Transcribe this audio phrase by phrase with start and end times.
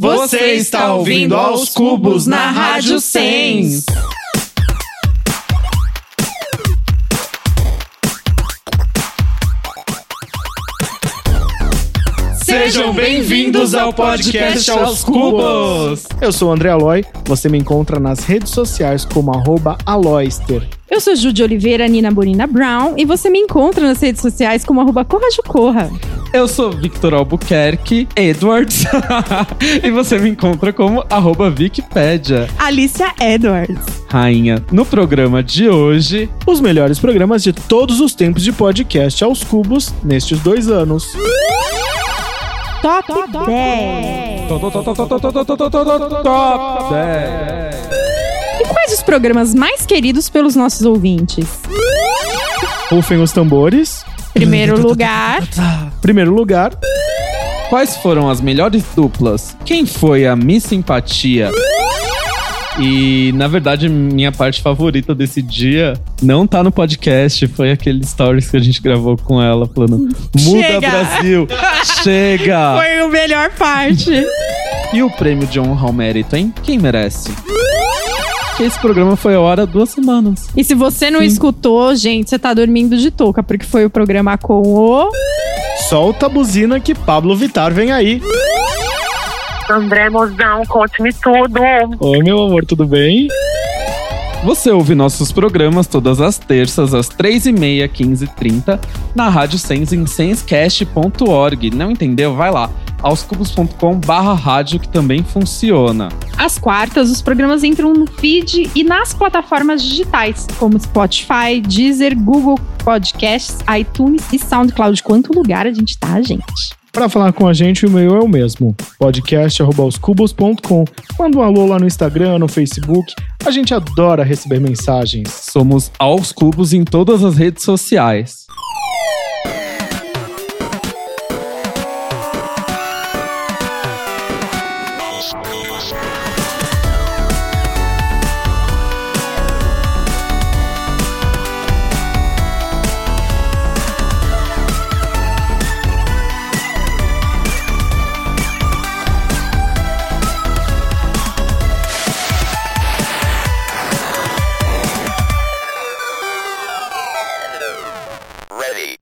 [0.00, 3.84] Você está ouvindo aos cubos na Rádio Sens.
[12.44, 16.04] Sejam bem-vindos ao podcast Aos Cubos.
[16.20, 20.62] Eu sou o André Aloy, você me encontra nas redes sociais como arroba Aloyster.
[20.88, 24.80] Eu sou de Oliveira, Nina Bonina Brown, e você me encontra nas redes sociais como
[24.80, 25.90] arroba Corra de Corra.
[26.32, 28.84] Eu sou Victor Albuquerque Edwards
[29.82, 32.48] e você me encontra como arroba Wikipédia.
[32.58, 33.84] Alicia Edwards.
[34.08, 39.42] Rainha, no programa de hoje, Os melhores programas de todos os tempos de podcast aos
[39.42, 41.12] cubos nestes dois anos.
[42.82, 43.06] Top,
[43.46, 44.48] 10.
[46.22, 47.88] Top 10.
[48.60, 51.46] E quais os programas mais queridos pelos nossos ouvintes?
[52.90, 54.04] Rufem os tambores.
[54.34, 55.42] Primeiro lugar,
[56.00, 56.72] Primeiro lugar,
[57.68, 59.54] Quais foram as melhores duplas?
[59.64, 61.52] Quem foi a Miss Simpatia?
[62.80, 68.50] E, na verdade, minha parte favorita desse dia não tá no podcast, foi aquele stories
[68.50, 70.80] que a gente gravou com ela, falando: Muda Chega!
[70.80, 71.48] Brasil!
[72.02, 72.76] Chega!
[72.78, 74.24] foi a melhor parte.
[74.92, 76.54] E o prêmio de honra ao mérito, hein?
[76.62, 77.30] Quem merece?
[78.60, 80.48] Esse programa foi a hora duas semanas.
[80.56, 84.36] E se você não escutou, gente, você tá dormindo de touca, porque foi o programa
[84.36, 85.10] com o.
[85.88, 88.20] solta a buzina que Pablo Vittar vem aí.
[89.70, 91.60] André Mozão, conte-me tudo.
[92.00, 93.28] Oi, meu amor, tudo bem?
[94.42, 98.80] Você ouve nossos programas todas as terças, às 3h30, 15h30,
[99.14, 101.70] na Rádio Sens em senscast.org.
[101.70, 102.34] Não entendeu?
[102.34, 102.70] Vai lá.
[103.02, 106.08] aoscubos.com barra rádio que também funciona.
[106.36, 112.58] Às quartas, os programas entram no feed e nas plataformas digitais, como Spotify, Deezer, Google
[112.84, 115.02] Podcasts, iTunes e SoundCloud.
[115.02, 116.78] Quanto lugar a gente tá, gente?
[116.92, 120.84] Para falar com a gente, o e-mail é o mesmo: podcast@oscubos.com.
[121.18, 123.14] Manda um alô lá no Instagram, no Facebook.
[123.44, 125.28] A gente adora receber mensagens.
[125.30, 128.46] Somos aos cubos em todas as redes sociais.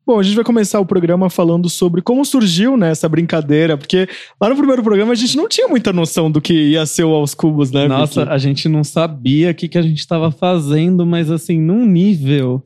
[0.07, 4.09] Bom, a gente vai começar o programa falando sobre como surgiu né, essa brincadeira, porque
[4.41, 7.13] lá no primeiro programa a gente não tinha muita noção do que ia ser o
[7.13, 7.89] aos cubos, né?
[7.89, 8.33] Nossa, Vicky?
[8.33, 12.63] a gente não sabia o que, que a gente estava fazendo, mas assim, num nível.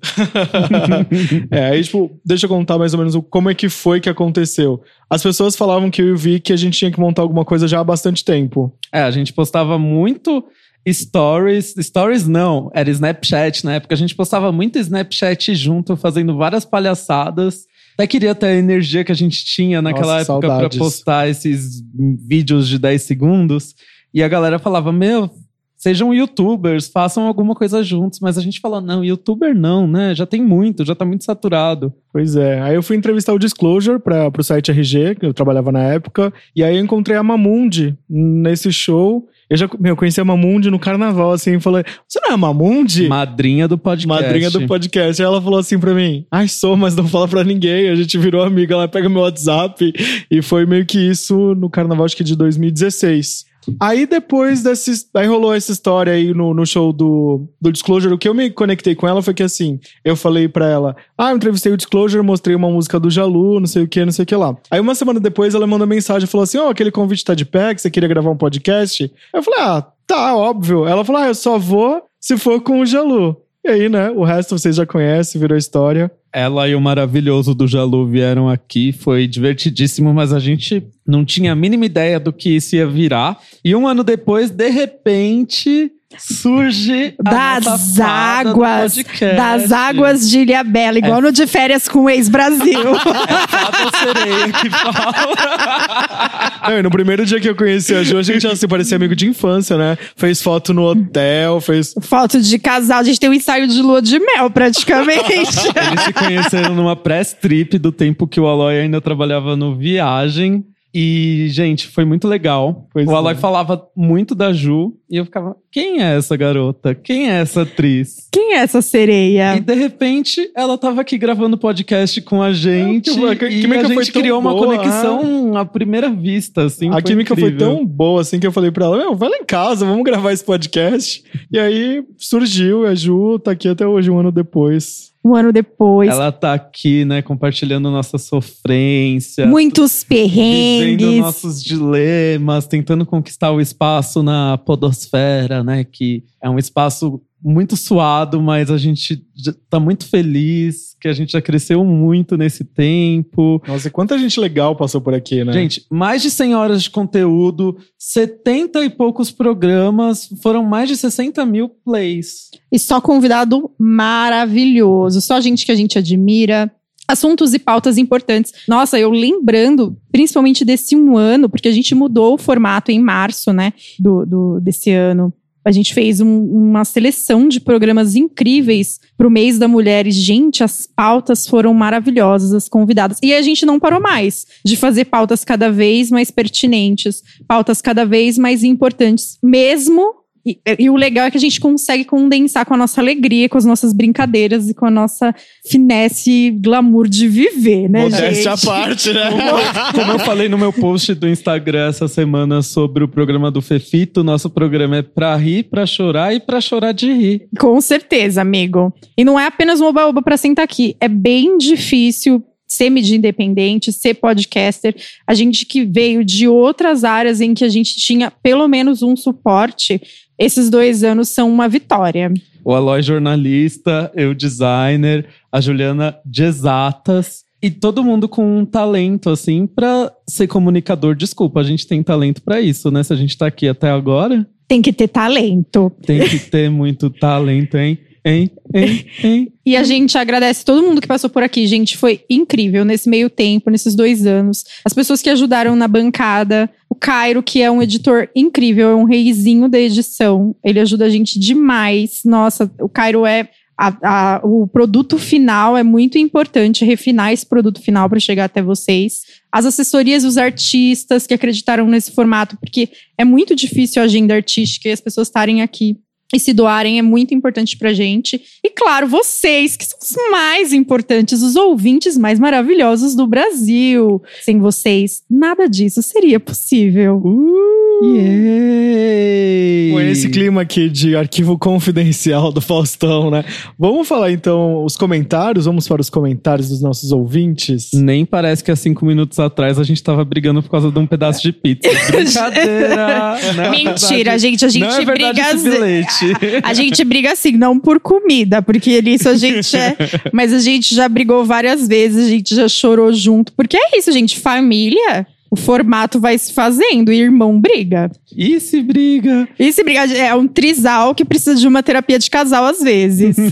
[1.50, 4.82] é, aí, tipo, deixa eu contar mais ou menos como é que foi que aconteceu.
[5.08, 7.80] As pessoas falavam que eu vi que a gente tinha que montar alguma coisa já
[7.80, 8.70] há bastante tempo.
[8.92, 10.44] É, a gente postava muito
[10.88, 11.74] stories.
[11.78, 13.94] Stories não, era Snapchat na época.
[13.94, 17.66] A gente postava muito Snapchat junto, fazendo várias palhaçadas.
[17.94, 21.82] Até queria ter a energia que a gente tinha naquela Nossa, época pra postar esses
[22.26, 23.74] vídeos de 10 segundos.
[24.12, 25.30] E a galera falava: Meu,
[25.76, 28.18] sejam youtubers, façam alguma coisa juntos.
[28.20, 30.14] Mas a gente falou: Não, youtuber não, né?
[30.14, 31.92] Já tem muito, já tá muito saturado.
[32.12, 32.60] Pois é.
[32.62, 36.32] Aí eu fui entrevistar o Disclosure para pro site RG, que eu trabalhava na época.
[36.56, 39.28] E aí eu encontrei a Mamundi nesse show.
[39.50, 42.34] Eu já meu, eu conheci a Mamundi no carnaval, assim, e falei: Você não é
[42.34, 43.08] a Mamundi?
[43.08, 44.22] Madrinha do podcast.
[44.22, 45.20] Madrinha do podcast.
[45.20, 47.88] Aí ela falou assim pra mim: Ai, sou, mas não fala pra ninguém.
[47.88, 49.92] A gente virou amiga, ela pega meu WhatsApp.
[50.30, 53.49] E foi meio que isso no carnaval, acho que de 2016.
[53.78, 55.08] Aí depois desses.
[55.14, 58.14] Aí rolou essa história aí no, no show do, do Disclosure.
[58.14, 61.30] O que eu me conectei com ela foi que assim, eu falei pra ela: Ah,
[61.30, 64.22] eu entrevistei o Disclosure, mostrei uma música do Jalu, não sei o que, não sei
[64.22, 64.56] o que lá.
[64.70, 67.44] Aí uma semana depois ela mandou mensagem e falou assim: Ó, aquele convite tá de
[67.44, 69.10] pé, que você queria gravar um podcast.
[69.32, 70.86] Eu falei: Ah, tá, óbvio.
[70.86, 73.36] Ela falou: Ah, eu só vou se for com o Jalu.
[73.64, 74.10] E aí, né?
[74.10, 76.10] O resto vocês já conhecem, virou história.
[76.32, 81.52] Ela e o maravilhoso do Jalu vieram aqui, foi divertidíssimo, mas a gente não tinha
[81.52, 83.40] a mínima ideia do que isso ia virar.
[83.64, 88.96] E um ano depois, de repente, surge Das águas,
[89.36, 92.80] das águas de Ilha Bela, igual no de férias com o ex-Brasil.
[96.62, 96.70] É.
[96.70, 98.96] Não, e no primeiro dia que eu conheci a Ju, a gente já se parecia
[98.96, 99.96] amigo de infância, né?
[100.16, 101.94] Fez foto no hotel, fez.
[102.00, 105.32] Foto de casal, a gente tem um ensaio de lua de mel, praticamente.
[105.32, 110.64] Eles se conheceram numa press trip do tempo que o Aloy ainda trabalhava no Viagem.
[110.92, 112.88] E, gente, foi muito legal.
[112.92, 113.36] Pois o Aloy é.
[113.36, 116.94] falava muito da Ju e eu ficava, quem é essa garota?
[116.94, 118.28] Quem é essa atriz?
[118.32, 119.56] Quem é essa sereia?
[119.56, 123.10] E de repente ela tava aqui gravando podcast com a gente.
[123.10, 126.64] Ah, que- a e química a foi gente criou uma boa, conexão à primeira vista,
[126.64, 126.90] assim.
[126.90, 127.76] a química foi incrível.
[127.76, 130.32] tão boa assim que eu falei pra ela: Meu, vai lá em casa, vamos gravar
[130.32, 131.22] esse podcast.
[131.52, 135.09] E aí surgiu, a Ju tá aqui até hoje, um ano depois.
[135.22, 136.08] Um ano depois.
[136.08, 139.46] Ela tá aqui, né, compartilhando nossa sofrência.
[139.46, 141.20] Muitos Vivendo perrengues.
[141.20, 145.84] nossos dilemas, tentando conquistar o espaço na podosfera, né?
[145.84, 149.22] Que é um espaço muito suado, mas a gente
[149.68, 153.62] tá muito feliz, que a gente já cresceu muito nesse tempo.
[153.66, 155.52] Nossa, e quanta gente legal passou por aqui, né?
[155.52, 161.44] Gente, mais de 100 horas de conteúdo, 70 e poucos programas, foram mais de 60
[161.46, 162.50] mil plays.
[162.70, 165.20] E só convidado maravilhoso.
[165.20, 166.70] Só gente que a gente admira.
[167.08, 168.52] Assuntos e pautas importantes.
[168.68, 173.52] Nossa, eu lembrando, principalmente desse um ano, porque a gente mudou o formato em março,
[173.52, 173.72] né?
[173.98, 175.32] Do, do- desse ano.
[175.64, 180.06] A gente fez um- uma seleção de programas incríveis pro mês da mulher.
[180.06, 183.18] E, gente, as pautas foram maravilhosas, as convidadas.
[183.22, 188.04] E a gente não parou mais de fazer pautas cada vez mais pertinentes, pautas cada
[188.06, 192.74] vez mais importantes, mesmo e, e o legal é que a gente consegue condensar com
[192.74, 195.34] a nossa alegria, com as nossas brincadeiras e com a nossa
[195.66, 198.66] finesse e glamour de viver, né, Modéstia à gente?
[198.66, 199.30] parte, né?
[199.94, 204.24] Como eu falei no meu post do Instagram essa semana sobre o programa do Fefito,
[204.24, 207.48] nosso programa é pra rir, pra chorar e pra chorar de rir.
[207.58, 208.92] Com certeza, amigo.
[209.16, 210.96] E não é apenas um oba-oba pra sentar aqui.
[211.00, 214.94] É bem difícil ser mídia independente, ser podcaster.
[215.26, 219.16] A gente que veio de outras áreas em que a gente tinha pelo menos um
[219.16, 220.00] suporte,
[220.38, 222.32] esses dois anos são uma vitória.
[222.64, 227.44] O Aloy jornalista, eu designer, a Juliana de exatas.
[227.62, 231.14] E todo mundo com um talento, assim, pra ser comunicador.
[231.14, 233.02] Desculpa, a gente tem talento pra isso, né?
[233.02, 235.92] Se a gente tá aqui até agora, Tem que ter talento.
[236.06, 237.98] tem que ter muito talento, hein?
[238.24, 238.50] Hein?
[238.74, 239.52] Hein?
[239.64, 241.96] E a gente agradece todo mundo que passou por aqui, gente.
[241.96, 244.64] Foi incrível nesse meio tempo, nesses dois anos.
[244.84, 246.68] As pessoas que ajudaram na bancada.
[246.88, 250.56] O Cairo, que é um editor incrível, é um reizinho da edição.
[250.64, 252.22] Ele ajuda a gente demais.
[252.24, 253.48] Nossa, o Cairo é.
[253.82, 258.60] a- a- o produto final é muito importante, refinar esse produto final para chegar até
[258.60, 259.22] vocês.
[259.50, 264.86] As assessorias os artistas que acreditaram nesse formato, porque é muito difícil a agenda artística
[264.88, 265.96] e as pessoas estarem aqui
[266.32, 268.40] e se doarem é muito importante pra gente.
[268.62, 274.22] E claro, vocês, que são os mais importantes, os ouvintes mais maravilhosos do Brasil.
[274.42, 277.20] Sem vocês, nada disso seria possível.
[278.02, 279.90] Yay!
[279.92, 283.44] Com esse clima aqui de arquivo confidencial do Faustão, né?
[283.78, 287.90] Vamos falar então os comentários, vamos para os comentários dos nossos ouvintes.
[287.92, 291.06] Nem parece que há cinco minutos atrás a gente tava brigando por causa de um
[291.06, 291.90] pedaço de pizza.
[292.10, 293.36] Brincadeira!
[293.54, 295.50] Não é Mentira, gente, a gente Não é briga.
[295.52, 296.26] esse bilhete.
[296.62, 299.96] A gente briga assim, não por comida, porque isso a gente é.
[300.32, 303.52] Mas a gente já brigou várias vezes, a gente já chorou junto.
[303.52, 305.26] Porque é isso, gente, família.
[305.50, 308.10] O formato vai se fazendo e irmão briga.
[308.36, 309.48] E se briga?
[309.58, 313.36] E se brigar é um trisal que precisa de uma terapia de casal às vezes.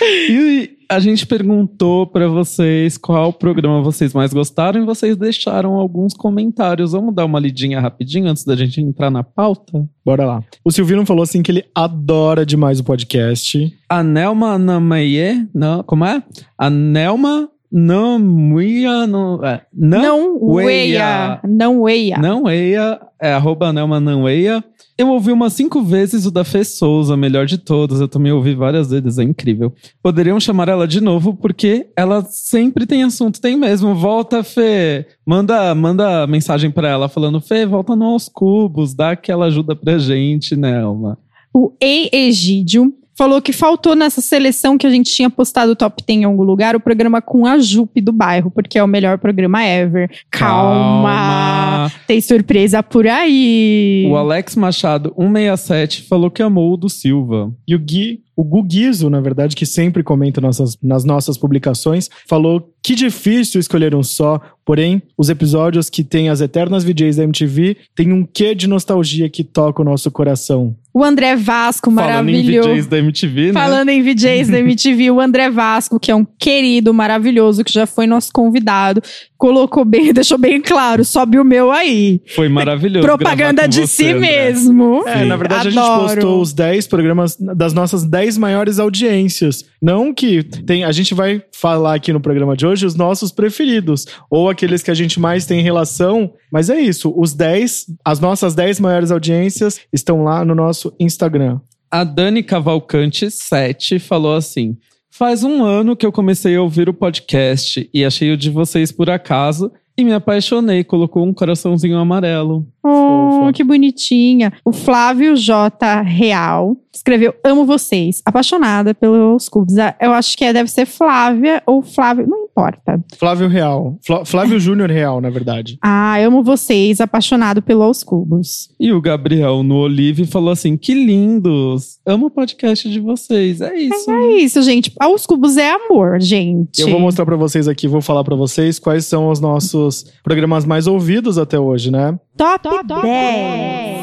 [0.30, 6.14] E a gente perguntou pra vocês qual programa vocês mais gostaram e vocês deixaram alguns
[6.14, 6.90] comentários.
[6.92, 9.88] Vamos dar uma lidinha rapidinho antes da gente entrar na pauta?
[10.04, 10.42] Bora lá.
[10.64, 13.72] O Silvino falou assim que ele adora demais o podcast.
[13.88, 16.22] A Nelma Namaye, não, como é?
[16.58, 21.40] A Nelma Namuia, não, é, não, não weia.
[21.46, 22.18] Não weia.
[22.18, 24.64] não eia, é arroba Nelma não eia.
[24.98, 28.00] Eu ouvi umas cinco vezes o da Fê Souza, melhor de todos.
[28.00, 29.72] Eu também ouvi várias vezes, é incrível.
[30.02, 33.94] Poderiam chamar ela de novo, porque ela sempre tem assunto, tem mesmo.
[33.94, 35.06] Volta, Fê.
[35.24, 39.96] Manda, manda mensagem pra ela falando, Fê, volta no aos cubos, dá aquela ajuda pra
[39.96, 41.16] gente, Nelma.
[41.54, 46.02] O Ei Egídio falou que faltou nessa seleção que a gente tinha postado o top
[46.06, 49.18] 10 em algum lugar, o programa com a Jupe do bairro, porque é o melhor
[49.18, 50.10] programa ever.
[50.30, 51.92] Calma!
[52.06, 54.08] Tem surpresa por aí.
[54.10, 57.52] O Alex Machado 167 falou que amou o do Silva.
[57.68, 62.72] E o Gui, o Guguizo, na verdade, que sempre comenta nossas, nas nossas publicações, falou
[62.82, 67.76] que difícil escolher um só, porém, os episódios que tem as eternas VJs da MTV
[67.94, 70.74] têm um quê de nostalgia que toca o nosso coração.
[70.92, 72.68] O André Vasco, Falando em maravilhoso.
[72.70, 73.52] VJs da MTV, né?
[73.52, 77.86] Falando em VJs da MTV, o André Vasco, que é um querido, maravilhoso, que já
[77.86, 79.00] foi nosso convidado,
[79.38, 82.20] colocou bem, deixou bem claro, sobe o meu aí.
[82.34, 83.06] Foi maravilhoso.
[83.06, 84.20] Propaganda de você, si André.
[84.50, 85.06] mesmo.
[85.06, 86.08] É, na verdade, a Adoro.
[86.08, 89.64] gente postou os 10 programas das nossas 10 maiores audiências.
[89.80, 90.82] Não que tem.
[90.82, 94.82] A gente vai falar aqui no programa de hoje hoje os nossos preferidos, ou aqueles
[94.82, 96.32] que a gente mais tem relação.
[96.50, 101.60] Mas é isso, os 10, as nossas 10 maiores audiências estão lá no nosso Instagram.
[101.90, 104.76] A Dani Cavalcante 7 falou assim:
[105.10, 108.92] Faz um ano que eu comecei a ouvir o podcast e achei o de vocês
[108.92, 110.84] por acaso e me apaixonei.
[110.84, 112.66] Colocou um coraçãozinho amarelo.
[112.82, 113.52] Oh, Fofa.
[113.52, 114.52] que bonitinha.
[114.64, 116.02] O Flávio J.
[116.02, 118.22] Real escreveu: Amo vocês.
[118.24, 119.76] Apaixonada pelos cubos.
[119.78, 123.02] Ah, Eu acho que é, deve ser Flávia ou Flávio, não importa.
[123.18, 123.96] Flávio Real.
[124.04, 125.78] Flá- Flávio Júnior Real, na verdade.
[125.82, 127.00] Ah, amo vocês.
[127.00, 128.68] Apaixonado pelos cubos.
[128.78, 131.98] E o Gabriel no Olive falou assim: Que lindos!
[132.06, 133.60] Amo o podcast de vocês.
[133.60, 134.10] É isso.
[134.10, 134.92] É isso, gente.
[134.98, 136.80] Aos cubos é amor, gente.
[136.82, 140.64] Eu vou mostrar pra vocês aqui, vou falar pra vocês quais são os nossos programas
[140.64, 142.18] mais ouvidos até hoje, né?
[142.40, 142.66] Top,
[143.02, 144.02] 10.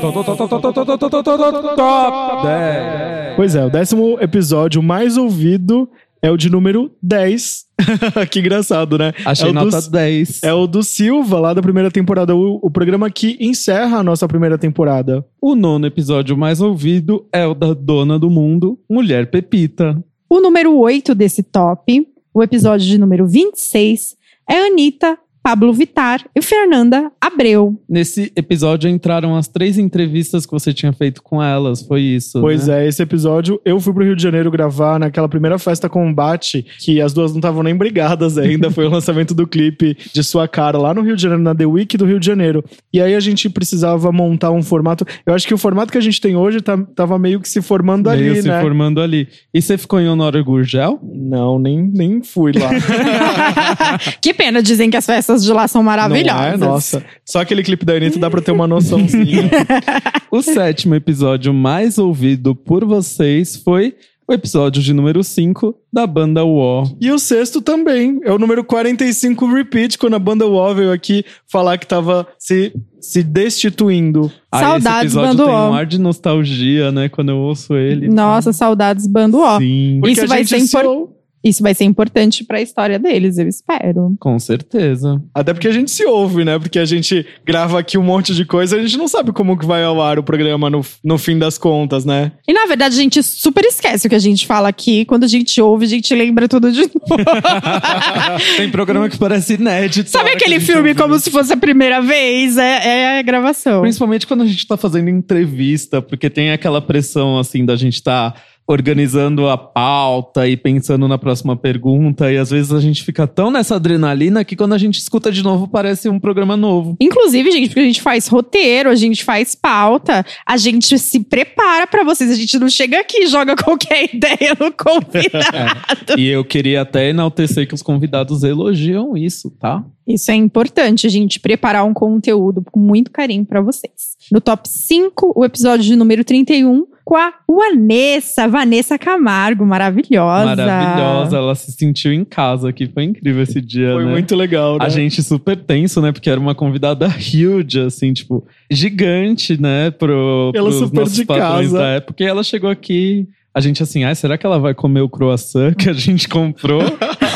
[1.75, 3.36] Top 10.
[3.36, 5.89] Pois é, o décimo episódio mais ouvido
[6.22, 7.65] é o de número 10.
[8.29, 9.12] que engraçado, né?
[9.25, 10.44] Achei é o nota do, 10.
[10.44, 14.27] É o do Silva, lá da primeira temporada, o, o programa que encerra a nossa
[14.27, 15.25] primeira temporada.
[15.41, 20.00] O nono episódio mais ouvido é o da Dona do Mundo, Mulher Pepita.
[20.29, 24.15] O número 8 desse top, o episódio de número 26,
[24.48, 25.17] é Anitta,
[25.48, 27.80] Pablo Vittar e Fernanda Abreu.
[27.88, 32.42] Nesse episódio entraram as três entrevistas que você tinha feito com elas, foi isso?
[32.42, 32.84] Pois né?
[32.84, 37.00] é, esse episódio eu fui pro Rio de Janeiro gravar naquela primeira festa combate, que
[37.00, 38.70] as duas não estavam nem brigadas ainda.
[38.70, 41.66] Foi o lançamento do clipe de Sua Cara lá no Rio de Janeiro, na The
[41.66, 42.62] Week do Rio de Janeiro.
[42.92, 45.06] E aí a gente precisava montar um formato.
[45.25, 47.62] Eu acho que o formato que a gente tem hoje tá, tava meio que se
[47.62, 48.60] formando Meio ali, se né?
[48.60, 49.30] formando ali.
[49.54, 51.00] E você ficou em Honório Gurgel?
[51.01, 52.70] Não, nem, nem fui lá.
[54.20, 56.60] que pena, dizem que as festas de lá são maravilhosas.
[56.60, 56.70] Não é?
[56.72, 57.03] Nossa.
[57.25, 59.50] Só aquele clipe da Anitta dá pra ter uma noçãozinha.
[60.29, 63.96] O sétimo episódio mais ouvido por vocês foi
[64.27, 66.86] o episódio de número 5 da banda War.
[67.00, 68.20] E o sexto também.
[68.25, 72.74] É o número 45 repeat, quando a banda War veio aqui falar que tava se,
[73.00, 74.29] se destituindo.
[74.51, 75.74] Aí Saudades, esse episódio Bando tem um O.
[75.74, 77.08] ar de nostalgia, né?
[77.08, 78.10] Quando eu ouço ele.
[78.10, 79.60] Nossa, saudades bando ó.
[79.60, 82.62] Sim, Porque Isso a vai gente ser se impor- ou- Isso vai ser importante pra
[82.62, 84.15] história deles, eu espero.
[84.20, 85.22] com certeza.
[85.34, 86.58] Até porque a gente se ouve, né?
[86.60, 89.65] Porque a gente grava aqui um monte de coisa, a gente não sabe como que
[89.65, 92.32] vai ao ar o programa no, no fim das contas, né?
[92.48, 95.06] E na verdade, a gente super esquece o que a gente fala aqui.
[95.06, 97.24] Quando a gente ouve, a gente lembra tudo de novo.
[98.58, 100.10] tem programa que parece inédito.
[100.10, 101.01] Sabe a aquele a filme ouve.
[101.01, 102.58] como se fosse a primeira vez?
[102.58, 103.82] É, é a gravação.
[103.82, 108.34] Principalmente quando a gente tá fazendo entrevista, porque tem aquela pressão, assim, da gente tá
[108.68, 112.32] organizando a pauta e pensando na próxima pergunta.
[112.32, 115.42] E às vezes a gente fica tão nessa adrenalina que quando a gente escuta de
[115.42, 116.98] novo parece um programa novo.
[117.00, 121.88] Inclusive, gente, porque a gente faz roteiro, a gente faz pauta, a gente se prepara
[121.88, 122.30] pra vocês.
[122.30, 125.78] A gente não chega aqui e joga qualquer ideia no convidado.
[126.18, 129.86] E eu queria até enaltecer que os convidados elogiam isso, tá?
[130.08, 134.16] Isso é importante, a gente preparar um conteúdo com muito carinho pra vocês.
[134.32, 140.58] No top 5, o episódio de número 31, com a Vanessa, Vanessa Camargo, maravilhosa.
[140.58, 141.38] Maravilhosa.
[141.38, 142.86] Ela se sentiu em casa aqui.
[142.86, 144.12] Foi incrível esse dia, Foi né?
[144.12, 144.84] muito legal, né?
[144.86, 146.12] A gente super tenso, né?
[146.12, 149.90] Porque era uma convidada huge, assim, tipo, gigante, né?
[149.90, 151.78] Pro, Ela pros super nossos de patrões casa.
[151.78, 152.22] da época.
[152.22, 155.76] E ela chegou aqui, a gente assim, ah, será que ela vai comer o croissant
[155.76, 156.82] que a gente comprou?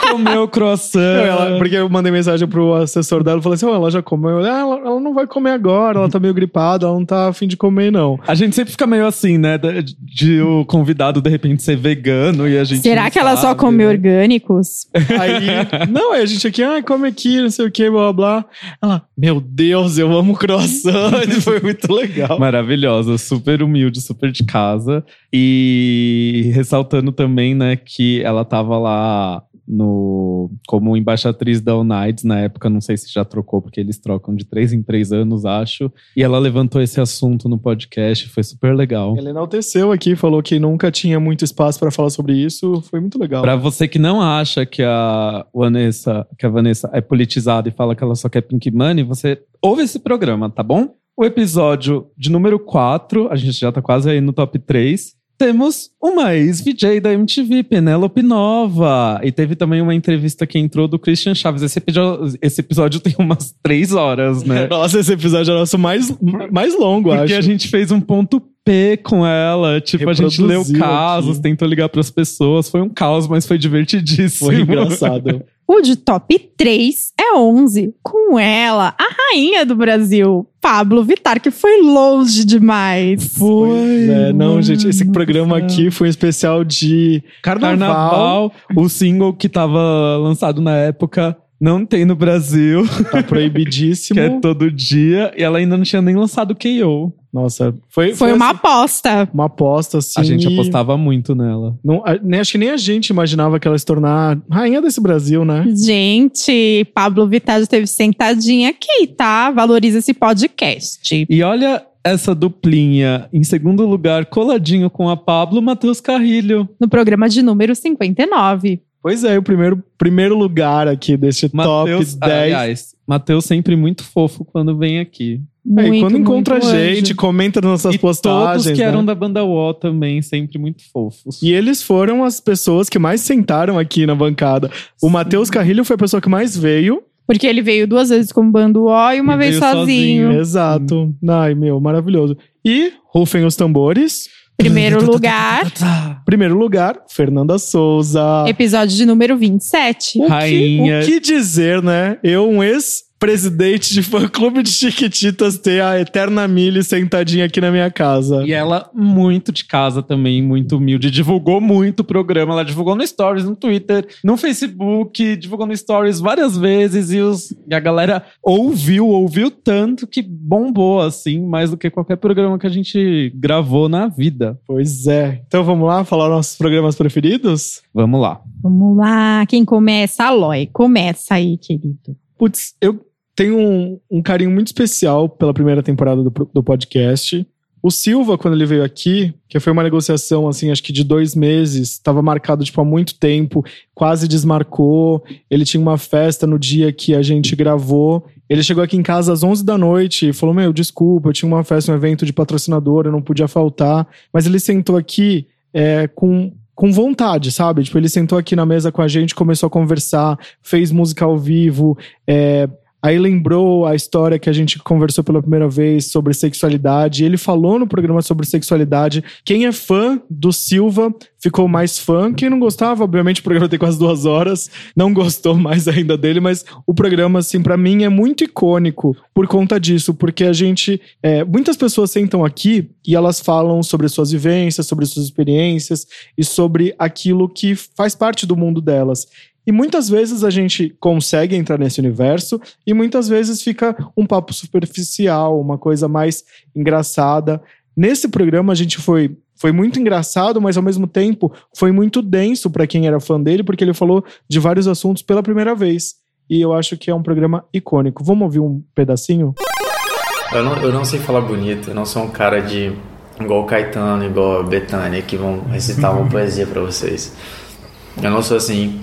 [0.00, 1.00] Comeu o croissant.
[1.00, 4.02] Não, ela- porque eu mandei mensagem pro assessor dela e falei assim: "Ó, ela já
[4.02, 4.38] comeu.
[4.38, 7.46] Ah, ela, ela não vai comer agora, ela tá meio gripada, ela não tá afim
[7.46, 8.18] de comer, não.
[8.26, 9.58] A gente sempre fica meio assim, né?
[9.58, 12.82] De, de o convidado de repente ser vegano e a gente.
[12.82, 13.88] Será que ela só come né?
[13.88, 14.86] orgânicos?
[14.94, 18.12] Aí, não, aí a gente aqui, ah, come aqui, não sei o que, blá blá
[18.12, 18.44] blá.
[18.82, 21.28] Ela, meu Deus, eu amo croissant.
[21.42, 22.38] Foi muito legal.
[22.38, 25.04] Maravilhosa, super humilde, super de casa.
[25.32, 32.68] E ressaltando também, né, que ela tava lá no como embaixatriz da Unides na época,
[32.68, 35.90] não sei se já trocou, porque eles trocam de três em três anos, acho.
[36.16, 39.14] E ela levantou esse assunto no podcast, foi super legal.
[39.16, 42.82] Ela enalteceu aqui, falou que nunca tinha muito espaço pra falar sobre isso.
[42.82, 43.42] Foi muito legal.
[43.42, 47.94] Pra você que não acha que a Vanessa, que a Vanessa é politizada e fala
[47.94, 50.94] que ela só quer Pink Money, você ouve esse programa, tá bom?
[51.16, 55.13] O episódio de número 4, a gente já tá quase aí no top 3.
[55.36, 59.20] Temos uma ex-VJ da MTV, Penélope Nova.
[59.22, 61.62] E teve também uma entrevista que entrou do Christian Chaves.
[61.62, 64.66] Esse episódio, esse episódio tem umas três horas, né?
[64.70, 66.16] Nossa, esse episódio é o nosso mais,
[66.52, 67.38] mais longo, Porque acho.
[67.38, 69.80] a gente fez um ponto P com ela.
[69.80, 71.42] Tipo, a gente leu casos, aqui.
[71.42, 72.68] tentou ligar pras pessoas.
[72.68, 74.50] Foi um caos, mas foi divertidíssimo.
[74.50, 75.42] Foi engraçado.
[75.66, 81.50] O de top 3 é 11, com ela, a rainha do Brasil, Pablo Vittar, que
[81.50, 83.36] foi longe demais.
[83.38, 84.08] Foi.
[84.08, 87.78] É, não, gente, esse programa aqui foi um especial de carnaval.
[87.78, 94.14] Carnaval, o single que tava lançado na época não tem no Brasil, Tá proibidíssimo.
[94.20, 97.12] que é todo dia, e ela ainda não tinha nem lançado KO.
[97.32, 99.28] Nossa, foi, Foi uma assim, aposta.
[99.34, 100.20] uma aposta, assim.
[100.20, 101.76] A gente apostava muito nela.
[101.84, 104.80] Não, a- nem, acho que nem a gente imaginava que ela ia se tornar rainha
[104.80, 105.64] desse Brasil, né?
[105.74, 109.50] Gente, Pablo Vittar esteve sentadinha aqui, tá?
[109.50, 111.26] Valoriza esse podcast.
[111.28, 116.68] E olha essa duplinha, em segundo lugar, coladinho com a Pablo, Matheus Carrilho.
[116.78, 118.80] No programa de número 59.
[119.04, 122.32] Pois é, o primeiro, primeiro lugar aqui desse Matheus, top 10.
[122.42, 125.42] aliás, Matheus sempre muito fofo quando vem aqui.
[125.78, 127.16] É, e Muito, quando encontra a muito gente, anjo.
[127.16, 128.62] comenta nas nossas e postagens.
[128.64, 128.88] todos que né?
[128.88, 131.42] eram da banda O também, sempre muito fofos.
[131.42, 134.70] E eles foram as pessoas que mais sentaram aqui na bancada.
[135.02, 137.02] O Matheus Carrilho foi a pessoa que mais veio.
[137.26, 140.28] Porque ele veio duas vezes como bando O e uma E vez sozinho.
[140.28, 140.32] sozinho.
[140.40, 141.14] Exato.
[141.28, 142.36] Ai, meu, maravilhoso.
[142.64, 144.28] E, rufem os tambores.
[144.56, 145.70] Primeiro lugar,
[146.24, 148.44] Primeiro lugar, Fernanda Souza.
[148.46, 150.18] episódio de número 27.
[150.20, 152.18] O que- o que dizer, né?
[152.22, 152.62] Eu, um
[153.28, 158.44] ex-presidente de fã-clube de Chiquititas, ter a Eterna Mili sentadinha aqui na minha casa.
[158.46, 161.10] E ela, muito de casa também, muito humilde.
[161.10, 162.52] Divulgou muito o programa.
[162.52, 167.12] Ela divulgou no Stories, no Twitter, no Facebook, divulgou no Stories várias vezes.
[167.12, 172.16] E, os, e a galera ouviu, ouviu tanto que bombou, assim, mais do que qualquer
[172.16, 174.58] programa que a gente gravou na vida.
[174.66, 175.42] Pois é.
[175.46, 177.82] Então vamos lá falar nossos programas preferidos?
[177.92, 178.40] Vamos lá.
[178.62, 180.24] Vamos lá, quem começa?
[180.24, 180.68] Aloy.
[180.72, 182.16] Começa aí, querido.
[182.38, 183.00] Putz, eu
[183.34, 187.46] tenho um, um carinho muito especial pela primeira temporada do, do podcast.
[187.82, 191.34] O Silva, quando ele veio aqui, que foi uma negociação, assim, acho que de dois
[191.34, 193.62] meses, estava marcado, tipo, há muito tempo,
[193.94, 195.22] quase desmarcou.
[195.50, 198.24] Ele tinha uma festa no dia que a gente gravou.
[198.48, 201.46] Ele chegou aqui em casa às 11 da noite e falou: Meu, desculpa, eu tinha
[201.46, 204.06] uma festa, um evento de patrocinador, eu não podia faltar.
[204.32, 206.52] Mas ele sentou aqui é, com.
[206.76, 207.84] Com vontade, sabe?
[207.84, 211.38] Tipo, ele sentou aqui na mesa com a gente, começou a conversar, fez música ao
[211.38, 212.68] vivo, é,
[213.04, 217.22] Aí lembrou a história que a gente conversou pela primeira vez sobre sexualidade.
[217.22, 219.22] Ele falou no programa sobre sexualidade.
[219.44, 222.32] Quem é fã do Silva ficou mais fã.
[222.32, 224.70] Quem não gostava, obviamente, o programa tem quase duas horas.
[224.96, 229.46] Não gostou mais ainda dele, mas o programa, assim, pra mim é muito icônico por
[229.46, 230.98] conta disso, porque a gente.
[231.22, 236.06] é, muitas pessoas sentam aqui e elas falam sobre suas vivências, sobre suas experiências
[236.38, 239.26] e sobre aquilo que faz parte do mundo delas.
[239.66, 244.52] E muitas vezes a gente consegue entrar nesse universo e muitas vezes fica um papo
[244.52, 247.62] superficial, uma coisa mais engraçada.
[247.96, 252.68] Nesse programa a gente foi foi muito engraçado, mas ao mesmo tempo foi muito denso
[252.68, 256.16] para quem era fã dele, porque ele falou de vários assuntos pela primeira vez.
[256.50, 258.22] E eu acho que é um programa icônico.
[258.22, 259.54] Vamos ouvir um pedacinho?
[260.52, 262.92] Eu não, eu não sei falar bonito, eu não sou um cara de.
[263.40, 267.34] igual o Caetano, igual a Betânia, que vão recitar uma poesia pra vocês.
[268.22, 269.00] Eu não sou assim.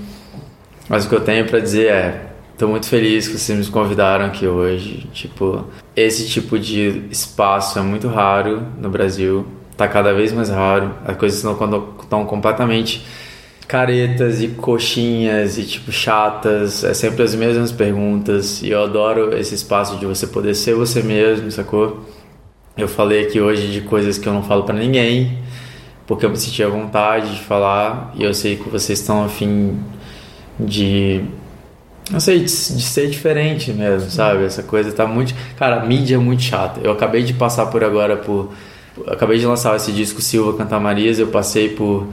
[0.91, 2.21] Mas o que eu tenho pra dizer é.
[2.57, 5.07] Tô muito feliz que vocês me convidaram aqui hoje.
[5.13, 9.47] Tipo, esse tipo de espaço é muito raro no Brasil.
[9.77, 10.93] Tá cada vez mais raro.
[11.05, 13.05] As coisas estão, completamente
[13.69, 19.55] caretas e coxinhas e tipo chatas, é sempre as mesmas perguntas e eu adoro esse
[19.55, 22.05] espaço de você poder ser você mesmo, sacou?
[22.75, 25.37] Eu falei aqui hoje de coisas que eu não falo pra ninguém,
[26.05, 29.79] porque eu me senti à vontade de falar e eu sei que vocês estão afim
[30.65, 31.23] de
[32.11, 32.49] não sei, de, de
[32.81, 34.43] ser diferente mesmo, sabe?
[34.43, 35.33] Essa coisa tá muito.
[35.57, 36.81] Cara, a mídia é muito chata.
[36.83, 38.51] Eu acabei de passar por agora por.
[39.07, 42.07] acabei de lançar esse disco Silva Cantar Marisa, eu passei por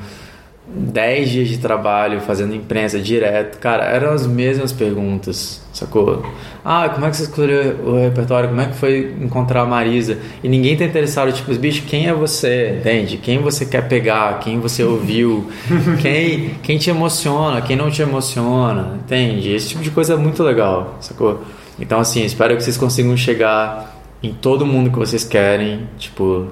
[0.71, 3.59] 10 dias de trabalho fazendo imprensa direto.
[3.59, 6.23] Cara, eram as mesmas perguntas, sacou?
[6.63, 8.51] Ah, como é que você escolheu o repertório?
[8.51, 10.19] Como é que foi encontrar a Marisa?
[10.43, 12.77] E ninguém tá interessado, tipo, bicho, quem é você?
[12.81, 13.17] Entende?
[13.17, 14.41] Quem você quer pegar?
[14.41, 15.51] Quem você ouviu?
[16.03, 17.63] quem, quem te emociona?
[17.63, 18.99] Quem não te emociona?
[19.03, 19.53] Entende?
[19.55, 21.43] Esse tipo de coisa é muito legal, sacou?
[21.81, 26.49] Então, assim, espero que vocês consigam chegar em todo mundo que vocês querem, tipo,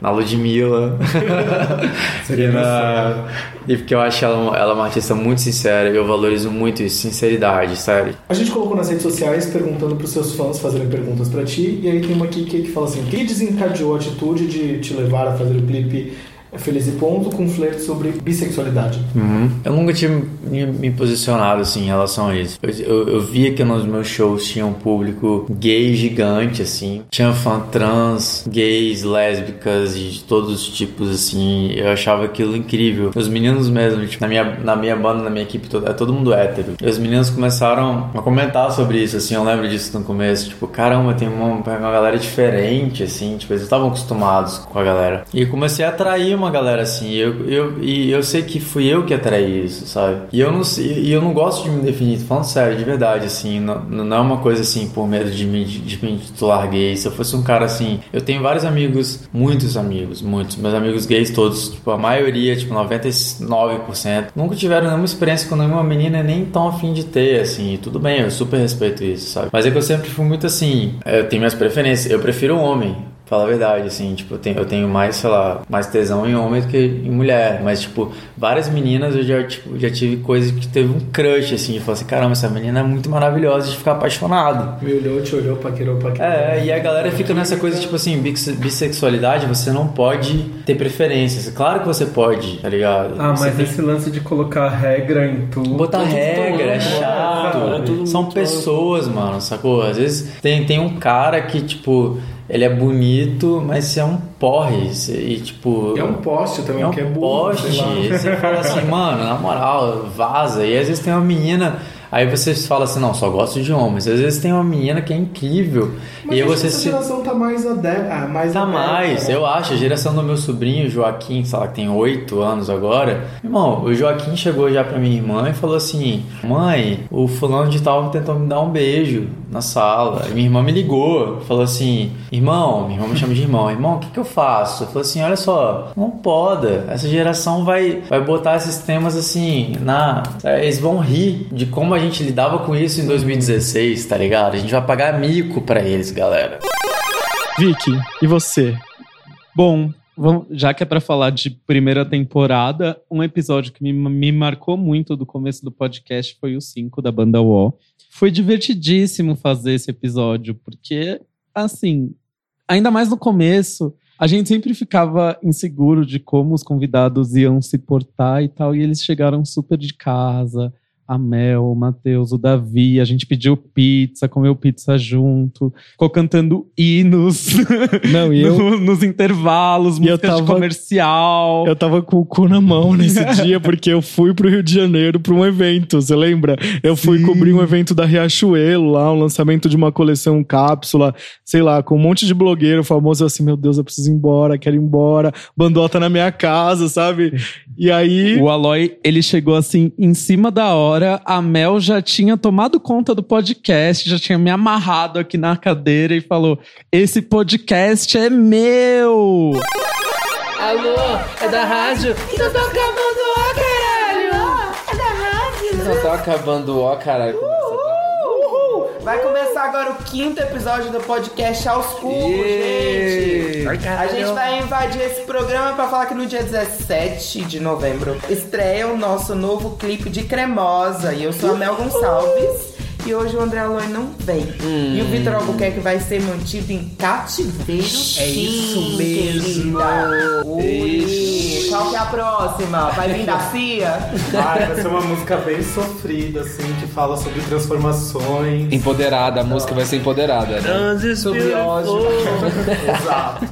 [0.00, 0.98] na Ludmilla.
[2.30, 3.24] e, na...
[3.66, 7.02] e porque eu acho ela, ela uma artista muito sincera e eu valorizo muito isso,
[7.02, 8.14] sinceridade, sério.
[8.28, 11.90] A gente colocou nas redes sociais perguntando pros seus fãs fazerem perguntas pra ti, e
[11.90, 14.94] aí tem uma aqui que, que fala assim: o que desencadeou a atitude de te
[14.94, 16.12] levar a fazer o clipe
[16.56, 19.00] Feliz e Ponto com flerte sobre bissexualidade.
[19.14, 19.50] Uhum.
[19.64, 22.58] Eu nunca tinha me, posicionado assim em relação a isso.
[22.62, 27.02] Eu, eu, eu via que nos meus shows tinha um público gay gigante, assim.
[27.10, 31.72] Tinha fã trans, gays, lésbicas e de todos os tipos, assim.
[31.72, 33.10] Eu achava aquilo incrível.
[33.14, 36.12] Os meninos mesmo, tipo, na minha, na minha banda, na minha equipe, toda, é todo
[36.12, 36.74] mundo hétero.
[36.80, 39.34] E os meninos começaram a comentar sobre isso, assim.
[39.34, 40.48] Eu lembro disso no começo.
[40.48, 43.36] Tipo, caramba, tem uma, uma galera diferente, assim.
[43.36, 45.24] Tipo, eles estavam acostumados com a galera.
[45.32, 47.12] E comecei a atrair uma galera assim.
[47.12, 50.22] Eu, eu, e eu sei que fui eu que atraí isso, sabe?
[50.32, 53.60] E eu não, e eu não gosto de me definir, falando sério, de verdade, assim.
[53.60, 56.96] Não, não é uma coisa assim por medo de me, de me titular gay.
[56.96, 58.00] Se eu fosse um cara assim.
[58.12, 60.56] Eu tenho vários amigos, muitos amigos, muitos.
[60.56, 65.82] Meus amigos gays todos, tipo, a maioria, tipo, 99%, nunca tiveram nenhuma experiência com nenhuma
[65.82, 67.78] menina nem tão afim de ter, assim.
[67.82, 69.48] Tudo bem, eu super respeito isso, sabe?
[69.52, 70.94] Mas é que eu sempre fui muito assim.
[71.04, 72.10] Eu tenho minhas preferências.
[72.10, 72.96] Eu prefiro homem.
[73.28, 76.34] Fala a verdade, assim, tipo, eu tenho, eu tenho mais, sei lá, mais tesão em
[76.34, 77.60] homem do que em mulher.
[77.62, 81.74] Mas, tipo, várias meninas eu já, tipo, já tive coisa que teve um crush, assim,
[81.74, 84.82] de falar assim, caramba, essa menina é muito maravilhosa de ficar apaixonado.
[84.82, 86.26] Me olhou, te olhou, paquerou, paquerou.
[86.30, 90.74] É, e a galera fica nessa coisa, tipo assim, bis- bissexualidade, você não pode ter
[90.76, 91.52] preferências.
[91.54, 93.14] Claro que você pode, tá ligado?
[93.18, 95.70] Ah, Você mas tem esse lance de colocar regra em tudo.
[95.74, 97.58] Botar Tudo regra é chato.
[97.58, 99.82] cara, tudo São pessoas, mano, sacou?
[99.82, 104.16] Às vezes tem, tem um cara que, tipo, ele é bonito, mas você é um
[104.38, 104.88] porre.
[104.94, 105.94] você- E, tipo.
[105.96, 107.50] É um poste também, é um que é burro.
[107.50, 107.68] poste.
[108.10, 110.64] você fala assim, mano, na moral, vaza.
[110.64, 111.78] E às vezes tem uma menina.
[112.10, 114.06] Aí você fala assim, não, só gosto de homens.
[114.06, 115.92] Às vezes tem uma menina que é incrível.
[116.24, 116.84] Mas e você essa se.
[116.84, 118.08] geração tá mais adepta.
[118.12, 119.34] Ah, mais Tá aberta, mais, né?
[119.34, 119.72] eu acho.
[119.74, 123.24] A geração do meu sobrinho, Joaquim, sei lá, que tem 8 anos agora.
[123.44, 127.80] Irmão, o Joaquim chegou já pra minha irmã e falou assim: Mãe, o fulano de
[127.82, 130.26] tal tentou me dar um beijo na sala.
[130.28, 133.96] E minha irmã me ligou, falou assim: Irmão, minha irmã me chama de irmão, irmão,
[133.96, 134.86] o que, que eu faço?
[134.86, 136.84] Falei assim: Olha só, não poda.
[136.88, 140.22] Essa geração vai, vai botar esses temas assim na.
[140.44, 144.54] Eles vão rir de como a gente lidava com isso em 2016, tá ligado?
[144.54, 146.58] A gente vai pagar mico pra eles, galera.
[147.58, 147.90] Vicky,
[148.22, 148.76] e você?
[149.56, 154.30] Bom, vamos- já que é pra falar de primeira temporada, um episódio que me, me
[154.32, 157.76] marcou muito do começo do podcast foi o 5 da banda Wall.
[158.10, 161.20] Foi divertidíssimo fazer esse episódio, porque,
[161.54, 162.14] assim,
[162.66, 167.78] ainda mais no começo, a gente sempre ficava inseguro de como os convidados iam se
[167.78, 170.72] portar e tal, e eles chegaram super de casa.
[171.08, 176.66] A Mel, o Matheus, o Davi, a gente pediu pizza, comeu pizza junto, ficou cantando
[176.76, 177.46] hinos
[178.12, 181.64] Não, e eu, no- nos intervalos, eu música de tava- comercial.
[181.66, 184.74] eu tava com o cu na mão nesse dia, porque eu fui pro Rio de
[184.74, 186.56] Janeiro pra um evento, você lembra?
[186.82, 191.62] Eu fui cobrir um evento da Riachuelo lá, um lançamento de uma coleção cápsula, sei
[191.62, 193.22] lá, com um monte de blogueiro famoso.
[193.22, 195.32] Eu assim, meu Deus, eu preciso ir embora, quero ir embora.
[195.56, 197.32] Bandota na minha casa, sabe?
[197.78, 198.38] E aí.
[198.40, 200.97] O Aloy, ele chegou assim, em cima da hora.
[201.24, 206.14] A Mel já tinha tomado conta do podcast, já tinha me amarrado aqui na cadeira
[206.14, 206.58] e falou:
[206.90, 209.52] Esse podcast é meu!
[210.58, 210.96] Alô,
[211.40, 212.16] é da rádio?
[212.32, 214.72] Então tô acabando ó, caralho!
[214.90, 215.80] É da rádio!
[215.80, 217.36] Então tô acabando ó, caralho.
[217.36, 217.67] Uhul!
[219.08, 223.62] Vai começar agora o quinto episódio do podcast Aos Cubos, Yay!
[223.62, 223.88] gente!
[223.88, 228.86] A gente vai invadir esse programa pra falar que no dia 17 de novembro estreia
[228.86, 231.14] o nosso novo clipe de Cremosa.
[231.14, 232.74] E eu sou a Mel Gonçalves.
[233.08, 234.46] E hoje o André Aloy não vem.
[234.60, 237.82] E o Vitor Albuquerque vai ser mantido em cativeiro.
[238.18, 239.78] É isso mesmo.
[240.44, 242.90] Ui, qual que é a próxima?
[242.90, 244.10] Vai vir da CIA?
[244.34, 248.70] Ai, vai ser uma música bem sofrida, assim, que fala sobre transformações.
[248.70, 251.14] Empoderada, a música vai ser empoderada, né?
[251.16, 252.06] Sobre ódio.
[252.94, 253.46] Exato.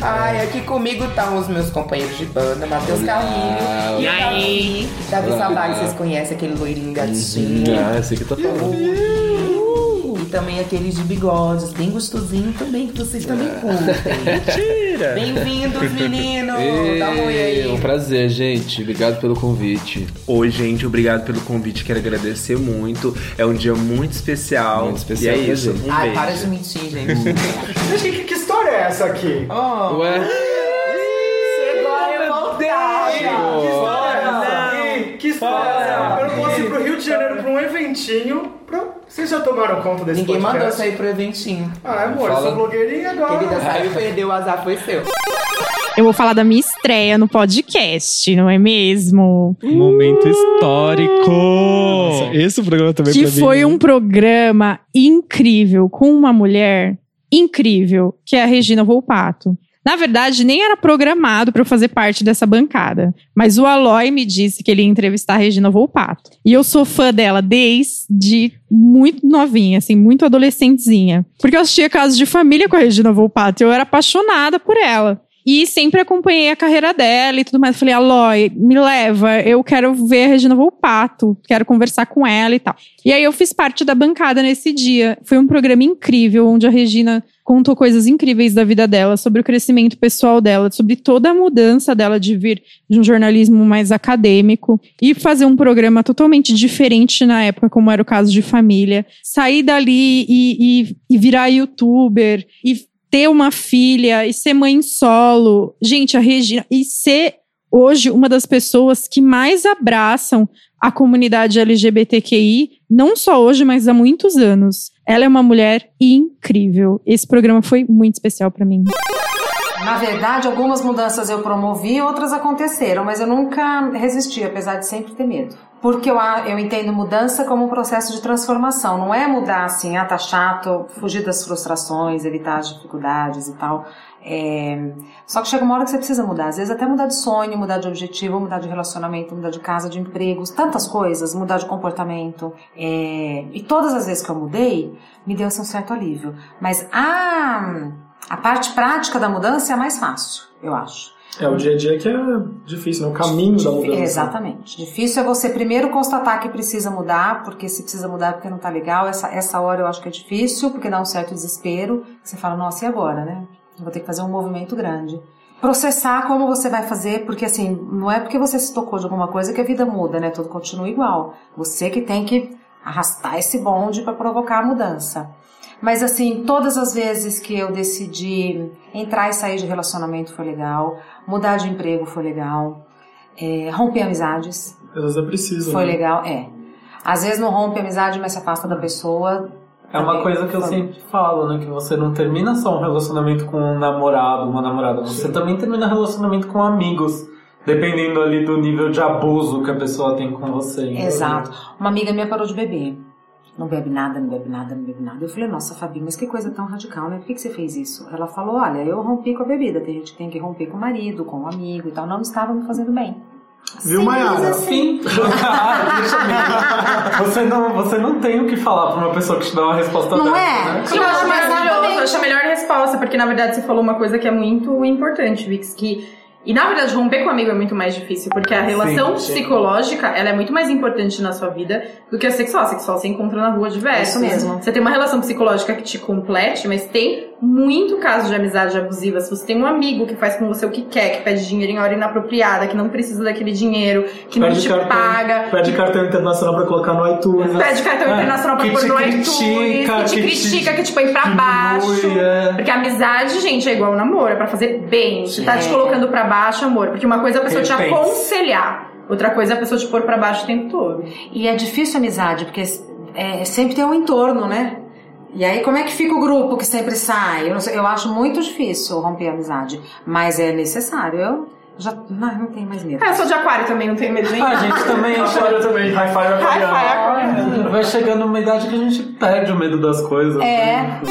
[0.00, 3.58] Ai, aqui comigo estão os meus companheiros de banda, Matheus Carlinho.
[4.00, 5.28] E o Davi.
[5.36, 7.64] Sabag, vocês conhecem aquele loirinho gatinho.
[7.78, 8.77] Ah, eu sei que tô falando.
[8.80, 13.86] E também aqueles de bigodes, bem gostosinho também, que vocês também curtem.
[14.24, 15.14] Mentira!
[15.14, 16.52] Bem-vindos, menino!
[16.98, 17.66] Dá um oi aí.
[17.72, 18.82] um prazer, gente.
[18.82, 20.06] Obrigado pelo convite.
[20.26, 21.82] Oi, gente, obrigado pelo convite.
[21.84, 23.16] Quero agradecer muito.
[23.38, 24.84] É um dia muito especial.
[24.84, 25.72] Muito especial E é pra isso.
[25.72, 25.88] gente.
[25.88, 26.20] Um Ai, beijo.
[26.20, 27.14] para de mentir, gente.
[27.90, 29.46] Mas que, que história é essa aqui?
[29.48, 30.20] Oh, Ué?
[31.56, 32.58] chegou a revoltada.
[33.18, 35.16] Que história é essa aqui?
[35.18, 36.27] Que história é essa?
[36.98, 38.52] De Janeiro pra um eventinho.
[38.66, 38.84] Pra...
[39.08, 40.76] Vocês já tomaram conta desse Ninguém mandou podcast?
[40.80, 41.72] sair pro eventinho.
[41.82, 42.46] Ah, amor, eu Fala.
[42.48, 43.38] sou blogueirinha agora.
[43.38, 45.02] Querida, saiu, perdeu, o azar foi seu.
[45.96, 49.56] Eu vou falar da minha estreia no podcast, não é mesmo?
[49.62, 51.28] Momento histórico!
[51.30, 53.38] Nossa, esse programa também Que pra mim.
[53.40, 56.96] foi um programa incrível com uma mulher
[57.32, 59.56] incrível, que é a Regina Volpato.
[59.84, 63.14] Na verdade, nem era programado para eu fazer parte dessa bancada.
[63.34, 66.30] Mas o Aloy me disse que ele ia entrevistar a Regina Volpato.
[66.44, 71.24] E eu sou fã dela desde muito novinha, assim, muito adolescentezinha.
[71.40, 73.62] Porque eu assistia Casos de Família com a Regina Volpato.
[73.62, 75.22] E eu era apaixonada por ela.
[75.50, 77.74] E sempre acompanhei a carreira dela e tudo mais.
[77.78, 82.58] Falei, Aloy, me leva, eu quero ver a Regina Volpato, quero conversar com ela e
[82.58, 82.76] tal.
[83.02, 85.16] E aí eu fiz parte da bancada nesse dia.
[85.24, 89.44] Foi um programa incrível, onde a Regina contou coisas incríveis da vida dela, sobre o
[89.44, 94.78] crescimento pessoal dela, sobre toda a mudança dela de vir de um jornalismo mais acadêmico
[95.00, 99.06] e fazer um programa totalmente diferente na época, como era o caso de família.
[99.22, 102.76] Sair dali e, e, e virar youtuber e
[103.10, 105.74] ter uma filha e ser mãe solo.
[105.82, 106.64] Gente, a Regina.
[106.70, 107.36] E ser
[107.70, 110.48] hoje uma das pessoas que mais abraçam
[110.80, 114.92] a comunidade LGBTQI, não só hoje, mas há muitos anos.
[115.06, 117.00] Ela é uma mulher incrível.
[117.04, 118.84] Esse programa foi muito especial para mim.
[119.84, 125.14] Na verdade, algumas mudanças eu promovi, outras aconteceram, mas eu nunca resisti, apesar de sempre
[125.14, 125.56] ter medo.
[125.80, 128.98] Porque eu, eu entendo mudança como um processo de transformação.
[128.98, 133.86] Não é mudar assim, ah, tá chato, fugir das frustrações, evitar as dificuldades e tal.
[134.20, 134.92] É,
[135.24, 136.48] Só que chega uma hora que você precisa mudar.
[136.48, 139.88] Às vezes até mudar de sonho, mudar de objetivo, mudar de relacionamento, mudar de casa,
[139.88, 142.52] de empregos, tantas coisas, mudar de comportamento.
[142.76, 146.34] É, E todas as vezes que eu mudei, me deu assim, um certo alívio.
[146.60, 147.90] Mas a,
[148.28, 151.16] a parte prática da mudança é a mais fácil, eu acho.
[151.40, 152.14] É o dia a dia que é
[152.64, 153.12] difícil, né?
[153.12, 154.00] O caminho da mudança.
[154.00, 154.76] Exatamente.
[154.78, 158.58] Difícil é você primeiro constatar que precisa mudar, porque se precisa mudar é porque não
[158.58, 159.06] tá legal.
[159.06, 162.04] Essa, essa hora eu acho que é difícil, porque dá um certo desespero.
[162.22, 163.46] Você fala, nossa, e agora, né?
[163.78, 165.20] Eu vou ter que fazer um movimento grande.
[165.60, 169.28] Processar como você vai fazer, porque assim, não é porque você se tocou de alguma
[169.28, 170.30] coisa que a vida muda, né?
[170.30, 171.34] Tudo continua igual.
[171.56, 175.30] Você que tem que arrastar esse bonde para provocar a mudança.
[175.80, 180.98] Mas assim, todas as vezes que eu decidi entrar e sair de relacionamento foi legal,
[181.26, 182.86] mudar de emprego foi legal,
[183.40, 185.72] é, romper amizades vezes é preciso.
[185.72, 185.92] foi né?
[185.92, 186.48] legal, é.
[187.04, 189.48] Às vezes não rompe a amizade, mas se afasta da pessoa.
[189.92, 190.70] É uma coisa que eu foi.
[190.70, 191.58] sempre falo, né?
[191.58, 195.02] Que você não termina só um relacionamento com um namorado, uma namorada.
[195.02, 197.26] Você também termina relacionamento com amigos.
[197.64, 200.88] Dependendo ali do nível de abuso que a pessoa tem com você.
[200.88, 201.50] Exato.
[201.78, 202.98] Uma amiga minha parou de beber.
[203.58, 205.24] Não bebe nada, não bebe nada, não bebe nada.
[205.24, 207.16] Eu falei, nossa, Fabi, mas que coisa tão radical, né?
[207.18, 208.08] Por que, que você fez isso?
[208.12, 209.80] Ela falou, olha, eu rompi com a bebida.
[209.80, 212.06] Tem gente que tem que romper com o marido, com o amigo e tal.
[212.06, 213.20] Não estava me fazendo bem.
[213.84, 214.50] Viu, Mayara?
[214.50, 215.00] assim.
[215.02, 215.22] Eu ver.
[217.24, 219.74] você, não, você não tem o que falar pra uma pessoa que te dá uma
[219.74, 220.64] resposta Não dessa, é?
[220.72, 220.84] né?
[220.94, 221.96] Eu acho maravilhoso, Exatamente.
[221.96, 224.84] eu acho a melhor resposta, porque na verdade você falou uma coisa que é muito
[224.84, 226.16] importante, Vix, que.
[226.44, 229.32] E na verdade, romper com um amigo é muito mais difícil, porque a relação sim.
[229.32, 232.64] psicológica ela é muito mais importante na sua vida do que a sexual.
[232.64, 234.14] A sexual você encontra na rua diversos.
[234.14, 234.62] Isso mesmo.
[234.62, 239.20] Você tem uma relação psicológica que te complete, mas tem muito caso de amizade abusiva.
[239.20, 241.72] Se você tem um amigo que faz com você o que quer, que pede dinheiro
[241.72, 245.72] em hora inapropriada, que não precisa daquele dinheiro, que não Pede te cartão, paga, Pede
[245.72, 247.56] cartão internacional pra colocar no iTunes.
[247.56, 250.72] pede cartão É, internacional pra pôr te no iTunes, critica, que te que te critica,
[250.74, 252.18] que te põe pra baixo.
[252.18, 252.52] é.
[252.54, 255.26] Porque a amizade, gente, é igual ao namoro, é pra fazer bem.
[255.26, 255.70] Se tá te É.
[255.70, 256.88] colocando pra baixo, amor.
[256.88, 257.94] Porque uma coisa é a pessoa te Repense.
[257.94, 261.04] aconselhar, outra coisa é a pessoa te pôr pra baixo o tempo todo.
[261.32, 262.62] E é difícil a amizade, porque
[263.14, 264.76] é, sempre tem um entorno, né?
[265.34, 267.48] E aí, como é que fica o grupo que sempre sai?
[267.48, 271.18] Eu, não sei, eu acho muito difícil romper a amizade, mas é necessário.
[271.18, 273.02] Eu já não, não tenho mais medo.
[273.02, 274.42] Ah, eu sou de aquário também, não tenho medo nem.
[274.42, 277.60] A gente também Agora também, high five aquariano.
[277.62, 280.40] Hi-fi, vai chegando numa idade que a gente perde o medo das coisas.
[280.40, 280.82] É.
[280.82, 281.02] né?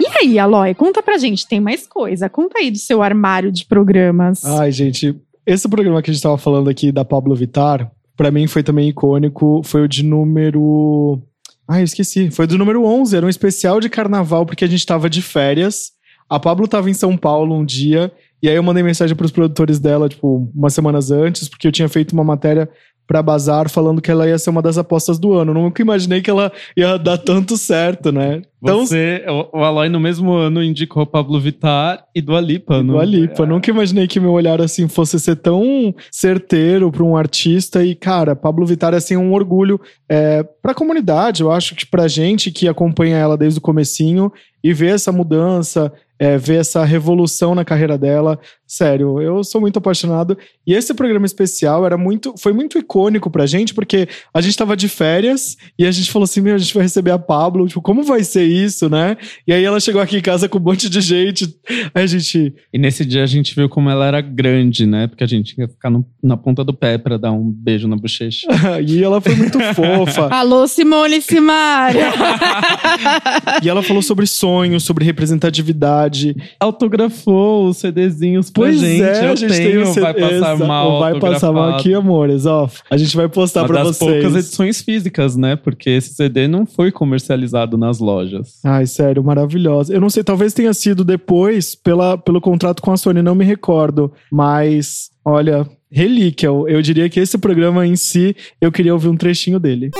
[0.00, 2.28] E aí, Aloy, conta pra gente, tem mais coisa.
[2.28, 4.44] Conta aí do seu armário de programas.
[4.44, 5.14] Ai, gente,
[5.46, 8.88] esse programa que a gente tava falando aqui da Pablo Vittar, pra mim foi também
[8.88, 9.60] icônico.
[9.64, 11.20] Foi o de número.
[11.68, 12.30] Ai, eu esqueci.
[12.30, 13.16] Foi do número 11.
[13.16, 15.92] Era um especial de carnaval, porque a gente tava de férias.
[16.28, 18.12] A Pablo tava em São Paulo um dia.
[18.42, 21.88] E aí eu mandei mensagem pros produtores dela, tipo, umas semanas antes, porque eu tinha
[21.88, 22.68] feito uma matéria
[23.06, 25.54] pra Bazar falando que ela ia ser uma das apostas do ano.
[25.54, 28.42] Nunca imaginei que ela ia dar tanto certo, né?
[28.64, 29.22] Então, Você,
[29.52, 32.82] o, o Aloy no mesmo ano indicou Pablo Vittar e Dua Lipa.
[32.82, 33.44] não- Dua Lipa.
[33.46, 37.84] Nunca imaginei que meu olhar assim fosse ser tão certeiro para um artista.
[37.84, 41.42] E, cara, Pablo Vittar é assim, um orgulho é, para a comunidade.
[41.42, 45.92] Eu acho que pra gente que acompanha ela desde o comecinho e vê essa mudança,
[46.18, 48.38] é, ver essa revolução na carreira dela.
[48.66, 50.38] Sério, eu sou muito apaixonado.
[50.66, 54.74] E esse programa especial era muito, foi muito icônico pra gente, porque a gente tava
[54.76, 57.66] de férias e a gente falou assim: meu, a gente vai receber a Pablo.
[57.68, 59.16] Tipo, como vai ser isso, né?
[59.46, 61.54] E aí ela chegou aqui em casa com um monte de gente.
[61.94, 62.54] Aí a gente.
[62.72, 65.06] E nesse dia a gente viu como ela era grande, né?
[65.06, 67.96] Porque a gente ia ficar no- na ponta do pé pra dar um beijo na
[67.96, 68.46] bochecha.
[68.86, 70.28] e ela foi muito fofa.
[70.34, 72.12] Alô, Simone Simaria!
[73.62, 76.34] E ela falou sobre sonhos, sobre representatividade.
[76.60, 79.02] Autografou os CDzinhos pra Pois gente.
[79.02, 81.00] é, Eu a gente tenho, tem o C- vai passar mal.
[81.00, 82.46] Vai passar mal aqui, amores.
[82.46, 84.10] Ó, a gente vai postar Uma pra das vocês.
[84.22, 85.56] poucas edições físicas, né?
[85.56, 88.43] Porque esse CD não foi comercializado nas lojas.
[88.64, 89.92] Ai, sério, maravilhosa.
[89.92, 93.44] Eu não sei, talvez tenha sido depois pela, pelo contrato com a Sony, não me
[93.44, 94.12] recordo.
[94.30, 96.48] Mas, olha, relíquia.
[96.48, 99.90] Eu, eu diria que esse programa em si, eu queria ouvir um trechinho dele.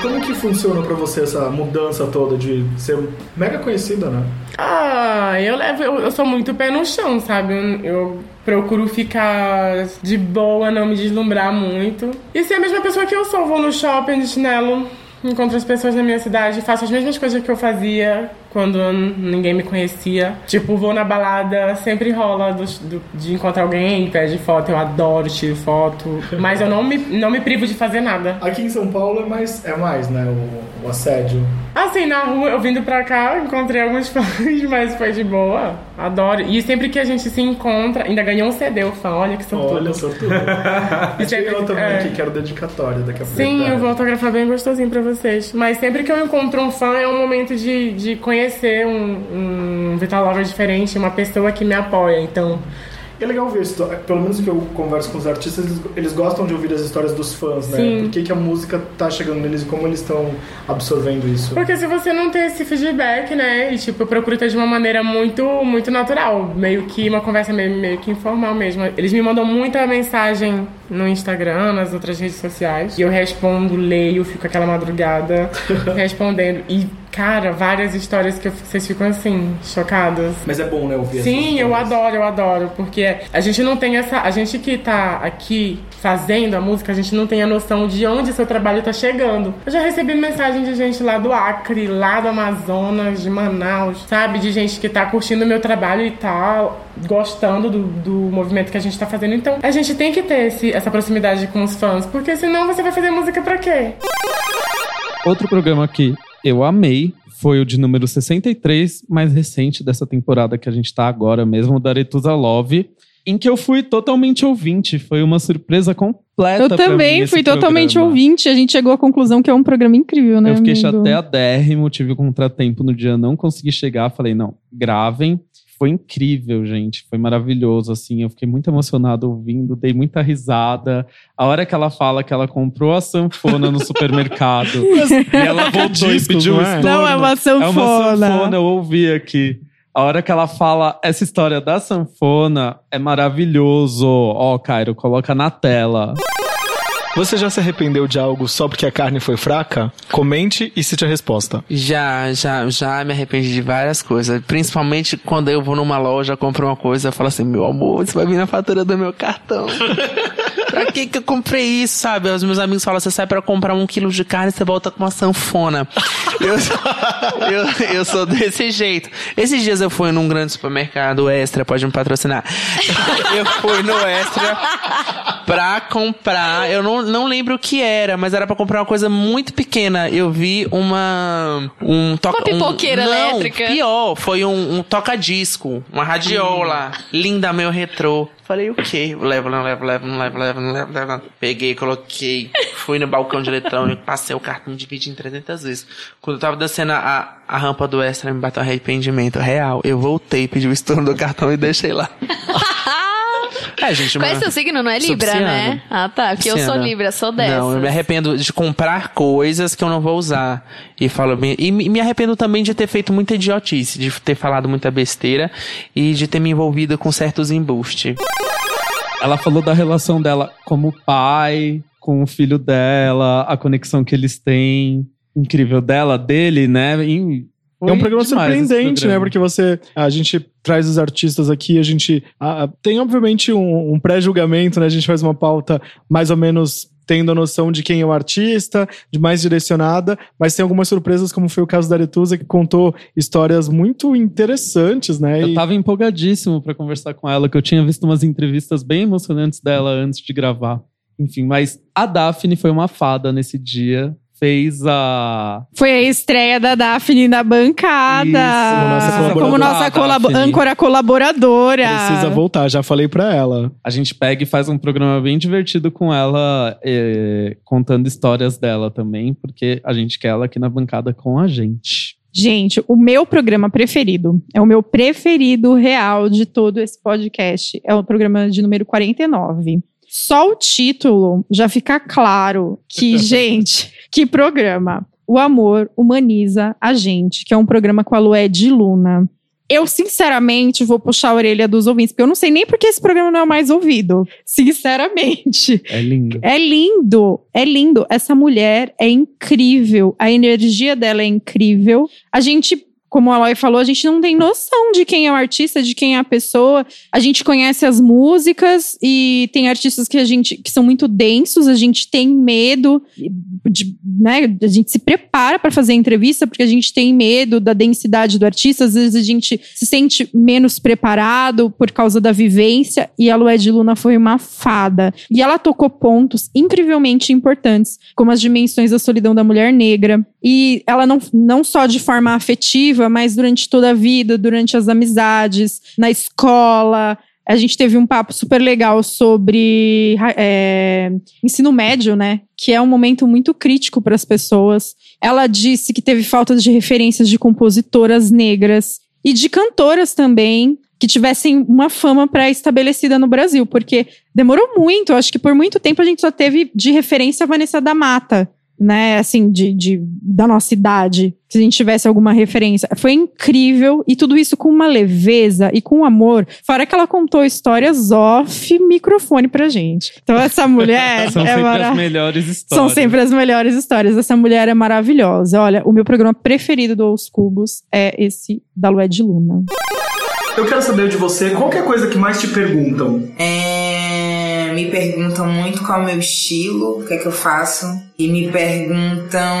[0.00, 2.98] Como que funciona pra você essa mudança toda de ser
[3.36, 4.24] mega conhecida, né?
[4.58, 7.54] Ah, eu levo, eu, eu sou muito pé no chão, sabe?
[7.54, 12.10] Eu, eu procuro ficar de boa, não me deslumbrar muito.
[12.34, 14.88] E ser a mesma pessoa que eu sou, vou no shopping de chinelo,
[15.24, 19.54] encontro as pessoas na minha cidade, faço as mesmas coisas que eu fazia quando ninguém
[19.54, 20.34] me conhecia.
[20.46, 25.28] Tipo, vou na balada, sempre rola do- do- de encontrar alguém, pede foto, eu adoro
[25.28, 26.20] tirar foto.
[26.38, 28.36] Mas eu não me, não me privo de fazer nada.
[28.40, 30.24] Aqui em São Paulo é mais, é mais né?
[30.24, 31.42] O, o assédio.
[31.74, 35.74] Assim, na rua, eu vindo pra cá, encontrei alguns fãs, mas foi de boa.
[36.02, 36.42] Adoro.
[36.42, 39.44] E sempre que a gente se encontra, ainda ganhou um CD, o fã, olha que
[39.44, 39.74] sortudo.
[39.74, 40.34] Olha, sortudo.
[41.20, 41.98] e tem eu também é.
[41.98, 43.36] aqui, quero dedicatória daqui a pouco.
[43.36, 45.52] Sim, eu vou autografar bem gostosinho pra vocês.
[45.52, 49.96] Mas sempre que eu encontro um fã, é um momento de, de conhecer um, um
[49.98, 52.20] Vital Lover diferente, uma pessoa que me apoia.
[52.20, 52.58] Então,
[53.24, 56.46] é legal ver, histó- pelo menos que eu converso com os artistas, eles, eles gostam
[56.46, 57.76] de ouvir as histórias dos fãs, né?
[57.76, 58.00] Sim.
[58.02, 60.30] Por que, que a música tá chegando neles e como eles estão
[60.68, 61.54] absorvendo isso.
[61.54, 63.72] Porque se você não tem esse feedback, né?
[63.74, 66.52] E tipo, eu procuro ter de uma maneira muito, muito natural.
[66.56, 68.82] Meio que uma conversa meio, meio que informal mesmo.
[68.96, 72.98] Eles me mandam muita mensagem no Instagram, nas outras redes sociais.
[72.98, 75.50] E eu respondo, leio, fico aquela madrugada
[75.96, 76.62] respondendo.
[76.68, 80.34] E, cara, várias histórias que vocês ficam assim, chocadas.
[80.46, 82.72] Mas é bom, né, ouvir essas Sim, eu adoro, eu adoro.
[82.74, 84.20] Porque a gente não tem essa.
[84.22, 88.04] A gente que tá aqui fazendo a música, a gente não tem a noção de
[88.06, 89.54] onde seu trabalho tá chegando.
[89.66, 94.38] Eu já recebi mensagem de gente lá do Acre, lá do Amazonas, de Manaus, sabe?
[94.38, 96.68] De gente que tá curtindo o meu trabalho e tá
[97.06, 99.34] gostando do, do movimento que a gente tá fazendo.
[99.34, 102.82] Então, a gente tem que ter esse- essa proximidade com os fãs, porque senão você
[102.82, 103.92] vai fazer música pra quê?
[105.24, 110.68] Outro programa que eu amei foi o de número 63, mais recente dessa temporada que
[110.68, 112.88] a gente tá agora mesmo, o da Aretusa Love,
[113.26, 114.96] em que eu fui totalmente ouvinte.
[114.96, 116.62] Foi uma surpresa completa.
[116.62, 118.10] Eu também fui totalmente programa.
[118.10, 118.48] ouvinte.
[118.48, 120.52] A gente chegou à conclusão que é um programa incrível, né?
[120.52, 120.88] Eu fiquei amigo?
[120.88, 124.10] chateadérrimo, tive um contratempo no dia, não consegui chegar.
[124.10, 125.40] Falei, não, gravem.
[125.82, 127.04] Foi incrível, gente.
[127.10, 128.22] Foi maravilhoso, assim.
[128.22, 131.04] Eu fiquei muito emocionado ouvindo, dei muita risada.
[131.36, 136.14] A hora que ela fala que ela comprou a sanfona no supermercado e ela voltou
[136.14, 136.76] e pediu não um é?
[136.76, 136.88] estorno.
[136.88, 138.16] Não, é uma É uma sanfona.
[138.28, 139.58] sanfona, eu ouvi aqui.
[139.92, 144.06] A hora que ela fala essa história da sanfona é maravilhoso.
[144.06, 146.14] Ó, Cairo, coloca na tela.
[147.14, 149.92] Você já se arrependeu de algo só porque a carne foi fraca?
[150.10, 151.62] Comente e cite a resposta.
[151.68, 154.42] Já, já, já me arrependi de várias coisas.
[154.46, 158.14] Principalmente quando eu vou numa loja, compro uma coisa, eu falo assim, meu amor, isso
[158.14, 159.66] vai vir na fatura do meu cartão.
[160.70, 162.30] pra que que eu comprei isso, sabe?
[162.30, 165.02] Os meus amigos falam, você sai pra comprar um quilo de carne, você volta com
[165.04, 165.86] uma sanfona.
[166.40, 166.78] eu, sou-
[167.50, 169.10] eu, eu sou desse jeito.
[169.36, 172.42] Esses dias eu fui num grande supermercado, Extra, pode me patrocinar.
[173.36, 178.46] eu fui no Extra pra comprar, eu não, não lembro o que era, mas era
[178.46, 180.08] pra comprar uma coisa muito pequena.
[180.08, 183.66] Eu vi uma um toca Uma pipoqueira um, não, elétrica.
[183.66, 188.28] Pior, foi um, um toca-disco, uma radiola, linda meu retrô.
[188.44, 189.16] Falei, o quê?
[189.18, 191.22] Levo, não levo, levo, não levo, levo, não levo, levo.
[191.38, 195.86] Peguei, coloquei, fui no balcão de eletrônico, passei o cartão, dividi em 300 vezes.
[196.20, 199.80] Quando eu tava descendo a, a rampa do extra, me bateu um arrependimento real.
[199.84, 202.10] Eu voltei, pedi o estorno do cartão e deixei lá.
[203.82, 204.82] É, gente, Qual é seu signo?
[204.82, 205.82] Não é Libra, né?
[205.90, 206.34] Ah, tá.
[206.34, 206.76] Porque eu sou.
[206.76, 207.58] Libra, sou dessas.
[207.58, 210.66] Não, eu me arrependo de comprar coisas que eu não vou usar.
[211.00, 211.56] E falo bem.
[211.58, 215.50] E me me arrependo também de ter feito muita idiotice, de ter falado muita besteira
[215.94, 218.14] e de ter me envolvido com certos embustes.
[219.20, 224.38] Ela falou da relação dela como pai, com o filho dela, a conexão que eles
[224.38, 225.06] têm.
[225.34, 227.02] Incrível dela, dele, né?
[227.04, 227.46] E
[227.88, 228.74] É um foi programa surpreendente,
[229.06, 229.14] né?
[229.14, 229.20] programa.
[229.24, 229.80] Porque você.
[229.94, 232.22] A gente traz os artistas aqui, a gente.
[232.38, 234.86] ah, tem, obviamente, um, um pré-julgamento, né?
[234.86, 238.12] A gente faz uma pauta mais ou menos tendo a noção de quem é o
[238.12, 242.44] artista, de mais direcionada, mas tem algumas surpresas, como foi o caso da Aretusa, que
[242.44, 245.42] contou histórias muito interessantes, né?
[245.42, 249.02] Eu E- tava empolgadíssimo pra conversar com ela, que eu tinha visto umas entrevistas bem
[249.02, 250.80] emocionantes dela antes de gravar.
[251.18, 254.16] Enfim, mas a Daphne foi uma fada nesse dia.
[254.42, 255.64] Fez a.
[255.72, 258.40] Foi a estreia da Daphne na bancada.
[259.34, 260.18] Como nossa Como colaboradora.
[260.18, 261.86] nossa Ah, âncora colaboradora.
[262.08, 263.70] Precisa voltar, já falei pra ela.
[263.84, 268.90] A gente pega e faz um programa bem divertido com ela, eh, contando histórias dela
[268.90, 272.16] também, porque a gente quer ela aqui na bancada com a gente.
[272.34, 277.94] Gente, o meu programa preferido, é o meu preferido real de todo esse podcast, é
[277.94, 279.78] o programa de número 49.
[280.14, 285.06] Só o título já fica claro que, gente, que programa.
[285.26, 289.28] O Amor Humaniza a Gente, que é um programa com a Lued Luna.
[289.68, 293.00] Eu, sinceramente, vou puxar a orelha dos ouvintes, porque eu não sei nem porque esse
[293.00, 294.28] programa não é mais ouvido.
[294.44, 295.80] Sinceramente.
[295.88, 296.38] É lindo.
[296.42, 298.06] É lindo, é lindo.
[298.10, 300.14] Essa mulher é incrível.
[300.18, 302.06] A energia dela é incrível.
[302.30, 305.34] A gente, como a Aloy falou, a gente não tem noção de quem é o
[305.34, 306.86] artista, de quem é a pessoa.
[307.12, 311.68] A gente conhece as músicas e tem artistas que a gente que são muito densos,
[311.68, 313.02] a gente tem medo
[313.70, 317.60] de, né, a gente se prepara para fazer a entrevista porque a gente tem medo
[317.60, 322.32] da densidade do artista, às vezes a gente se sente menos preparado por causa da
[322.32, 325.12] vivência e a Lued Luna foi uma fada.
[325.30, 330.26] E ela tocou pontos incrivelmente importantes, como as dimensões da solidão da mulher negra.
[330.42, 334.88] E ela não, não só de forma afetiva, mas durante toda a vida, durante as
[334.88, 341.10] amizades, na escola, a gente teve um papo super legal sobre é,
[341.42, 342.42] ensino médio, né?
[342.56, 344.94] Que é um momento muito crítico para as pessoas.
[345.20, 351.06] Ela disse que teve falta de referências de compositoras negras e de cantoras também que
[351.08, 355.12] tivessem uma fama pré-estabelecida no Brasil, porque demorou muito.
[355.12, 358.48] Acho que por muito tempo a gente só teve de referência a Vanessa da Mata
[358.82, 362.88] né, assim, de, de, da nossa idade, se a gente tivesse alguma referência.
[362.96, 366.46] Foi incrível e tudo isso com uma leveza e com amor.
[366.66, 370.12] Fora que ela contou histórias off microfone pra gente.
[370.22, 372.92] Então essa mulher São é sempre mara- as melhores São histórias.
[372.92, 374.16] sempre as melhores histórias.
[374.16, 375.60] Essa mulher é maravilhosa.
[375.60, 379.62] Olha, o meu programa preferido do Os Cubos é esse da Lued Luna.
[380.56, 383.22] Eu quero saber de você, qual que é a coisa que mais te perguntam?
[383.38, 383.81] É,
[384.84, 387.86] me perguntam muito qual é o meu estilo, o que é que eu faço.
[388.18, 389.58] E me perguntam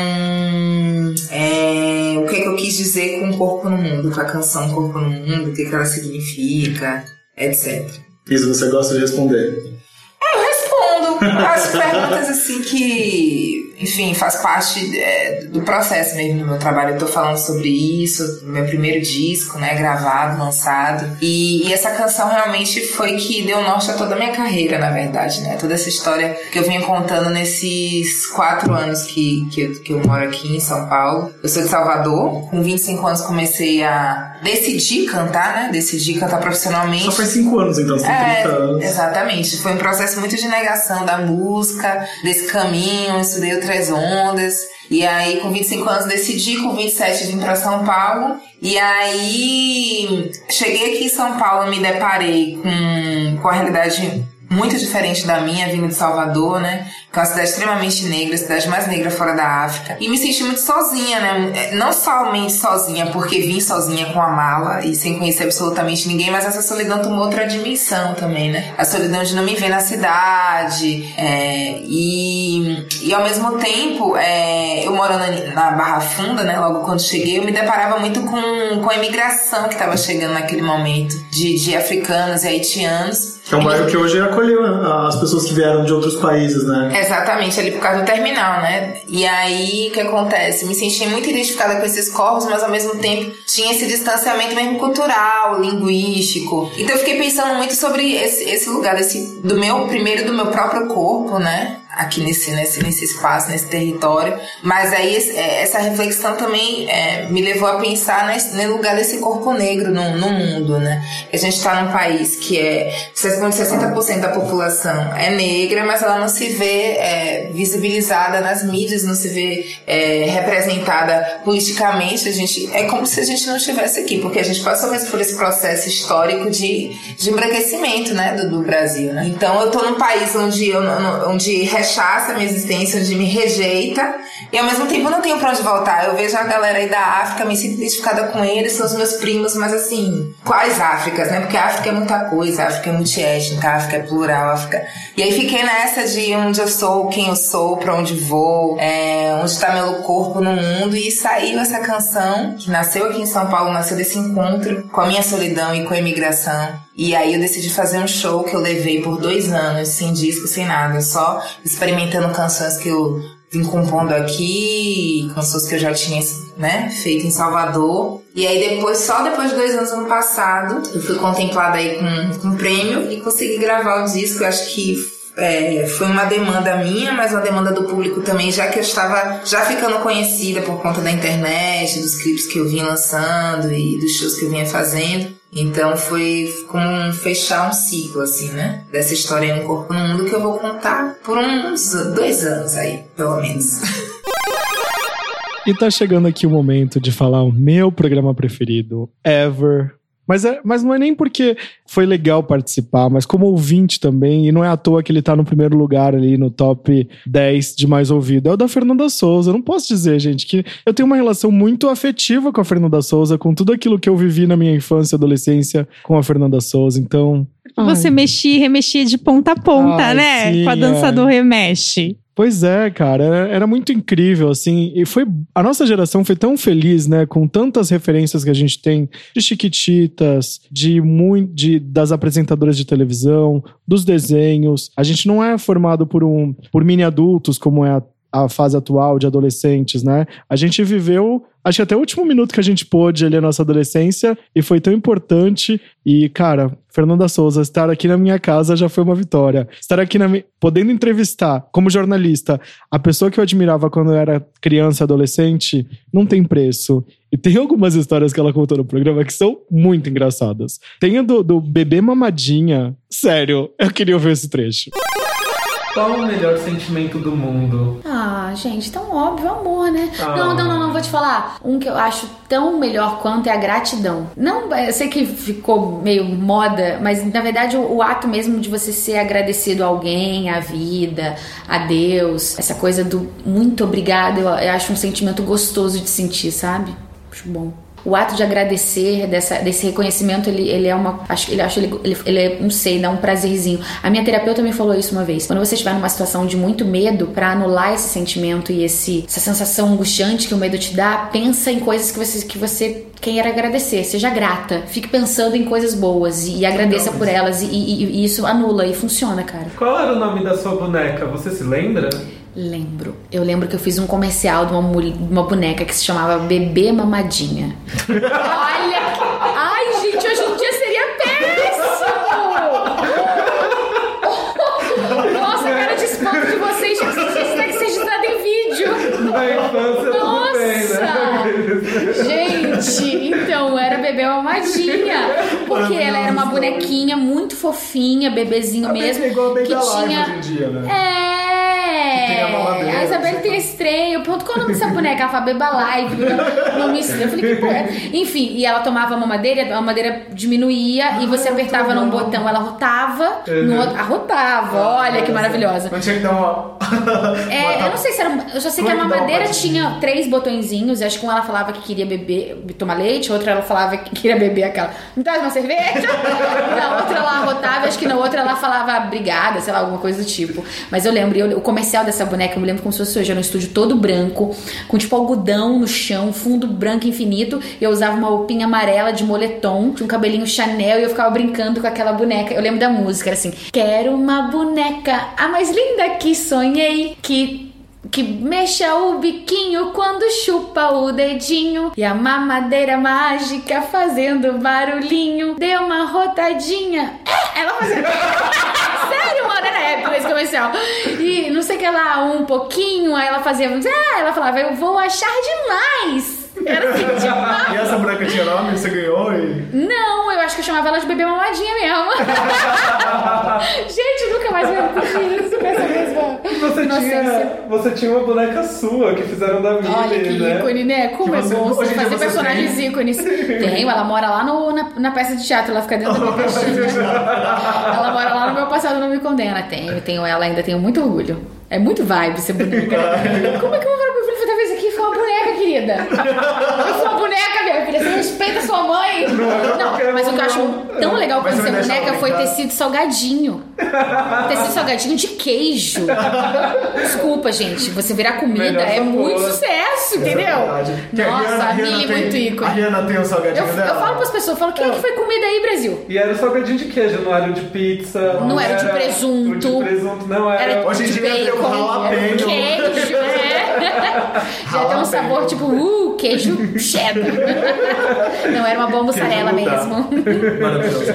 [1.30, 4.24] é, o que é que eu quis dizer com o Corpo no Mundo, com a
[4.24, 7.04] canção Corpo no Mundo, o que, que ela significa,
[7.36, 7.88] etc.
[8.28, 9.62] Isso você gosta de responder.
[10.34, 16.58] Eu respondo as perguntas assim que, enfim, faz parte é, do processo mesmo do meu
[16.58, 16.94] trabalho.
[16.94, 21.16] Eu tô falando sobre isso, meu primeiro disco, né, gravado, lançado.
[21.20, 24.90] E, e essa canção realmente foi que deu norte a toda a minha carreira, na
[24.90, 25.56] verdade, né?
[25.60, 30.00] Toda essa história que eu venho contando nesses quatro anos que, que, eu, que eu
[30.06, 31.32] moro aqui em São Paulo.
[31.42, 35.68] Eu sou de Salvador, com 25 anos comecei a decidir cantar, né?
[35.72, 37.04] Decidi cantar profissionalmente.
[37.04, 38.84] Só faz cinco anos então, você tem É, 30 anos.
[38.84, 39.56] exatamente.
[39.58, 44.54] Foi um processo muito de negação da música, desse caminho, estudei outras ondas.
[44.90, 48.36] E aí, com 25 anos, decidi, com 27 vim pra São Paulo.
[48.60, 55.26] E aí, cheguei aqui em São Paulo, me deparei com, com a realidade muito diferente
[55.26, 56.86] da minha, vindo de Salvador, né?
[57.12, 59.96] Que é uma cidade extremamente negra, a cidade mais negra fora da África.
[60.00, 61.70] E me senti muito sozinha, né?
[61.72, 66.44] Não somente sozinha, porque vim sozinha com a mala e sem conhecer absolutamente ninguém, mas
[66.44, 68.72] essa solidão tomou outra dimensão também, né?
[68.78, 71.12] A solidão de não me ver na cidade.
[71.16, 75.22] é, e, e ao mesmo tempo, é, eu morando
[75.54, 76.58] na Barra Funda, né?
[76.58, 80.62] Logo quando cheguei, eu me deparava muito com, com a imigração que estava chegando naquele
[80.62, 83.41] momento, de, de africanos e haitianos.
[83.44, 86.64] Que é um bairro que hoje acolheu né, as pessoas que vieram de outros países,
[86.64, 86.92] né?
[87.00, 89.00] Exatamente, ali por causa do terminal, né?
[89.08, 90.64] E aí, o que acontece?
[90.64, 94.78] Me senti muito identificada com esses corpos, mas ao mesmo tempo tinha esse distanciamento mesmo
[94.78, 96.70] cultural, linguístico.
[96.78, 100.46] Então eu fiquei pensando muito sobre esse, esse lugar, desse, do meu, primeiro do meu
[100.46, 101.81] próprio corpo, né?
[101.92, 104.38] Aqui nesse, nesse, nesse espaço, nesse território.
[104.62, 109.18] Mas aí é, essa reflexão também é, me levou a pensar nesse, no lugar desse
[109.18, 111.02] corpo negro no, no mundo, né?
[111.32, 116.28] A gente está num país que é 60% da população é negra, mas ela não
[116.28, 122.28] se vê é, visibilizada nas mídias, não se vê é, representada politicamente.
[122.28, 125.10] A gente, é como se a gente não estivesse aqui, porque a gente passou mesmo
[125.10, 129.12] por esse processo histórico de, de embranquecimento né, do, do Brasil.
[129.12, 129.26] Né?
[129.26, 130.80] Então eu tô num país onde, eu,
[131.26, 134.14] onde rechaça a minha existência, onde me rejeita,
[134.52, 136.06] e ao mesmo tempo eu não tenho pra onde voltar.
[136.06, 139.14] Eu vejo a galera aí da África, me sinto identificada com eles, são os meus
[139.14, 141.40] primos, mas assim, quais Áfricas, né?
[141.40, 144.52] Porque a África é muita coisa, a África é multiétnica, a África é plural, a
[144.52, 144.86] África.
[145.16, 149.38] E aí fiquei nessa de onde eu sou, quem eu sou, pra onde vou, é,
[149.42, 153.48] onde tá meu corpo no mundo, e saiu essa canção, que nasceu aqui em São
[153.48, 156.80] Paulo, nasceu desse encontro com a minha solidão e com a imigração.
[156.96, 160.46] E aí eu decidi fazer um show que eu levei por dois anos, sem disco,
[160.46, 166.22] sem nada, só experimentando canções que eu vim compondo aqui, canções que eu já tinha
[166.56, 168.22] né, feito em Salvador.
[168.34, 172.38] E aí depois, só depois de dois anos ano passado, eu fui contemplada aí com,
[172.38, 174.42] com um prêmio e consegui gravar o disco.
[174.42, 174.96] Eu acho que
[175.36, 179.42] é, foi uma demanda minha, mas uma demanda do público também, já que eu estava
[179.44, 184.12] já ficando conhecida por conta da internet, dos clipes que eu vinha lançando e dos
[184.12, 185.41] shows que eu vinha fazendo.
[185.54, 188.84] Então foi como um fechar um ciclo, assim, né?
[188.90, 193.04] Dessa história no Corpo no Mundo que eu vou contar por uns dois anos aí,
[193.14, 193.80] pelo menos.
[195.64, 199.94] E tá chegando aqui o momento de falar o meu programa preferido, ever.
[200.26, 201.56] Mas, é, mas não é nem porque
[201.86, 205.34] foi legal participar, mas como ouvinte também, e não é à toa que ele tá
[205.34, 208.48] no primeiro lugar ali no top 10 de mais ouvido.
[208.48, 209.50] É o da Fernanda Souza.
[209.50, 213.02] Eu não posso dizer, gente, que eu tenho uma relação muito afetiva com a Fernanda
[213.02, 216.60] Souza, com tudo aquilo que eu vivi na minha infância e adolescência com a Fernanda
[216.60, 217.00] Souza.
[217.00, 217.46] Então.
[217.76, 220.52] Você mexia e remexia de ponta a ponta, Ai, né?
[220.52, 221.12] sim, Com a dança é.
[221.12, 222.16] do remexe.
[222.34, 226.56] Pois é, cara, era, era muito incrível, assim, e foi, a nossa geração foi tão
[226.56, 229.06] feliz, né, com tantas referências que a gente tem
[229.36, 235.58] de Chiquititas, de, muito, de das apresentadoras de televisão, dos desenhos, a gente não é
[235.58, 238.02] formado por um, por mini adultos, como é a,
[238.32, 242.52] a fase atual de adolescentes, né, a gente viveu, acho que até o último minuto
[242.52, 247.28] que a gente pôde ali a nossa adolescência, e foi tão importante, e, cara, Fernanda
[247.28, 249.68] Souza, estar aqui na minha casa já foi uma vitória.
[249.80, 252.60] Estar aqui na mi- podendo entrevistar, como jornalista,
[252.90, 257.04] a pessoa que eu admirava quando eu era criança adolescente, não tem preço.
[257.30, 260.78] E tem algumas histórias que ela contou no programa que são muito engraçadas.
[261.00, 262.94] Tem a do, do bebê mamadinha.
[263.10, 264.90] Sério, eu queria ouvir esse trecho.
[265.94, 268.00] Qual o melhor sentimento do mundo?
[268.04, 270.10] Ah, gente, tão óbvio, amor, né?
[270.18, 270.36] Ah.
[270.36, 271.56] Não, não, não, não, vou te falar.
[271.62, 274.30] Um que eu acho tão melhor quanto é a gratidão.
[274.36, 278.68] Não, eu sei que ficou meio moda, mas na verdade o, o ato mesmo de
[278.68, 281.36] você ser agradecido a alguém, à vida,
[281.68, 286.50] a Deus, essa coisa do muito obrigado, eu, eu acho um sentimento gostoso de sentir,
[286.52, 286.94] sabe?
[287.30, 287.72] Acho bom.
[288.04, 291.20] O ato de agradecer, dessa, desse reconhecimento, ele, ele é uma.
[291.28, 293.80] Acho ele acho ele, ele, ele é, não sei, dá um prazerzinho.
[294.02, 295.46] A minha terapeuta me falou isso uma vez.
[295.46, 299.40] Quando você estiver numa situação de muito medo, pra anular esse sentimento e esse, essa
[299.40, 303.46] sensação angustiante que o medo te dá, pensa em coisas que você, que você quer
[303.46, 304.02] agradecer.
[304.04, 304.82] Seja grata.
[304.88, 307.62] Fique pensando em coisas boas e, e agradeça por elas.
[307.62, 309.66] E, e- e isso anula e funciona, cara.
[309.76, 311.26] Qual era o nome da sua boneca?
[311.26, 312.08] Você se lembra?
[312.54, 313.16] Lembro.
[313.30, 316.04] Eu lembro que eu fiz um comercial de uma, mul- de uma boneca que se
[316.04, 317.74] chamava Bebê Mamadinha.
[318.08, 319.22] Olha que...
[319.56, 322.12] Ai, gente, hoje em dia seria péssimo!
[325.32, 326.98] Nossa, a cara de espanto de vocês.
[327.00, 328.92] Isso tem que ser editado em vídeo.
[329.30, 330.10] Na infância
[330.58, 332.12] bem, né?
[332.24, 335.28] Gente, então era bebê mamadinha.
[335.66, 339.24] Porque ela era uma bonequinha muito fofinha, bebezinho mesmo.
[339.24, 340.20] É igual a Baby que Alive tinha.
[340.22, 341.28] hoje em dia, né?
[341.28, 341.31] É.
[342.34, 344.12] Tem a mamadeira, A Isabelle tem esse trem.
[344.14, 345.22] Eu pergunto qual é o nome dessa boneca?
[345.22, 346.16] Ela fala Beba Live.
[346.78, 347.22] Nome estranho.
[347.24, 347.72] Eu falei, que porra.
[347.78, 347.88] é?
[348.12, 352.58] Enfim, e ela tomava a mamadeira, a mamadeira diminuía e você apertava num botão, ela
[352.58, 354.78] rotava, no outro, arrotava.
[354.80, 355.88] Olha que maravilhosa.
[355.90, 356.76] Não tinha que dar uma.
[357.50, 358.32] É, eu não sei se era.
[358.54, 361.00] Eu só sei que a Como é que mamadeira tinha três botõezinhos.
[361.02, 364.36] Acho que uma ela falava que queria beber, tomar leite, outra ela falava que queria
[364.36, 364.90] beber aquela.
[365.16, 366.06] Me traz uma cerveja?
[366.76, 370.22] na outra ela arrotava, acho que na outra ela falava obrigada, sei lá, alguma coisa
[370.22, 370.64] do tipo.
[370.90, 373.30] Mas eu lembro, eu- o comercial dessa boneca, eu me lembro como se fosse hoje.
[373.30, 374.54] Era um estúdio todo branco,
[374.88, 377.60] com tipo algodão no chão, fundo branco infinito.
[377.80, 381.30] E eu usava uma roupinha amarela de moletom, tinha um cabelinho Chanel e eu ficava
[381.30, 382.54] brincando com aquela boneca.
[382.54, 387.71] Eu lembro da música, era assim: Quero uma boneca, a mais linda que sonhei, que
[388.12, 391.92] que mexa o biquinho quando chupa o dedinho.
[391.96, 395.54] E a mamadeira mágica fazendo barulhinho.
[395.54, 398.04] Deu uma rotadinha É, ela fazia.
[399.08, 400.72] Sério mano era épico esse comercial.
[401.18, 404.74] E não sei o que lá um pouquinho aí ela fazia ah, ela falava eu
[404.74, 408.72] vou achar demais era assim demais E essa boneca tinha nome?
[408.76, 409.64] Você ganhou e.
[409.72, 412.10] não, eu acho que eu chamava ela de bebê mamadinha mesmo.
[413.88, 418.62] Gente, nunca mais me lembro isso com essa mesma Você tinha, você tinha uma boneca
[418.64, 420.58] sua que fizeram da Millie, Olha que né?
[420.58, 421.08] ícone, né?
[421.08, 422.86] Como Que é você- bom você fazer você personagens tem.
[422.88, 423.16] ícones.
[423.62, 426.32] Tenho, ela mora lá no, na, na peça de teatro, ela fica dentro da minha
[426.36, 426.80] caixinha.
[427.96, 429.62] ela mora lá no meu passado não me condena.
[429.62, 431.40] Tenho, tenho ela ainda, tenho muito orgulho.
[431.70, 432.96] É muito vibe ser boneca.
[433.60, 435.51] Como é que eu vou falar pro meu filho toda vez aqui foi uma boneca,
[435.62, 436.06] querida?
[436.88, 437.98] Eu sou uma boneca, minha filha.
[438.00, 439.26] Você respeita sua mãe.
[439.28, 440.68] Não, mas o que eu acho
[441.00, 443.62] tão legal quando você ser deixar boneca foi tecido salgadinho.
[444.48, 446.06] Tecido salgadinho de queijo.
[446.96, 447.90] Desculpa, gente.
[447.90, 450.46] Você virar comida Melhor é muito sucesso, entendeu?
[450.56, 450.82] a
[451.30, 452.66] Nossa, a Millie tem- muito ícone.
[452.70, 453.88] a Rihanna tem o salgadinho eu, dela?
[453.90, 456.04] eu falo pras pessoas, eu falo, quem é que foi comida aí, Brasil?
[456.08, 458.20] E era o salgadinho de queijo, não era o de pizza.
[458.44, 459.68] Não era o de presunto.
[459.68, 460.62] O de presunto não era.
[460.62, 462.36] Era Hoje em dia tem o jalapeno.
[462.36, 462.50] queijo,
[463.16, 463.21] é.
[464.70, 467.32] Já tem um sabor tipo, uh, queijo cheddar.
[468.52, 470.08] Não, era uma boa mussarela mesmo.
[470.60, 471.12] Maravilhoso.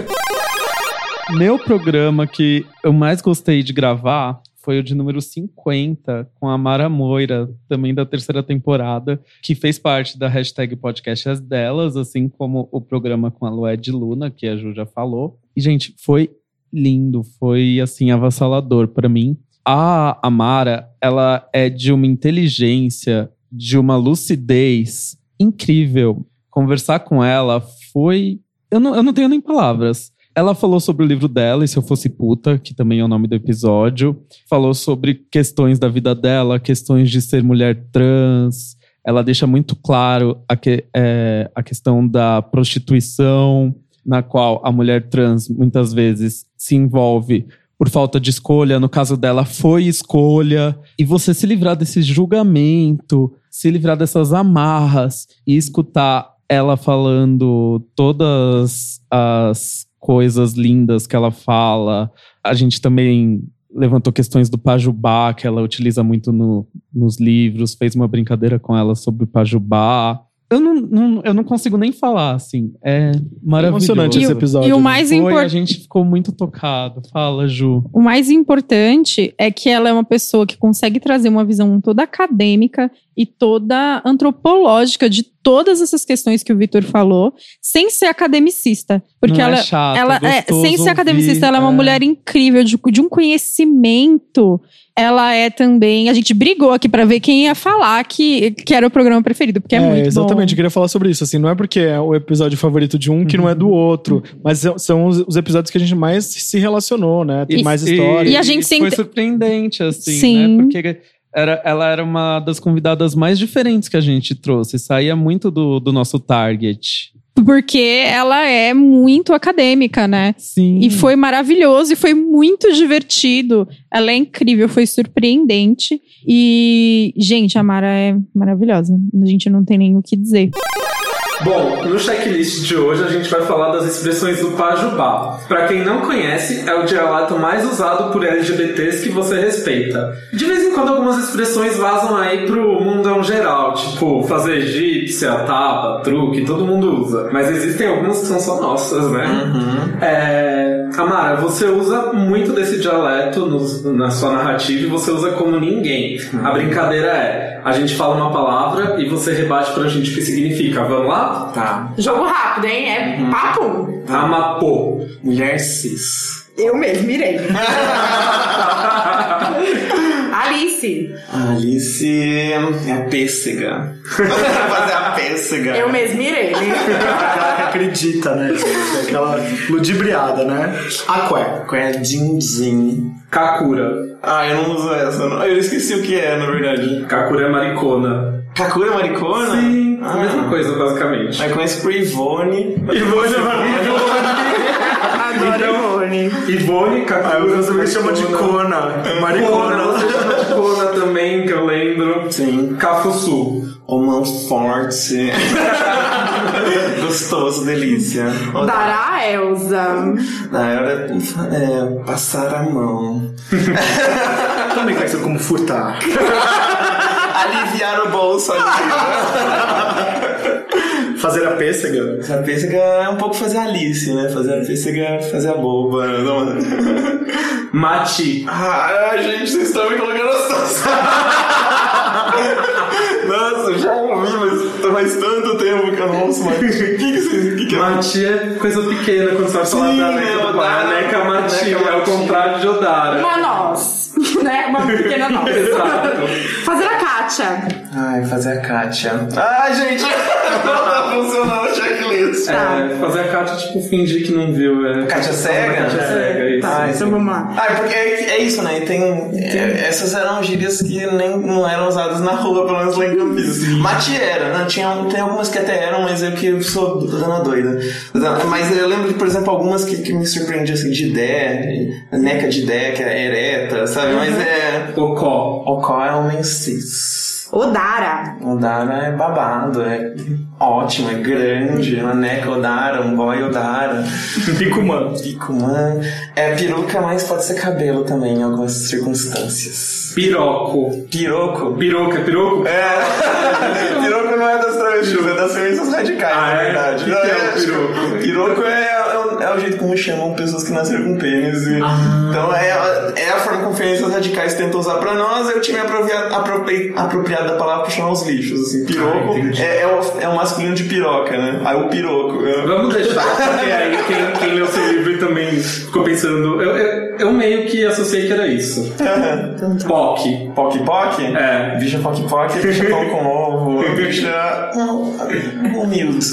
[1.38, 6.58] Meu programa que eu mais gostei de gravar foi o de número 50, com a
[6.58, 12.28] Mara Moira, também da terceira temporada, que fez parte da hashtag podcast As Delas, assim
[12.28, 15.40] como o programa com a Lued Luna, que a Ju já falou.
[15.56, 16.30] E, gente, foi
[16.72, 19.38] lindo, foi, assim, avassalador para mim.
[19.70, 26.26] A Amara, ela é de uma inteligência, de uma lucidez incrível.
[26.50, 27.60] Conversar com ela
[27.92, 28.40] foi.
[28.72, 30.14] Eu não, eu não tenho nem palavras.
[30.34, 33.10] Ela falou sobre o livro dela, E Se Eu Fosse Puta, que também é o
[33.10, 34.18] nome do episódio.
[34.50, 38.78] Falou sobre questões da vida dela, questões de ser mulher trans.
[39.06, 45.10] Ela deixa muito claro a, que, é, a questão da prostituição, na qual a mulher
[45.10, 47.46] trans muitas vezes se envolve
[47.78, 48.80] por falta de escolha.
[48.80, 50.78] No caso dela, foi escolha.
[50.98, 59.02] E você se livrar desse julgamento, se livrar dessas amarras e escutar ela falando todas
[59.12, 62.12] as coisas lindas que ela fala.
[62.44, 67.94] A gente também levantou questões do Pajubá, que ela utiliza muito no, nos livros, fez
[67.94, 70.22] uma brincadeira com ela sobre o Pajubá.
[70.50, 72.72] Eu não, não- eu não consigo nem falar, assim.
[72.84, 73.12] É
[73.44, 73.92] maravilhoso.
[73.92, 74.82] Emocionante esse episódio, E o né?
[74.84, 77.02] mais Foi, impor- A gente ficou muito tocado.
[77.12, 77.84] Fala, Ju.
[77.92, 82.04] O mais importante é que ela é uma pessoa que consegue trazer uma visão toda
[82.04, 89.02] acadêmica e toda antropológica de todas essas questões que o Vitor falou, sem ser academicista.
[89.20, 91.72] Porque Não é ela, chato, ela é gostoso sem ser academicista, ouvir, ela é uma
[91.72, 91.76] é.
[91.76, 94.62] mulher incrível, de, de um conhecimento.
[94.96, 96.10] Ela é também.
[96.10, 99.62] A gente brigou aqui pra ver quem ia falar que, que era o programa preferido,
[99.62, 100.54] porque é, muito exatamente, bom.
[100.54, 101.24] eu queria falar sobre isso.
[101.24, 104.24] Assim, não é porque é o episódio favorito de um que não é do outro,
[104.44, 107.46] mas são- são os, os episódios que a gente mais se relacionou, né?
[107.46, 108.30] Tem E- mais e- história.
[108.30, 110.48] E a gente Foi sempre- surpreendente, assim, Sim.
[110.58, 110.64] né?
[110.64, 110.98] Porque
[111.34, 114.80] era, ela era uma das convidadas mais diferentes que a gente trouxe.
[114.80, 117.12] Saía muito do, do nosso target.
[117.46, 120.34] Porque ela é muito acadêmica, né?
[120.38, 120.80] Sim.
[120.82, 123.68] E foi maravilhoso e foi muito divertido.
[123.94, 126.02] Ela é incrível, foi surpreendente.
[126.28, 128.98] E, gente, a Mara é maravilhosa.
[129.22, 130.50] A gente não tem nem o que dizer.
[131.44, 135.38] Bom, no checklist de hoje a gente vai falar das expressões do Pajubá.
[135.48, 140.18] Pra quem não conhece, é o dialeto mais usado por LGBTs que você respeita.
[140.34, 146.02] De vez em quando algumas expressões vazam aí pro mundão geral, tipo fazer egípcia, tapa,
[146.04, 147.30] truque, todo mundo usa.
[147.32, 149.28] Mas existem algumas que são só nossas, né?
[150.02, 150.78] É...
[150.98, 156.18] Amara, você usa muito desse dialeto no- na sua narrativa e você usa como ninguém.
[156.44, 160.22] A brincadeira é, a gente fala uma palavra e você rebate pra gente o que
[160.24, 160.84] significa.
[160.84, 161.27] Vamos lá?
[161.54, 161.94] Tá.
[161.98, 162.90] Jogo rápido, hein?
[162.90, 164.04] É papo.
[164.08, 165.06] Amapô.
[165.24, 166.48] Mulher cis.
[166.58, 167.38] Eu mesmo, irei.
[170.34, 171.14] Alice.
[171.32, 173.96] Alice é a pêssega.
[174.06, 175.78] Fazer a pêssega.
[175.78, 176.52] Eu mesmo, irei.
[176.56, 178.52] Aquela que acredita, né?
[179.04, 180.74] Aquela ludibriada, né?
[181.08, 181.42] Aqué.
[181.42, 183.12] Aqué din din.
[183.30, 184.18] Kakura.
[184.24, 185.28] Ah, eu não uso essa.
[185.28, 185.44] não.
[185.44, 187.06] Eu esqueci o que é, na verdade.
[187.08, 188.37] Kakura é maricona.
[188.58, 189.52] Kakura é maricona?
[189.62, 190.12] Sim, Ah.
[190.14, 191.42] a mesma coisa, basicamente.
[191.44, 192.76] Aí conheço por Ivone.
[192.92, 194.38] Ivone é maricona.
[195.30, 196.32] Adoro Ivone.
[196.48, 197.36] Ivone, Kakura.
[197.38, 198.38] Aí meus amigos chamam de Cona.
[198.38, 199.84] Cona, Maricona.
[199.84, 202.32] você chama de Cona também, que eu lembro.
[202.32, 202.76] Sim.
[202.80, 203.64] Cafuçu.
[203.88, 205.32] Uma forte.
[207.06, 208.26] Gostoso, delícia.
[208.66, 210.14] Dará Elza.
[210.52, 211.08] Na hora
[211.54, 213.32] é passar a mão.
[214.76, 216.00] Também conhecido como furtar.
[217.44, 218.64] Aliviar o bolso ali.
[221.18, 222.20] Fazer a pêssega.
[222.34, 224.30] A pêssega é um pouco fazer a Alice, né?
[224.30, 226.06] Fazer a pêssega é fazer a boba.
[226.06, 226.46] Não...
[227.74, 228.46] Mati.
[228.48, 230.28] Ah, gente, vocês estão me colocando.
[233.28, 234.62] Nossa, já ouvi, mas
[234.94, 236.58] faz tanto tempo que eu não ouço mais.
[236.58, 236.68] O que,
[236.98, 237.80] que, vocês- que, que é?
[237.80, 241.84] Mati é coisa pequena quando você vai falar Sim, da né, Neca Mati, é o
[241.84, 242.12] Mati.
[242.12, 243.20] contrário de Odara.
[243.20, 243.97] Uma nós.
[244.44, 244.66] Né?
[244.70, 245.28] Uma pequena.
[245.50, 246.28] Exato.
[246.66, 247.46] Fazer a Kátia.
[247.94, 249.28] Ai, fazer a Kátia.
[249.36, 250.04] Ai, gente,
[250.66, 252.50] não tá funcionando o checklist.
[252.50, 254.86] É, fazer a Kátia, tipo, fingir que não viu.
[254.88, 255.06] É.
[255.06, 255.74] Kátia cega?
[255.84, 256.62] Kátia cega, isso.
[256.62, 257.54] Tá, Então vamos lá.
[257.58, 258.80] Ah, é porque é, é isso, né?
[258.80, 259.04] E tem,
[259.36, 263.16] é, essas eram gírias que nem não eram usadas na rua, pelo menos lá em
[263.16, 263.68] Campinas.
[263.80, 264.66] Mati era, né?
[264.68, 267.80] Tinha, tem algumas que até eram, mas eu que sou dona doida.
[268.48, 272.48] Mas eu lembro de, por exemplo, algumas que, que me surpreendiam assim, de ideia, neca
[272.48, 274.07] de ideia, que é ereta, sabe?
[274.16, 274.94] Mas é.
[274.96, 275.64] Ocó.
[275.66, 277.48] Ocó é homem cis.
[277.50, 278.36] Odara.
[278.44, 280.14] Odara é babado, é
[280.60, 284.04] ótimo, é grande, uma neca Odara, um boy Odara.
[284.58, 285.14] Picumã.
[285.14, 285.96] Picumã.
[286.36, 290.12] É peruca, mas pode ser cabelo também em algumas circunstâncias.
[290.14, 291.08] Piroco.
[291.10, 291.74] Piroco?
[291.76, 292.68] Piroca, piroco?
[292.68, 294.02] É.
[294.04, 296.64] piroco não é das travestis, é das feministas radicais, Ah, na é?
[296.66, 297.04] verdade.
[297.04, 298.18] O que Não, que é o piroco?
[298.22, 298.97] Piroco é,
[299.54, 301.66] é, o, jeito como chamam pessoas que nasceram com pênis.
[301.68, 302.28] e- Ah.
[302.30, 305.50] Então é, a- é a forma como feministas radicais tentam usar pra nós.
[305.50, 308.62] Eu tinha me apropria- apropri- apropriado da palavra pra chamar os lixos.
[308.62, 308.86] Assim.
[308.86, 311.62] Piroco Ah, é, é, o, é o masculino de piroca, né?
[311.66, 312.40] Aí o piroco.
[312.66, 316.62] Vamos deixar, porque aí quem, quem leu seu livro também ficou pensando.
[316.62, 318.94] Eu, eu, eu meio que associei que era isso.
[319.88, 320.52] POC.
[320.56, 321.24] POC POC?
[321.36, 321.78] É.
[321.80, 324.72] Bicha POC POC, bicha pão com ovo, bicha
[325.78, 326.24] humilde.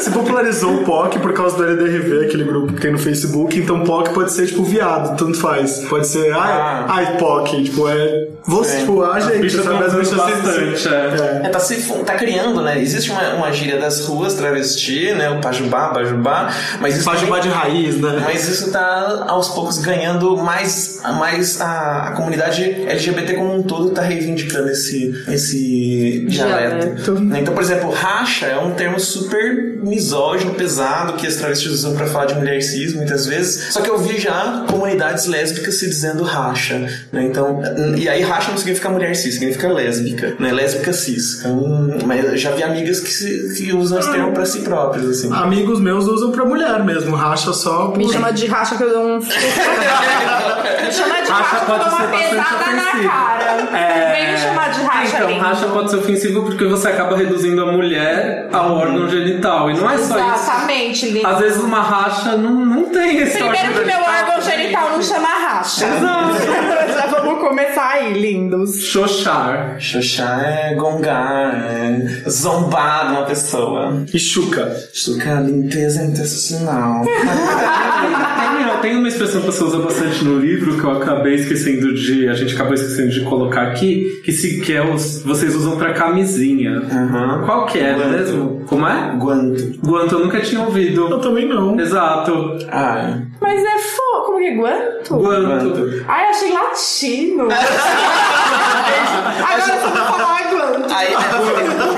[0.00, 3.84] Se popularizou o POC por causa do LDRV, aquele grupo que tem no Facebook, então
[3.84, 5.84] POC pode ser tipo viado, tanto faz.
[5.88, 8.28] Pode ser ai, ai POC, tipo, é.
[8.44, 9.84] Você, tipo, a gente, bichas sabe?
[9.84, 12.80] As bichas bastante, É, tá, se, tá criando, né?
[12.80, 15.30] Existe uma, uma gíria das ruas travesti, né?
[15.30, 16.50] O pajubá, bajubá.
[16.80, 18.22] Mas isso Pajubá de raiz, né?
[18.24, 23.90] Mas isso tá aos poucos ganhando mais, mais a, a comunidade LGBT como um todo
[23.90, 27.12] tá reivindicando esse, esse dialeto.
[27.20, 27.40] Né?
[27.40, 32.06] Então, por exemplo, racha é um termo super misógino, pesado, que as travestis usam pra
[32.06, 33.72] falar de mulher cis muitas vezes.
[33.72, 36.78] Só que eu vi já comunidades lésbicas se dizendo racha.
[37.12, 37.24] Né?
[37.24, 37.60] Então,
[37.96, 40.52] e aí racha não significa mulher cis, significa lésbica, né?
[40.52, 41.40] Lésbica cis.
[41.40, 45.08] Então, mas eu já vi amigas que, se- que usam esse termo pra si próprias,
[45.08, 45.32] assim.
[45.32, 47.98] Amigos meus usam pra mulher mesmo, racha só por...
[47.98, 49.18] Me chama de racha que eu dou um.
[49.22, 53.08] me chama de Racha racha que eu pode ser bastante pesada na ofensivo.
[53.08, 53.78] cara.
[53.78, 54.12] É.
[54.14, 57.72] Vem me chamar de racha, Então, racha pode ser ofensivo porque você acaba reduzindo a
[57.72, 59.70] mulher ao órgão genital.
[59.70, 60.42] E não é só isso.
[60.42, 61.24] Exatamente, Lili.
[61.24, 65.28] Às vezes uma racha não, não tem esse Primeiro que meu órgão genital não chama
[65.28, 65.86] racha.
[65.86, 67.07] Exato.
[67.38, 68.82] Vamos começar aí, lindos.
[68.82, 69.76] Xoxar.
[69.78, 74.04] Xoxar é gongar, é zombar de uma pessoa.
[74.12, 74.74] E chuca?
[74.92, 77.04] Chuca é limpeza intestinal.
[77.04, 82.28] Tem, tem uma expressão que você usa bastante no livro que eu acabei esquecendo de.
[82.28, 85.92] A gente acabou esquecendo de colocar aqui, que, se, que é os, vocês usam pra
[85.92, 86.82] camisinha.
[87.44, 88.10] Qual que é Guanto.
[88.10, 88.62] mesmo?
[88.66, 89.14] Como é?
[89.16, 89.78] Guanto.
[89.80, 91.08] Guanto eu nunca tinha ouvido.
[91.08, 91.78] Eu também não.
[91.78, 92.58] Exato.
[92.68, 94.26] Ah, Mas é fo...
[94.26, 94.54] Como que é?
[94.54, 95.16] Guanto?
[95.16, 96.04] Guanto.
[96.08, 97.48] Ai, achei latino.
[99.38, 100.92] Agora eu vou falar guanto.
[100.92, 101.14] Aí,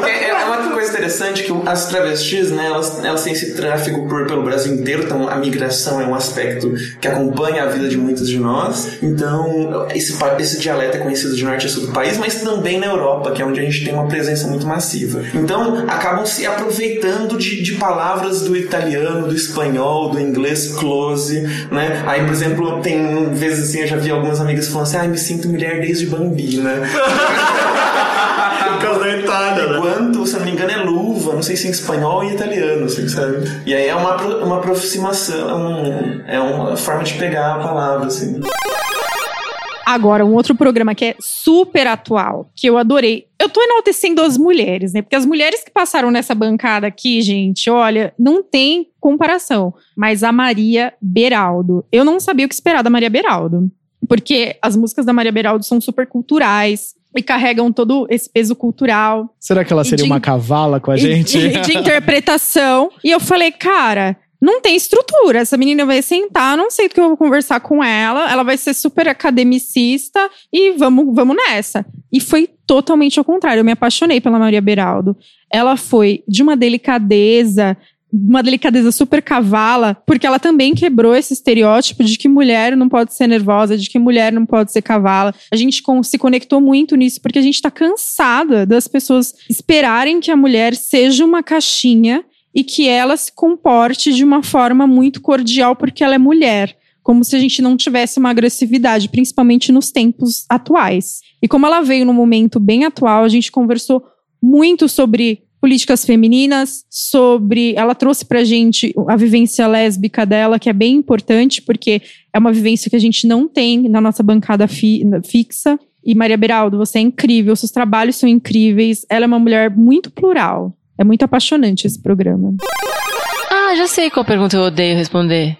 [0.08, 4.26] é, é uma coisa interessante que as travestis, né, elas, elas têm esse tráfego por,
[4.26, 8.28] pelo Brasil inteiro, então a migração é um aspecto que acompanha a vida de muitos
[8.28, 8.98] de nós.
[9.02, 12.86] Então, esse, esse dialeto é conhecido de norte a sul do país, mas também na
[12.86, 15.22] Europa, que é onde a gente tem uma presença muito massiva.
[15.34, 21.29] Então, acabam se aproveitando de, de palavras do italiano, do espanhol, do inglês close,
[21.70, 22.02] né?
[22.06, 25.18] Aí, por exemplo, tem vezes assim, eu já vi algumas amigas falando assim, ai, me
[25.18, 26.70] sinto mulher desde bambina.
[28.70, 29.78] Por causa da Itália, né?
[29.78, 33.06] Quanto, se não me engano, é luva, não sei se em espanhol em italiano, assim,
[33.08, 33.46] sabe?
[33.66, 38.40] E aí é uma, uma aproximação, é é uma forma de pegar a palavra, assim.
[39.92, 43.26] Agora, um outro programa que é super atual, que eu adorei.
[43.40, 45.02] Eu tô enaltecendo as mulheres, né?
[45.02, 49.74] Porque as mulheres que passaram nessa bancada aqui, gente, olha, não tem comparação.
[49.96, 51.84] Mas a Maria Beraldo.
[51.90, 53.68] Eu não sabia o que esperar da Maria Beraldo.
[54.08, 59.34] Porque as músicas da Maria Beraldo são super culturais e carregam todo esse peso cultural.
[59.40, 61.36] Será que ela seria de- uma cavala com a gente?
[61.36, 62.90] e de interpretação.
[63.02, 65.40] E eu falei, cara, não tem estrutura.
[65.40, 68.30] Essa menina vai sentar, não sei do que eu vou conversar com ela.
[68.30, 71.84] Ela vai ser super academicista e vamos, vamos nessa.
[72.10, 73.60] E foi totalmente ao contrário.
[73.60, 75.16] Eu me apaixonei pela Maria Beraldo.
[75.52, 77.76] Ela foi de uma delicadeza.
[78.12, 83.14] Uma delicadeza super cavala, porque ela também quebrou esse estereótipo de que mulher não pode
[83.14, 85.32] ser nervosa, de que mulher não pode ser cavala.
[85.48, 90.28] A gente se conectou muito nisso, porque a gente tá cansada das pessoas esperarem que
[90.28, 92.24] a mulher seja uma caixinha
[92.54, 96.76] e que ela se comporte de uma forma muito cordial porque ela é mulher.
[97.02, 101.20] Como se a gente não tivesse uma agressividade, principalmente nos tempos atuais.
[101.42, 104.02] E como ela veio num momento bem atual, a gente conversou
[104.42, 107.74] muito sobre políticas femininas, sobre.
[107.76, 112.52] Ela trouxe pra gente a vivência lésbica dela, que é bem importante, porque é uma
[112.52, 115.78] vivência que a gente não tem na nossa bancada fi- fixa.
[116.04, 119.04] E Maria Beraldo, você é incrível, seus trabalhos são incríveis.
[119.08, 120.74] Ela é uma mulher muito plural.
[121.00, 122.54] É muito apaixonante esse programa.
[123.50, 125.56] Ah, já sei qual pergunta eu odeio responder.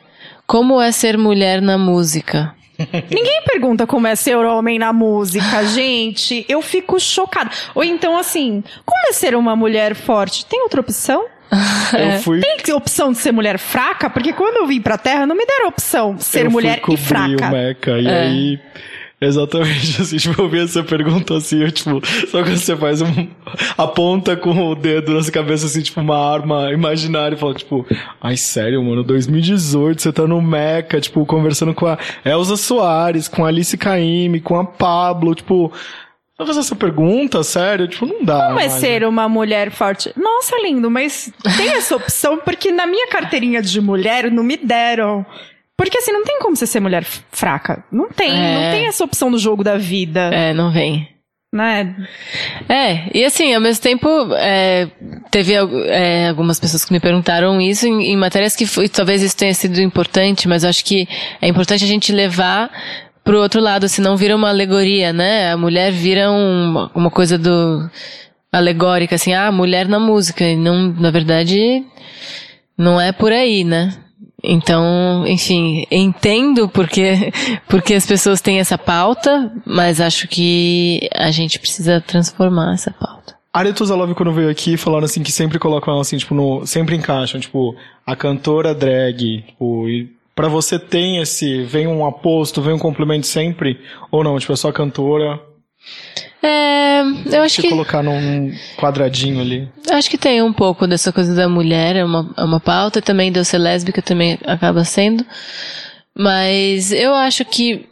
[0.46, 2.54] Como é ser mulher na música?
[3.10, 6.44] Ninguém pergunta como é ser homem na música, gente.
[6.46, 7.50] Eu fico chocada.
[7.74, 10.44] Ou então, assim, como é ser uma mulher forte?
[10.44, 11.24] Tem outra opção?
[11.98, 14.08] Eu fui- Tem opção de ser mulher fraca?
[14.08, 16.80] Porque quando eu vim pra Terra, não me deram opção de ser Eu fui mulher
[16.88, 17.46] e fraca.
[17.48, 18.20] o Meca, e É.
[18.20, 18.60] aí
[19.22, 23.28] Exatamente, assim, tipo, eu vi essa pergunta assim, eu, tipo, só quando você faz um.
[23.76, 27.86] aponta com o dedo na sua cabeça, assim, tipo, uma arma imaginária e fala, tipo,
[28.18, 33.44] ai, sério, mano, 2018, você tá no Meca, tipo, conversando com a Elza Soares, com
[33.44, 35.70] a Alice Caymmi, com a Pablo, tipo.
[36.38, 37.86] Vai fazer essa pergunta, sério?
[37.86, 38.46] Tipo, não dá.
[38.46, 40.10] Como é mais, ser uma mulher forte?
[40.16, 45.26] Nossa, lindo, mas tem essa opção porque na minha carteirinha de mulher não me deram.
[45.82, 47.82] Porque assim, não tem como você ser mulher fraca.
[47.90, 48.54] Não tem, É.
[48.54, 50.20] não tem essa opção do jogo da vida.
[50.32, 51.08] É, não vem.
[51.54, 51.96] Né?
[52.68, 54.88] É, e assim, ao mesmo tempo, é,
[55.30, 59.36] teve é, algumas pessoas que me perguntaram isso em, em matérias que foi, talvez isso
[59.36, 61.08] tenha sido importante, mas eu acho que
[61.40, 62.70] é importante a gente levar
[63.24, 65.50] pro outro lado, senão vira uma alegoria, né?
[65.50, 67.88] A mulher vira um- uma coisa do
[68.52, 71.82] alegórica, assim, ah, mulher na música, e não, na verdade,
[72.76, 73.94] não é por aí, né?
[74.42, 77.32] Então, enfim, entendo porque,
[77.68, 83.38] porque as pessoas têm essa pauta, mas acho que a gente precisa transformar essa pauta.
[83.52, 86.94] Aretu Zalov, quando veio aqui, falaram assim que sempre colocam ela assim, tipo, no, sempre
[86.94, 87.74] encaixam, tipo,
[88.06, 89.86] a cantora drag, tipo,
[90.36, 93.80] pra você tem esse, vem um aposto, vem um complemento sempre,
[94.10, 95.40] ou não, tipo, é só cantora,
[96.42, 99.68] É, eu acho se que, colocar num quadradinho ali.
[99.90, 103.30] acho que tem um pouco dessa coisa da mulher, é uma, é uma pauta, também
[103.30, 105.24] de eu ser lésbica também acaba sendo,
[106.16, 107.86] mas eu acho que,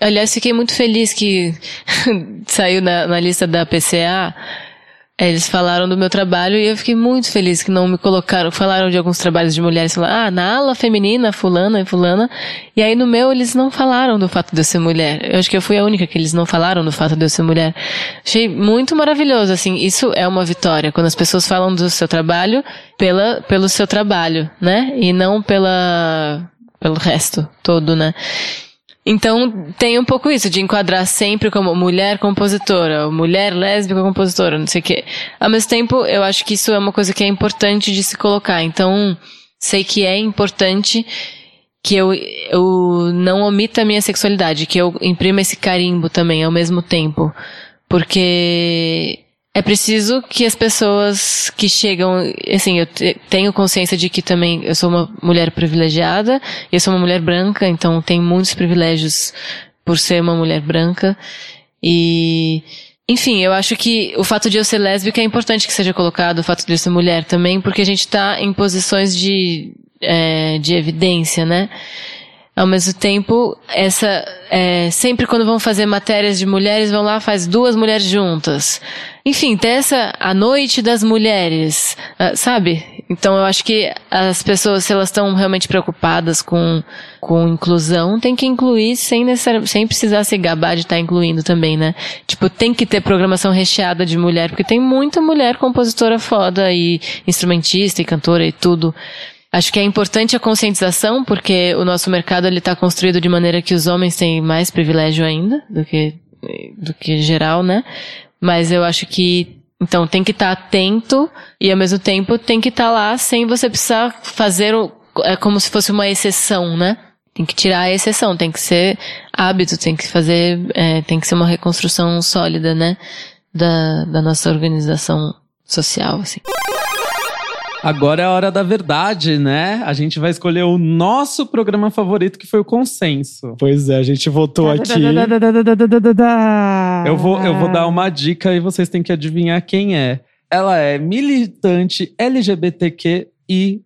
[0.00, 1.54] aliás, fiquei muito feliz que
[2.46, 4.34] saiu na, na lista da PCA,
[5.18, 8.50] Eles falaram do meu trabalho e eu fiquei muito feliz que não me colocaram.
[8.50, 12.28] Falaram de alguns trabalhos de mulheres, falaram, ah, na ala feminina, fulana e fulana.
[12.76, 15.32] E aí no meu eles não falaram do fato de eu ser mulher.
[15.32, 17.30] Eu acho que eu fui a única que eles não falaram do fato de eu
[17.30, 17.74] ser mulher.
[18.22, 19.76] Achei muito maravilhoso, assim.
[19.76, 20.92] Isso é uma vitória.
[20.92, 22.62] Quando as pessoas falam do seu trabalho
[22.98, 24.92] pela, pelo seu trabalho, né?
[24.96, 26.46] E não pela,
[26.78, 28.12] pelo resto todo, né?
[29.08, 34.58] Então, tem um pouco isso, de enquadrar sempre como mulher compositora, ou mulher lésbica compositora,
[34.58, 35.04] não sei o quê.
[35.38, 38.18] Ao mesmo tempo, eu acho que isso é uma coisa que é importante de se
[38.18, 38.64] colocar.
[38.64, 39.16] Então,
[39.60, 41.06] sei que é importante
[41.84, 46.50] que eu, eu não omita a minha sexualidade, que eu imprima esse carimbo também ao
[46.50, 47.32] mesmo tempo.
[47.88, 49.20] Porque
[49.56, 54.62] é preciso que as pessoas que chegam, assim, eu te- tenho consciência de que também
[54.62, 59.32] eu sou uma mulher privilegiada, eu sou uma mulher branca, então tenho muitos privilégios
[59.82, 61.16] por ser uma mulher branca.
[61.82, 62.62] E,
[63.08, 66.40] enfim, eu acho que o fato de eu ser lésbica é importante que seja colocado,
[66.40, 70.58] o fato de eu ser mulher também, porque a gente está em posições de, é,
[70.58, 71.70] de evidência, né?
[72.56, 77.46] Ao mesmo tempo, essa é, sempre quando vão fazer matérias de mulheres, vão lá faz
[77.46, 78.80] duas mulheres juntas.
[79.26, 82.82] Enfim, tem essa a noite das mulheres, ah, sabe?
[83.10, 86.82] Então eu acho que as pessoas, se elas estão realmente preocupadas com
[87.20, 91.76] com inclusão, tem que incluir sem necessari- sem precisar se gabar de estar incluindo também,
[91.76, 91.94] né?
[92.26, 97.00] Tipo, tem que ter programação recheada de mulher, porque tem muita mulher compositora foda e
[97.26, 98.94] instrumentista e cantora e tudo.
[99.56, 103.62] Acho que é importante a conscientização, porque o nosso mercado ele está construído de maneira
[103.62, 106.14] que os homens têm mais privilégio ainda do que
[106.76, 107.82] do que geral, né?
[108.38, 112.68] Mas eu acho que então tem que estar atento e ao mesmo tempo tem que
[112.68, 114.92] estar lá sem você precisar fazer o,
[115.24, 116.98] é como se fosse uma exceção, né?
[117.32, 118.98] Tem que tirar a exceção, tem que ser
[119.32, 122.98] hábito, tem que fazer, é, tem que ser uma reconstrução sólida, né?
[123.54, 125.34] Da, da nossa organização
[125.64, 126.40] social, assim.
[127.82, 129.82] Agora é a hora da verdade, né?
[129.84, 133.54] A gente vai escolher o nosso programa favorito, que foi o Consenso.
[133.58, 134.92] Pois é, a gente votou aqui.
[137.06, 140.20] Eu vou, eu vou dar uma dica e vocês têm que adivinhar quem é.
[140.50, 143.82] Ela é militante LGBTQI,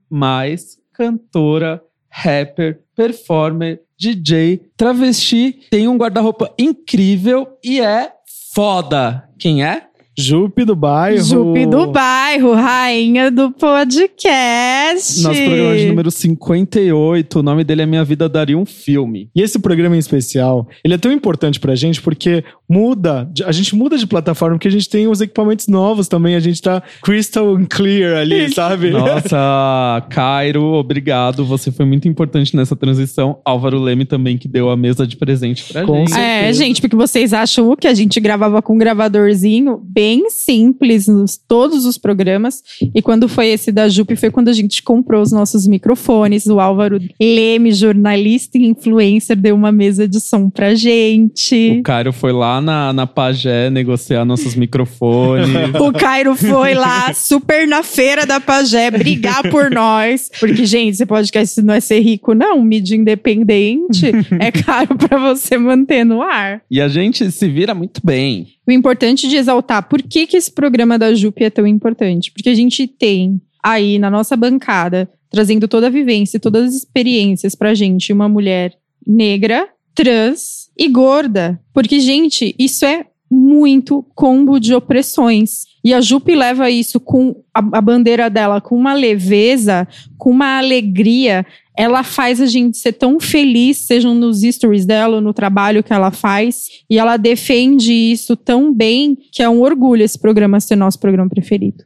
[0.92, 8.10] cantora, rapper, performer, DJ, travesti, tem um guarda-roupa incrível e é
[8.54, 9.28] foda.
[9.38, 9.89] Quem é?
[10.20, 11.24] Jupe do bairro.
[11.24, 15.22] Jupe do bairro, rainha do podcast.
[15.22, 17.38] Nosso programa de número 58.
[17.38, 19.30] O nome dele é Minha Vida Daria um Filme.
[19.34, 23.74] E esse programa em especial, ele é tão importante pra gente porque muda, a gente
[23.74, 27.58] muda de plataforma porque a gente tem os equipamentos novos também, a gente tá crystal
[27.68, 28.90] clear ali, sabe?
[28.90, 31.46] Nossa, Cairo, obrigado.
[31.46, 33.40] Você foi muito importante nessa transição.
[33.42, 36.18] Álvaro Leme também, que deu a mesa de presente pra Com gente.
[36.18, 41.06] É, gente, porque vocês acham que a gente gravava com um gravadorzinho bem bem simples
[41.06, 42.62] nos todos os programas.
[42.92, 46.46] E quando foi esse da Jupe, foi quando a gente comprou os nossos microfones.
[46.46, 51.78] O Álvaro Leme, jornalista e influencer, deu uma mesa de som pra gente.
[51.78, 55.48] O Cairo foi lá na, na Pagé negociar nossos microfones.
[55.80, 60.28] O Cairo foi lá, super na feira da Pagé, brigar por nós.
[60.40, 62.60] Porque, gente, esse podcast não é ser rico, não.
[62.62, 64.06] Mídia independente
[64.40, 66.62] é caro pra você manter no ar.
[66.70, 68.48] e a gente se vira muito bem.
[68.70, 72.30] O importante de exaltar, por que, que esse programa da Jupe é tão importante?
[72.30, 76.74] Porque a gente tem aí na nossa bancada, trazendo toda a vivência, e todas as
[76.76, 78.72] experiências pra gente, uma mulher
[79.04, 81.60] negra, trans e gorda.
[81.74, 85.64] Porque, gente, isso é muito combo de opressões.
[85.82, 90.58] E a Jupe leva isso com a, a bandeira dela com uma leveza, com uma
[90.58, 91.44] alegria.
[91.80, 95.94] Ela faz a gente ser tão feliz, sejam nos stories dela ou no trabalho que
[95.94, 96.66] ela faz.
[96.90, 101.30] E ela defende isso tão bem que é um orgulho esse programa ser nosso programa
[101.30, 101.82] preferido.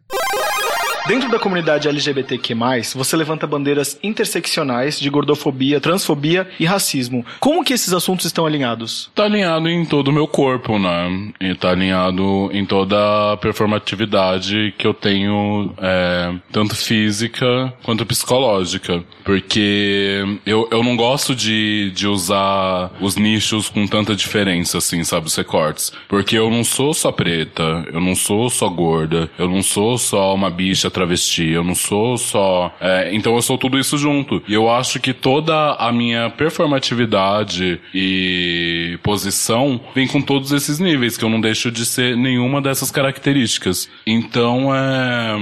[1.06, 2.54] Dentro da comunidade LGBTQ+,
[2.94, 7.26] você levanta bandeiras interseccionais de gordofobia, transfobia e racismo.
[7.38, 9.10] Como que esses assuntos estão alinhados?
[9.14, 11.30] Tá alinhado em todo o meu corpo, né?
[11.38, 19.04] E tá alinhado em toda a performatividade que eu tenho, é, tanto física quanto psicológica.
[19.24, 25.26] Porque eu, eu não gosto de, de usar os nichos com tanta diferença, assim, sabe?
[25.26, 25.92] Os recortes.
[26.08, 30.34] Porque eu não sou só preta, eu não sou só gorda, eu não sou só
[30.34, 32.74] uma bicha travesti, eu não sou só.
[32.80, 34.42] é, então eu sou tudo isso junto.
[34.48, 41.16] E eu acho que toda a minha performatividade e posição vem com todos esses níveis,
[41.16, 43.88] que eu não deixo de ser nenhuma dessas características.
[44.06, 45.34] Então é.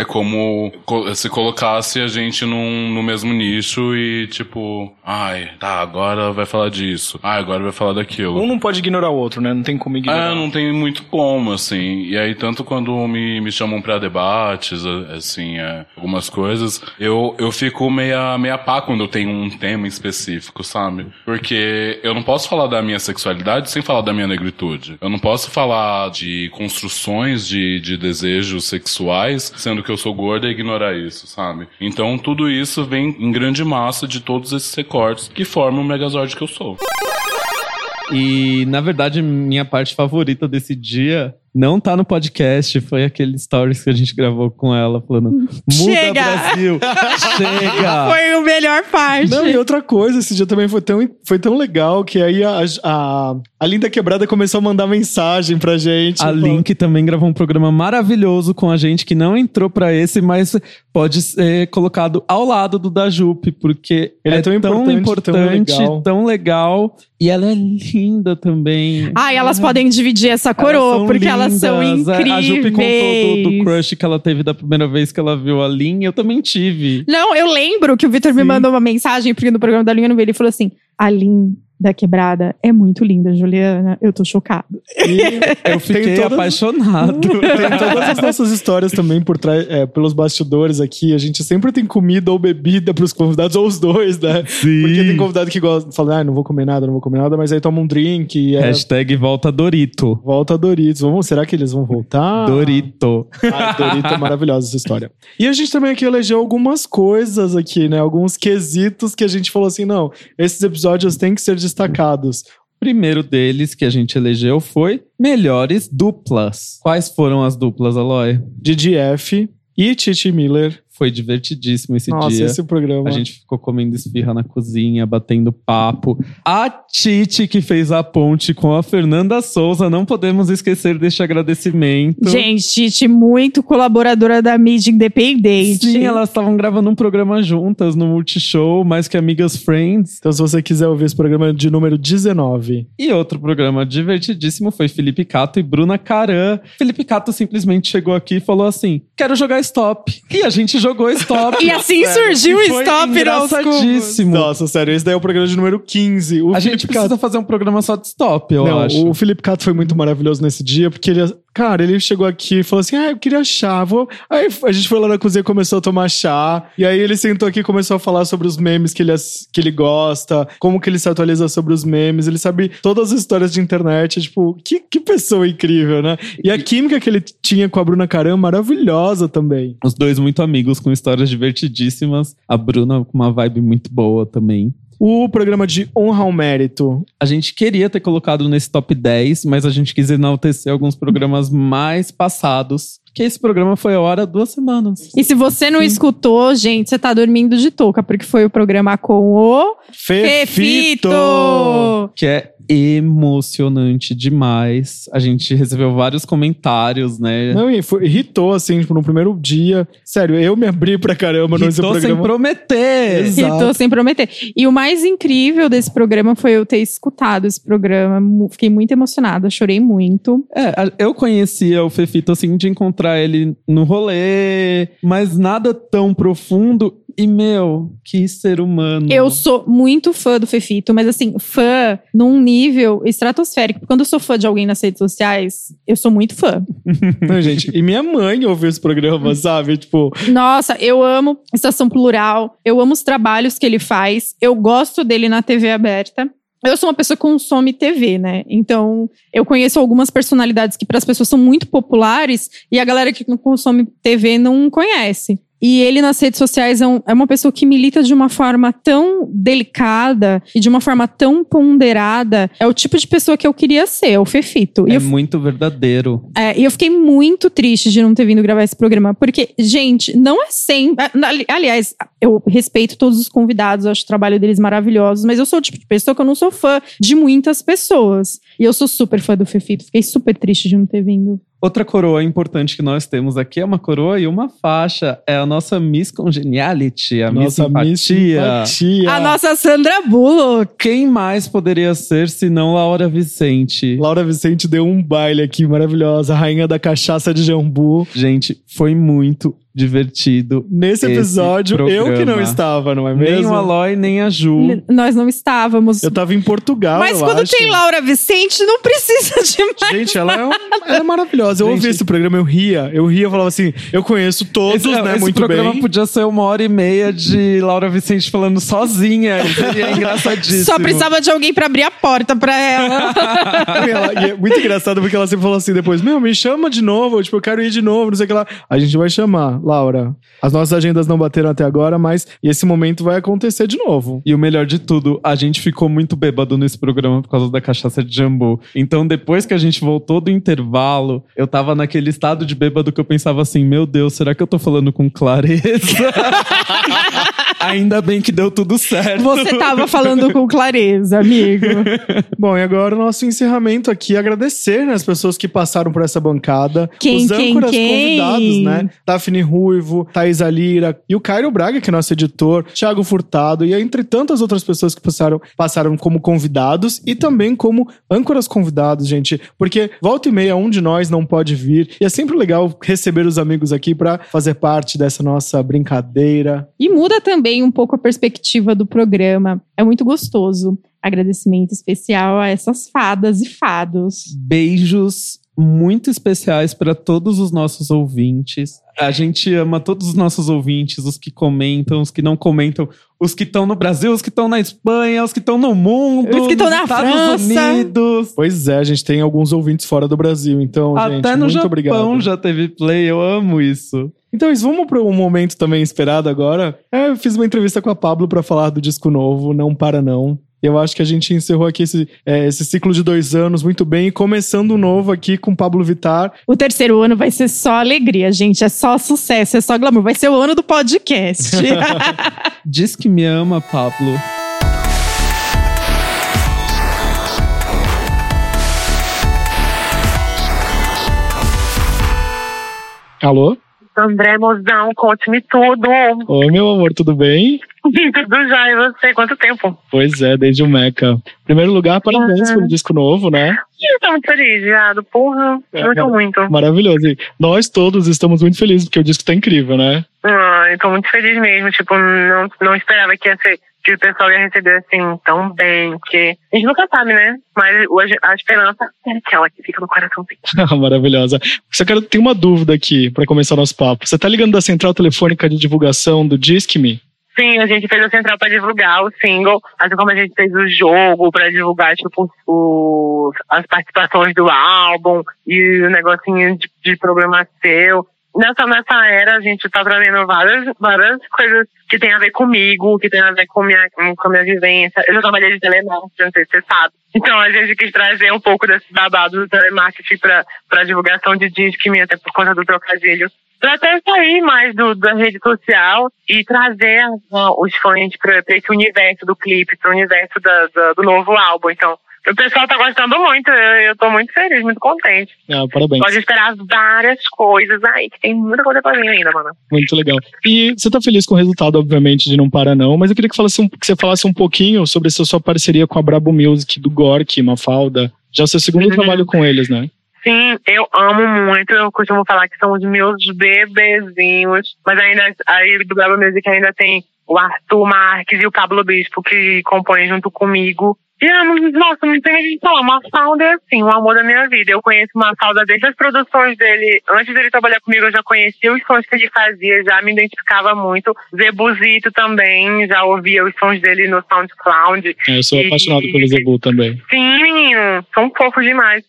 [0.00, 5.80] É como co- se colocasse a gente num, no mesmo nicho e tipo, ai, tá,
[5.80, 7.18] agora vai falar disso.
[7.22, 8.40] Ai, agora vai falar daquilo.
[8.42, 9.52] Um não pode ignorar o outro, né?
[9.54, 10.32] Não tem como ignorar.
[10.32, 12.02] É, não tem muito como, assim.
[12.06, 17.50] E aí, tanto quando me, me chamam pra debates, assim, é, algumas coisas, eu, eu
[17.50, 21.06] fico meia, meia pá quando eu tenho um tema específico, sabe?
[21.24, 24.96] Porque eu não posso falar da minha sexualidade sem falar da minha negritude.
[25.00, 30.46] Eu não posso falar de construções de, de desejos sexuais, sendo que eu sou gorda
[30.46, 31.68] e ignorar isso, sabe?
[31.80, 36.34] Então, tudo isso vem em grande massa de todos esses recortes que formam o Megazord
[36.34, 36.76] que eu sou.
[38.12, 43.82] E, na verdade, minha parte favorita desse dia não tá no podcast, foi aquele stories
[43.82, 46.22] que a gente gravou com ela, falando: Muda Chega!
[46.22, 46.78] Brasil!
[47.36, 48.06] Chega!
[48.10, 49.30] Foi o melhor parte.
[49.30, 52.60] Não, e outra coisa, esse dia também foi tão, foi tão legal que aí a,
[52.82, 56.22] a, a Linda Quebrada começou a mandar mensagem pra gente.
[56.22, 59.92] A Falou- Link também gravou um programa maravilhoso com a gente que não entrou pra
[59.92, 60.56] esse, mas
[60.92, 65.84] pode ser colocado ao lado do da Jupe, porque Ele é tão importante, importante, tão
[65.84, 66.02] legal.
[66.02, 66.96] tão legal.
[67.18, 69.10] E ela é linda também.
[69.14, 72.08] Ai, elas podem dividir essa coroa, são porque elas são lindas.
[72.08, 72.38] É, incríveis.
[72.38, 75.62] A Jupe contou do, do crush que ela teve da primeira vez que ela viu
[75.62, 76.04] a Lin.
[76.04, 77.04] Eu também tive.
[77.08, 80.08] Não, eu lembro que o Vitor me mandou uma mensagem, porque no programa da Linha
[80.08, 83.98] no ele falou assim: a Lin da quebrada é muito linda, Juliana.
[84.00, 84.80] Eu tô chocado.
[85.62, 87.20] Eu fiquei todas- apaixonado.
[87.28, 91.12] Tem todas as nossas histórias também por trás, é, pelos bastidores aqui.
[91.14, 94.42] A gente sempre tem comida ou bebida pros convidados, ou os dois, né?
[94.46, 94.80] Sim.
[94.80, 97.36] Porque tem convidado que gosta, fala, ah, não vou comer nada, não vou comer nada,
[97.36, 100.18] mas aí toma um drink e é, Hashtag volta Dorito.
[100.24, 101.02] volta Doritos.
[101.02, 102.46] Vamos, será que eles vão voltar?
[102.46, 103.26] Dorito.
[103.52, 105.10] Ah, Dorito é maravilhosa essa história.
[105.38, 107.98] E a gente também aqui elegeu algumas coisas aqui, né?
[107.98, 110.85] Alguns quesitos que a gente falou assim, não, esses episódios
[111.16, 112.42] têm que ser destacados.
[112.76, 116.78] O primeiro deles que a gente elegeu foi melhores duplas.
[116.82, 118.38] Quais foram as duplas, Aloy?
[118.60, 120.82] DDF e Titi Miller.
[120.96, 122.46] Foi divertidíssimo esse Nossa, dia.
[122.46, 123.06] esse programa.
[123.08, 126.18] A gente ficou comendo esfirra na cozinha, batendo papo.
[126.42, 132.26] A Titi que fez a ponte com a Fernanda Souza, não podemos esquecer deste agradecimento.
[132.26, 135.84] Gente, Titi, muito colaboradora da mídia independente.
[135.84, 140.16] Sim, elas estavam gravando um programa juntas no Multishow, mais que Amigas Friends.
[140.18, 142.86] Então, se você quiser ouvir esse programa de número 19.
[142.98, 146.58] E outro programa divertidíssimo foi Felipe Cato e Bruna Caran.
[146.78, 150.22] Felipe Cato simplesmente chegou aqui e falou assim: quero jogar stop.
[150.30, 151.64] E a gente jogou stop.
[151.64, 152.36] E assim Sério.
[152.36, 154.30] surgiu o E foi stop aos engraçadíssimo.
[154.32, 156.42] Nossa, sério, esse daí é o programa de número 15.
[156.42, 159.06] O a Felipe gente precisa fazer um programa só de stop, eu Não, acho.
[159.08, 162.62] o Felipe Cato foi muito maravilhoso nesse dia, porque ele, cara, ele chegou aqui e
[162.62, 163.82] falou assim: Ah, eu queria chá.
[163.84, 164.08] Vou...
[164.28, 166.64] Aí a gente foi lá na cozinha e começou a tomar chá.
[166.76, 169.14] E aí ele sentou aqui e começou a falar sobre os memes que ele,
[169.52, 172.26] que ele gosta, como que ele se atualiza sobre os memes.
[172.26, 174.20] Ele sabe todas as histórias de internet.
[174.20, 176.16] Tipo, que, que pessoa incrível, né?
[176.42, 179.76] E a química que ele tinha com a Bruna Caram, maravilhosa também.
[179.84, 182.36] Os dois muito amigos com histórias divertidíssimas.
[182.48, 184.74] A Bruna com uma vibe muito boa também.
[184.98, 187.04] O programa de honra ao mérito.
[187.20, 191.50] A gente queria ter colocado nesse top 10, mas a gente quis enaltecer alguns programas
[191.50, 192.98] mais passados.
[193.14, 195.10] Que esse programa foi a hora duas semanas.
[195.16, 198.96] E se você não escutou, gente, você tá dormindo de touca, porque foi o programa
[198.98, 201.08] com o Fefito!
[202.14, 205.08] Que é emocionante demais.
[205.12, 207.54] A gente recebeu vários comentários, né?
[207.54, 209.86] Não, e foi, irritou, assim, tipo, no primeiro dia.
[210.04, 212.22] Sério, eu me abri pra caramba nesse Irritou sem programa.
[212.22, 213.26] prometer.
[213.26, 213.58] Exato.
[213.58, 214.28] Tô sem prometer.
[214.56, 218.20] E o mais incrível desse programa foi eu ter escutado esse programa.
[218.50, 220.44] Fiquei muito emocionada, chorei muito.
[220.54, 226.94] É, eu conhecia o Fefito assim de encontrar ele no rolê, mas nada tão profundo.
[227.18, 229.06] E, meu, que ser humano.
[229.10, 233.86] Eu sou muito fã do Fefito, mas assim, fã num nível estratosférico.
[233.86, 236.64] Quando eu sou fã de alguém nas redes sociais, eu sou muito fã.
[237.26, 239.76] Não, gente, e minha mãe ouviu esse programa, sabe?
[239.76, 245.02] Tipo, Nossa, eu amo Estação Plural, eu amo os trabalhos que ele faz, eu gosto
[245.02, 246.30] dele na TV aberta.
[246.64, 248.42] Eu sou uma pessoa que consome TV, né?
[248.48, 253.12] Então, eu conheço algumas personalidades que para as pessoas são muito populares e a galera
[253.12, 255.38] que não consome TV não conhece.
[255.60, 258.72] E ele nas redes sociais é, um- é uma pessoa que milita de uma forma
[258.72, 262.50] tão delicada e de uma forma tão ponderada.
[262.60, 264.86] É o tipo de pessoa que eu queria ser, é o Fefito.
[264.88, 266.22] E É eu muito verdadeiro.
[266.36, 270.16] é, e eu fiquei muito triste de não ter vindo gravar esse programa, porque, gente,
[270.16, 271.06] não é sempre.
[271.24, 275.58] ali- Aliás, eu respeito todos os convidados, acho o trabalho deles maravilhoso, mas eu sou
[275.58, 278.38] o tipo de pessoa que eu não sou fã de muitas pessoas.
[278.60, 281.40] E eu sou super fã do Fefito, fiquei super triste de não ter vindo.
[281.66, 285.18] Outra coroa importante que nós temos aqui é uma coroa e uma faixa.
[285.26, 288.64] É a nossa Miss Congeniality, a Nossa Miss Simpatia.
[288.64, 289.10] Simpatia.
[289.10, 290.74] A nossa Sandra Bullock.
[290.78, 293.96] Quem mais poderia ser se não Laura Vicente?
[293.96, 298.06] Laura Vicente deu um baile aqui maravilhosa, rainha da cachaça de jambu.
[298.14, 300.66] Gente, foi muito divertido.
[300.70, 302.42] Nesse esse episódio, eu que não programa.
[302.42, 303.50] estava, não é Nem mesmo?
[303.52, 304.58] o Aloy, nem a Ju.
[304.58, 306.02] N- Nós não estávamos.
[306.02, 307.52] Eu tava em Portugal, Mas eu quando acho.
[307.52, 309.92] tem Laura Vicente, não precisa de mais.
[309.96, 310.50] Gente, ela é, um-
[310.86, 311.62] ela é maravilhosa.
[311.62, 312.90] Eu ouvi esse programa, eu ria.
[312.94, 315.80] Eu ria, eu falava assim, eu conheço todos, Esse, né, esse muito programa bem.
[315.80, 319.42] podia ser uma hora e meia de Laura Vicente falando sozinha.
[319.54, 320.64] Seria engraçadíssimo.
[320.64, 323.12] Só precisava de alguém pra abrir a porta pra ela.
[323.86, 326.82] Ela- e é muito engraçado porque ela sempre falou assim depois: Meu, me chama de
[326.82, 327.22] novo.
[327.22, 328.46] Tipo, eu quero ir de novo, não sei o que lá.
[328.68, 330.14] A gente vai chamar, Laura.
[330.40, 334.22] As nossas agendas não bateram até agora, mas esse momento vai acontecer de novo.
[334.24, 337.60] E o melhor de tudo, a gente ficou muito bêbado nesse programa por causa da
[337.60, 338.60] cachaça de jambu.
[338.74, 343.00] Então, depois que a gente voltou do intervalo, eu tava naquele estado de bêbado que
[343.00, 345.64] eu pensava assim: Meu Deus, será que eu tô falando com clareza?
[347.58, 349.22] Ainda bem que deu tudo certo.
[349.22, 351.66] Você tava falando com clareza, amigo.
[352.38, 354.16] Bom, e agora o nosso encerramento aqui.
[354.16, 356.90] Agradecer né, as pessoas que passaram por essa bancada.
[357.00, 358.18] Quem, Os quem, âncoras quem?
[358.18, 358.90] convidados, né?
[359.06, 363.74] Daphne Ruivo, Thaís Alira e o Cairo Braga, que é nosso editor, Thiago Furtado, e
[363.74, 369.40] entre tantas outras pessoas que passaram, passaram como convidados e também como âncoras convidados, gente.
[369.58, 371.88] Porque volta e meia um de nós não pode vir.
[372.00, 376.68] E é sempre legal receber os amigos aqui para fazer parte dessa nossa brincadeira.
[376.78, 379.62] E muda também um pouco a perspectiva do programa.
[379.76, 380.78] É muito gostoso.
[381.02, 384.34] Agradecimento especial a essas fadas e fados.
[384.36, 388.80] Beijos muito especiais para todos os nossos ouvintes.
[388.98, 392.88] A gente ama todos os nossos ouvintes, os que comentam, os que não comentam,
[393.18, 396.36] os que estão no Brasil, os que estão na Espanha, os que estão no mundo,
[396.36, 397.44] Os que estão na Estados França.
[397.72, 398.32] Unidos.
[398.36, 401.52] Pois é, a gente tem alguns ouvintes fora do Brasil, então, gente, Até no muito
[401.52, 402.20] Japão obrigado.
[402.20, 404.12] já teve play, eu amo isso.
[404.32, 406.78] Então, isso, vamos para um momento também esperado agora.
[406.92, 410.02] É, eu fiz uma entrevista com a Pablo para falar do disco novo, Não Para
[410.02, 410.38] Não.
[410.62, 413.84] Eu acho que a gente encerrou aqui esse, é, esse ciclo de dois anos muito
[413.84, 416.32] bem, e começando um novo aqui com Pablo Vittar.
[416.46, 418.64] O terceiro ano vai ser só alegria, gente.
[418.64, 420.02] É só sucesso, é só glamour.
[420.02, 421.56] Vai ser o ano do podcast.
[422.64, 424.18] Diz que me ama, Pablo.
[433.22, 433.56] Alô?
[433.96, 435.88] André Mozão, conte-me tudo.
[436.28, 437.60] Oi, meu amor, tudo bem?
[437.82, 439.14] tudo já, e você?
[439.14, 439.78] Quanto tempo?
[439.90, 441.12] Pois é, desde o Meca.
[441.12, 442.56] Em primeiro lugar, parabéns Uhum.
[442.56, 443.56] pelo disco novo, né?
[443.92, 445.02] Eu tô muito feliz, viado.
[445.04, 446.50] Porra, É, muito, mar- muito.
[446.50, 447.06] Maravilhoso.
[447.06, 450.04] E nós todos estamos muito felizes, porque o disco tá incrível, né?
[450.24, 451.70] Ah, eu tô muito feliz mesmo.
[451.70, 455.92] Tipo, não, não esperava que ia ser que o pessoal ia receber assim tão bem.
[455.92, 457.36] Porque a gente nunca sabe, né?
[457.56, 460.40] Mas hoje a esperança é aquela que fica no coraçãozinho.
[460.80, 461.38] Maravilhosa.
[461.70, 464.04] Só quero ter uma dúvida aqui para começar o nosso papo.
[464.04, 467.00] Você tá ligando da central telefônica de divulgação do Disque Me?
[467.38, 470.50] Sim, a gente fez a central pra divulgar o single, assim como a gente fez
[470.54, 477.46] o jogo pra divulgar, tipo, as participações do álbum e o negocinho de, de programa
[477.62, 478.06] seu.
[478.36, 482.98] Nessa, nessa era a gente tá trazendo várias, várias coisas que tem a ver comigo,
[482.98, 485.02] que tem a ver com minha, com minha vivência.
[485.06, 486.94] Eu já trabalhei de telemarketing, não sei se você sabe.
[487.14, 490.18] Então a gente quis trazer um pouco desse babado do telemarketing
[490.68, 493.30] pra divulgação de disco minha, até por conta do trocadilho.
[493.58, 498.70] Pra até sair mais do, da rede social e trazer ó, os fãs pra esse
[498.70, 501.70] universo do clipe, pro universo da, da- do novo álbum.
[501.70, 501.98] Então,
[502.28, 505.32] o pessoal tá gostando muito, eu, eu tô muito feliz, muito contente.
[505.50, 506.02] Ah, parabéns.
[506.02, 509.50] Pode esperar várias coisas aí, que tem muita coisa pra vir ainda, mano.
[509.70, 510.16] Muito legal.
[510.44, 513.28] E você tá feliz com o resultado, obviamente, de Não Para Não, mas eu queria
[513.30, 516.32] que, falasse um- que você falasse um pouquinho sobre essa sua parceria com a Brabo
[516.32, 518.12] Music, do Gork, Mafalda.
[518.32, 519.88] Já é o seu segundo trabalho com eles, né?
[520.22, 521.70] Sim, eu amo muito.
[521.72, 524.76] Eu costumo falar que são os meus bebezinhos.
[524.84, 529.22] Mas ainda, aí do Brava Music ainda tem o Arthur Marques e o Pablo Bispo
[529.22, 530.96] que compõem junto comigo.
[531.20, 532.82] E amo, nossa, não tem nem falar.
[532.82, 534.72] Mafalda é assim, o amor da minha vida.
[534.72, 537.00] Eu conheço Mafalda desde as produções dele.
[537.08, 540.74] Antes dele trabalhar comigo, eu já conhecia os sons que ele fazia, já me identificava
[540.74, 541.16] muito.
[541.34, 545.16] Zebuzito também, já ouvia os sons dele no SoundCloud.
[545.26, 547.02] É, eu sou E- apaixonado pelo Zebu também.
[547.10, 549.02] Sim, menino, são fofos demais.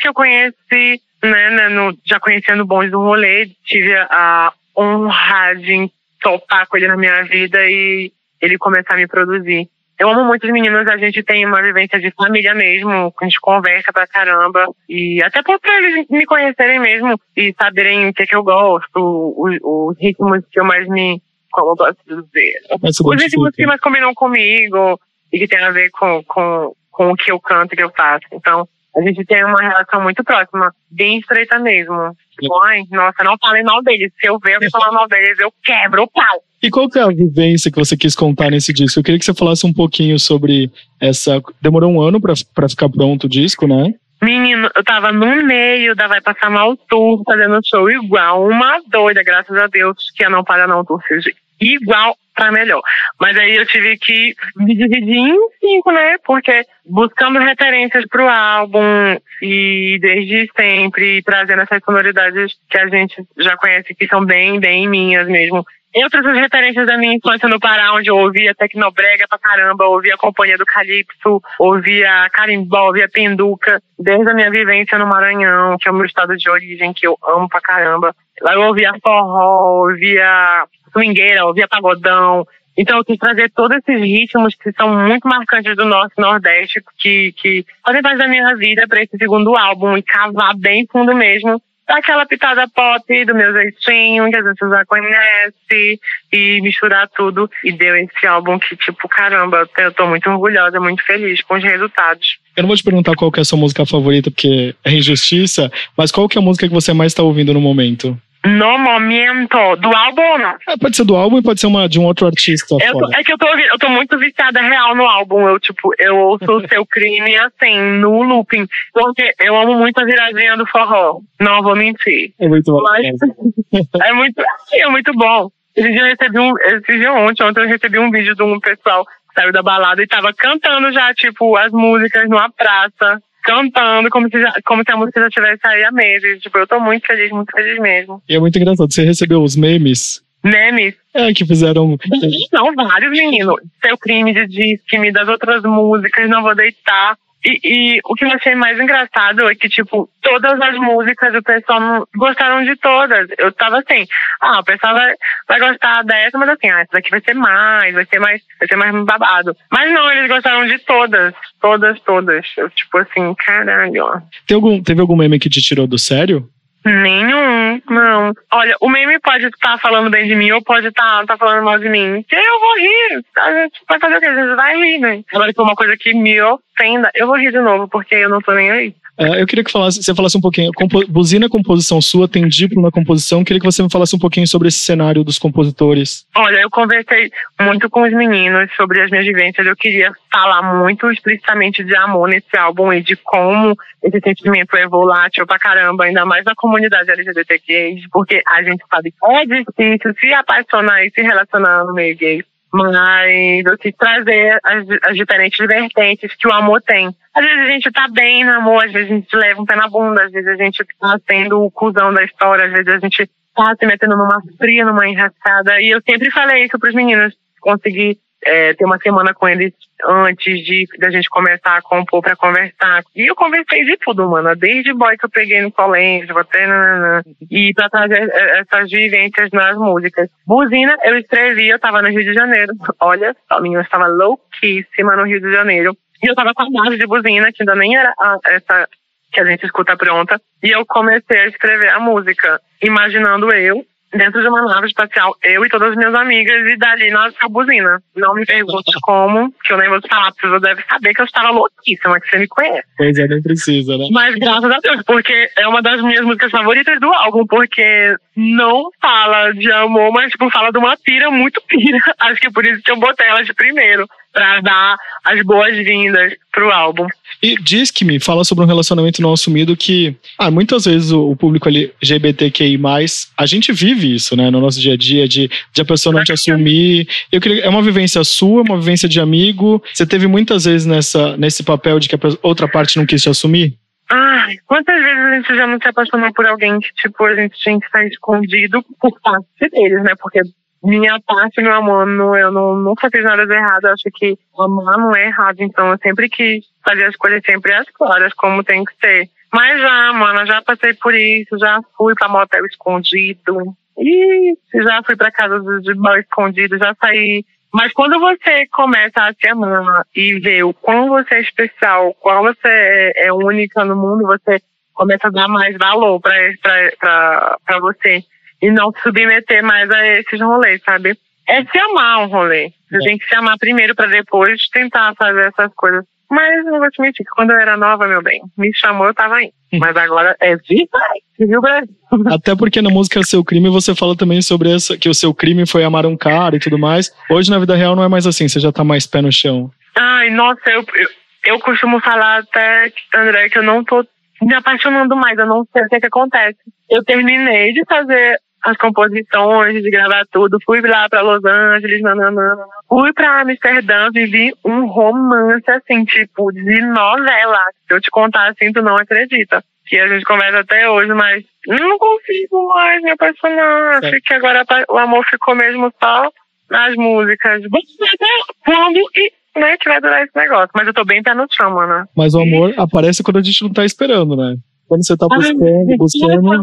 [0.00, 5.88] Que eu conheci, né, né, no, já conhecendo bons do rolê, tive a honra de
[6.22, 9.68] topar com ele na minha vida e ele começar a me produzir.
[9.98, 13.40] Eu amo muito os meninos, a gente tem uma vivência de família mesmo, a gente
[13.40, 14.66] conversa pra caramba.
[14.88, 19.34] E até pra eles me conhecerem mesmo e saberem o que, é que eu gosto,
[19.36, 21.22] os, os ritmos que eu mais me.
[21.52, 22.52] Como eu posso dizer?
[22.70, 23.52] Os ritmos identifica.
[23.52, 24.98] que mais combinam comigo
[25.32, 27.92] e que tem a ver com, com, com o que eu canto e que eu
[27.96, 28.26] faço.
[28.32, 28.66] Então,
[28.96, 32.16] a gente tem uma relação muito próxima, bem estreita mesmo.
[32.40, 34.12] Tipo, ai, nossa, não falem mal deles.
[34.20, 36.42] Se eu ver alguém falando mal deles, eu quebro o pau.
[36.62, 39.00] E qual que é a vivência que você quis contar nesse disco?
[39.00, 41.42] Eu queria que você falasse um pouquinho sobre essa.
[41.60, 43.94] Demorou um ano pra, pra ficar pronto o disco, né?
[44.22, 49.20] Menino, eu tava no meio da Vai Passar Mal Tour, fazendo show igual uma doida,
[49.24, 52.82] graças a Deus, que a Não Para Não Tour seja igual pra melhor.
[53.20, 56.16] Mas aí eu tive que me dividir em cinco, né?
[56.24, 63.56] Porque buscando referências pro álbum e desde sempre trazendo essas sonoridades que a gente já
[63.56, 65.64] conhece, que são bem, bem minhas mesmo.
[65.94, 69.84] Eu trouxe as referências da minha infância no Pará, onde eu ouvia Tecnobrega pra caramba,
[69.84, 75.76] ouvia a Companhia do Calypso, ouvia Carimbó, ouvia Penduca, desde a minha vivência no Maranhão,
[75.78, 78.16] que é o meu estado de origem, que eu amo pra caramba.
[78.40, 82.46] Lá eu ouvia forró, ouvia swingueira, ouvia pagodão.
[82.76, 87.32] Então eu quis trazer todos esses ritmos que são muito marcantes do nosso Nordeste, que,
[87.32, 91.60] que fazem parte da minha vida para esse segundo álbum e cavar bem fundo mesmo.
[91.86, 96.00] Aquela pitada pop do meu jeitinho, que a gente já conhece,
[96.32, 97.50] e misturar tudo.
[97.62, 101.62] E deu esse álbum que, tipo, caramba, eu tô muito orgulhosa, muito feliz com os
[101.62, 102.38] resultados.
[102.56, 105.70] Eu não vou te perguntar qual que é a sua música favorita, porque é injustiça,
[105.96, 108.16] mas qual que é a música que você mais tá ouvindo no momento?
[108.44, 110.56] No momento, do álbum ou não?
[110.68, 113.22] É, pode ser do álbum e pode ser uma de um outro artista tô- é
[113.22, 115.48] que eu tô, eu tô muito viciada real no álbum.
[115.48, 118.66] Eu, tipo, eu ouço o seu crime assim, no looping.
[118.92, 121.20] Porque eu amo muito a viradinha do forró.
[121.40, 122.32] Não vou mentir.
[122.40, 122.82] É muito bom.
[122.82, 123.06] Mas
[124.02, 124.42] é muito,
[124.74, 125.48] é muito bom.
[125.76, 126.52] Esse dia eu recebi um.
[126.58, 130.02] Esse dia ontem, ontem eu recebi um vídeo de um pessoal que saiu da balada
[130.02, 133.22] e tava cantando já, tipo, as músicas numa praça.
[133.42, 136.40] Cantando como se, já- como se a música já tivesse aí há meses.
[136.40, 138.22] Tipo, eu tô muito feliz, muito feliz mesmo.
[138.28, 138.92] E é muito engraçado.
[138.92, 140.22] Você recebeu os memes?
[140.44, 140.94] Memes.
[141.14, 141.96] É, que fizeram.
[142.52, 143.54] Não, vários meninos.
[143.84, 147.16] Seu crime de disque, das outras músicas, não vou deitar.
[147.44, 151.42] E, e o que eu achei mais engraçado é que, tipo, todas as músicas o
[151.42, 153.28] pessoal gostaram de todas.
[153.38, 154.06] Eu tava assim,
[154.40, 155.14] ah, o pessoal vai,
[155.48, 158.68] vai gostar dessa, mas assim, ah, essa daqui vai ser mais, vai ser mais, vai
[158.68, 159.56] ser mais babado.
[159.70, 161.34] Mas não, eles gostaram de todas.
[161.60, 162.46] Todas, todas.
[162.56, 164.22] Eu, tipo assim, caralho.
[164.46, 166.48] Tem algum, teve algum meme que te tirou do sério?
[166.84, 168.34] Nenhum, não.
[168.52, 171.78] Olha, o meme pode estar falando bem de mim ou pode estar tá falando mal
[171.78, 172.24] de mim.
[172.30, 173.24] Eu vou rir.
[173.38, 174.26] A gente vai fazer o quê?
[174.26, 175.24] A gente vai rir, né?
[175.32, 178.28] Agora, se for uma coisa que me ofenda, eu vou rir de novo, porque eu
[178.28, 178.94] não tô nem aí.
[179.18, 180.72] É, eu queria que falasse, você falasse um pouquinho.
[180.72, 183.44] Compo, buzina é composição sua, tem diplo na composição.
[183.44, 186.26] Queria que você me falasse um pouquinho sobre esse cenário dos compositores.
[186.34, 187.30] Olha, eu conversei
[187.60, 189.66] muito com os meninos sobre as minhas vivências.
[189.66, 194.88] Eu queria falar muito explicitamente de amor nesse álbum e de como esse sentimento é
[194.88, 200.14] volátil pra caramba, ainda mais na comunidade LGBTQ, porque a gente sabe que é difícil
[200.18, 202.42] se apaixonar e se relacionar no meio gay.
[202.72, 207.14] Mas quis trazer as, as diferentes vertentes que o amor tem.
[207.34, 209.76] Às vezes a gente tá bem no amor, às vezes a gente leva um pé
[209.76, 212.98] na bunda, às vezes a gente tá sendo o cuzão da história, às vezes a
[212.98, 215.80] gente tá se metendo numa fria, numa enrascada.
[215.82, 217.34] E eu sempre falei isso pros meninos.
[217.60, 219.72] Conseguir é, ter uma semana com eles
[220.04, 223.02] antes de da gente começar a compor pra conversar.
[223.14, 224.54] E eu conversei de tudo, mano.
[224.56, 228.28] Desde boy que eu peguei no colégio, até nananã, e pra trazer
[228.58, 230.28] essas vivências nas músicas.
[230.46, 232.72] Buzina, eu escrevi, eu tava no Rio de Janeiro.
[233.00, 235.96] Olha só, eu estava louquíssima no Rio de Janeiro.
[236.22, 238.88] E eu tava com a base de buzina, que ainda nem era a- essa
[239.32, 240.40] que a gente escuta pronta.
[240.62, 245.64] E eu comecei a escrever a música, imaginando eu dentro de uma nave espacial, eu
[245.64, 248.02] e todas as minhas amigas, e dali nasceu a buzina.
[248.16, 251.26] Não me pergunte como, que eu nem vou falar, porque você deve saber que eu
[251.26, 252.86] estava louquíssima, que você me conhece.
[252.96, 254.08] Pois é, nem precisa, né?
[254.10, 258.90] Mas graças a Deus, porque é uma das minhas músicas favoritas do álbum, porque não
[259.00, 261.98] fala de amor, mas tipo, fala de uma pira muito pira.
[262.20, 266.70] Acho que por isso que eu botei ela de primeiro, pra dar as boas-vindas pro
[266.70, 267.06] álbum.
[267.42, 271.30] E diz que me fala sobre um relacionamento não assumido que, ah, muitas vezes o,
[271.30, 272.78] o público LGBTQI+,
[273.36, 276.24] a gente vive isso, né, no nosso dia a dia, de, de a pessoa não
[276.24, 277.08] te assumir.
[277.30, 279.82] Eu queria, é uma vivência sua, uma vivência de amigo.
[279.92, 283.28] Você teve muitas vezes nessa, nesse papel de que a outra parte não quis te
[283.28, 283.76] assumir?
[284.10, 287.58] Ai, quantas vezes a gente já não se apaixonou por alguém que, tipo, a gente
[287.58, 290.12] tinha que estar escondido por parte deles, né?
[290.20, 290.40] Porque
[290.82, 293.84] minha parte, meu amor, não, eu não, nunca fiz nada de errado.
[293.84, 295.60] Eu acho que amar não é errado.
[295.60, 299.28] Então, eu sempre quis fazer as coisas sempre às claras, como tem que ser.
[299.52, 301.58] Mas já, mano, já passei por isso.
[301.58, 303.76] Já fui pra motel escondido.
[303.98, 307.44] E já fui pra casa de, mal escondido, já saí.
[307.72, 312.42] Mas quando você começa a se amar e ver o quão você é especial, quão
[312.42, 314.60] você é, é única no mundo, você
[314.92, 318.22] começa a dar mais valor pra, pra, pra, pra você.
[318.62, 321.18] E não se submeter mais a esses rolês, sabe?
[321.48, 322.72] É se amar um rolê.
[322.88, 326.04] Você tem que se amar primeiro pra depois tentar fazer essas coisas.
[326.30, 329.14] Mas não vou te mentir, que quando eu era nova, meu bem, me chamou, eu
[329.14, 329.52] tava indo.
[329.74, 330.88] Mas agora é de
[331.38, 331.88] viu, Brasil?
[332.32, 335.66] Até porque na música Seu Crime você fala também sobre essa, que o seu crime
[335.66, 337.10] foi amar um cara e tudo mais.
[337.30, 339.70] Hoje na vida real não é mais assim, você já tá mais pé no chão.
[339.96, 341.08] Ai, nossa, eu, eu,
[341.46, 344.04] eu costumo falar até, André, que eu não tô
[344.40, 346.58] me apaixonando mais, eu não sei o que, é que acontece.
[346.90, 352.64] Eu terminei de fazer as composições, de gravar tudo, fui lá pra Los Angeles, nananana.
[352.88, 357.60] fui pra Amsterdã, vivi um romance, assim, tipo, de novela.
[357.86, 359.62] Se eu te contar assim, tu não acredita.
[359.86, 363.98] Que a gente conversa até hoje, mas não consigo mais me apaixonar.
[364.02, 366.30] Acho que agora o amor ficou mesmo só
[366.70, 367.62] nas músicas.
[368.64, 370.70] Quando e né, que vai durar esse negócio.
[370.74, 372.06] Mas eu tô bem pé no chão, mano.
[372.16, 374.56] Mas o amor aparece quando a gente não tá esperando, né?
[374.92, 376.32] Quando você tá buscando, buscando.
[376.34, 376.62] Eu não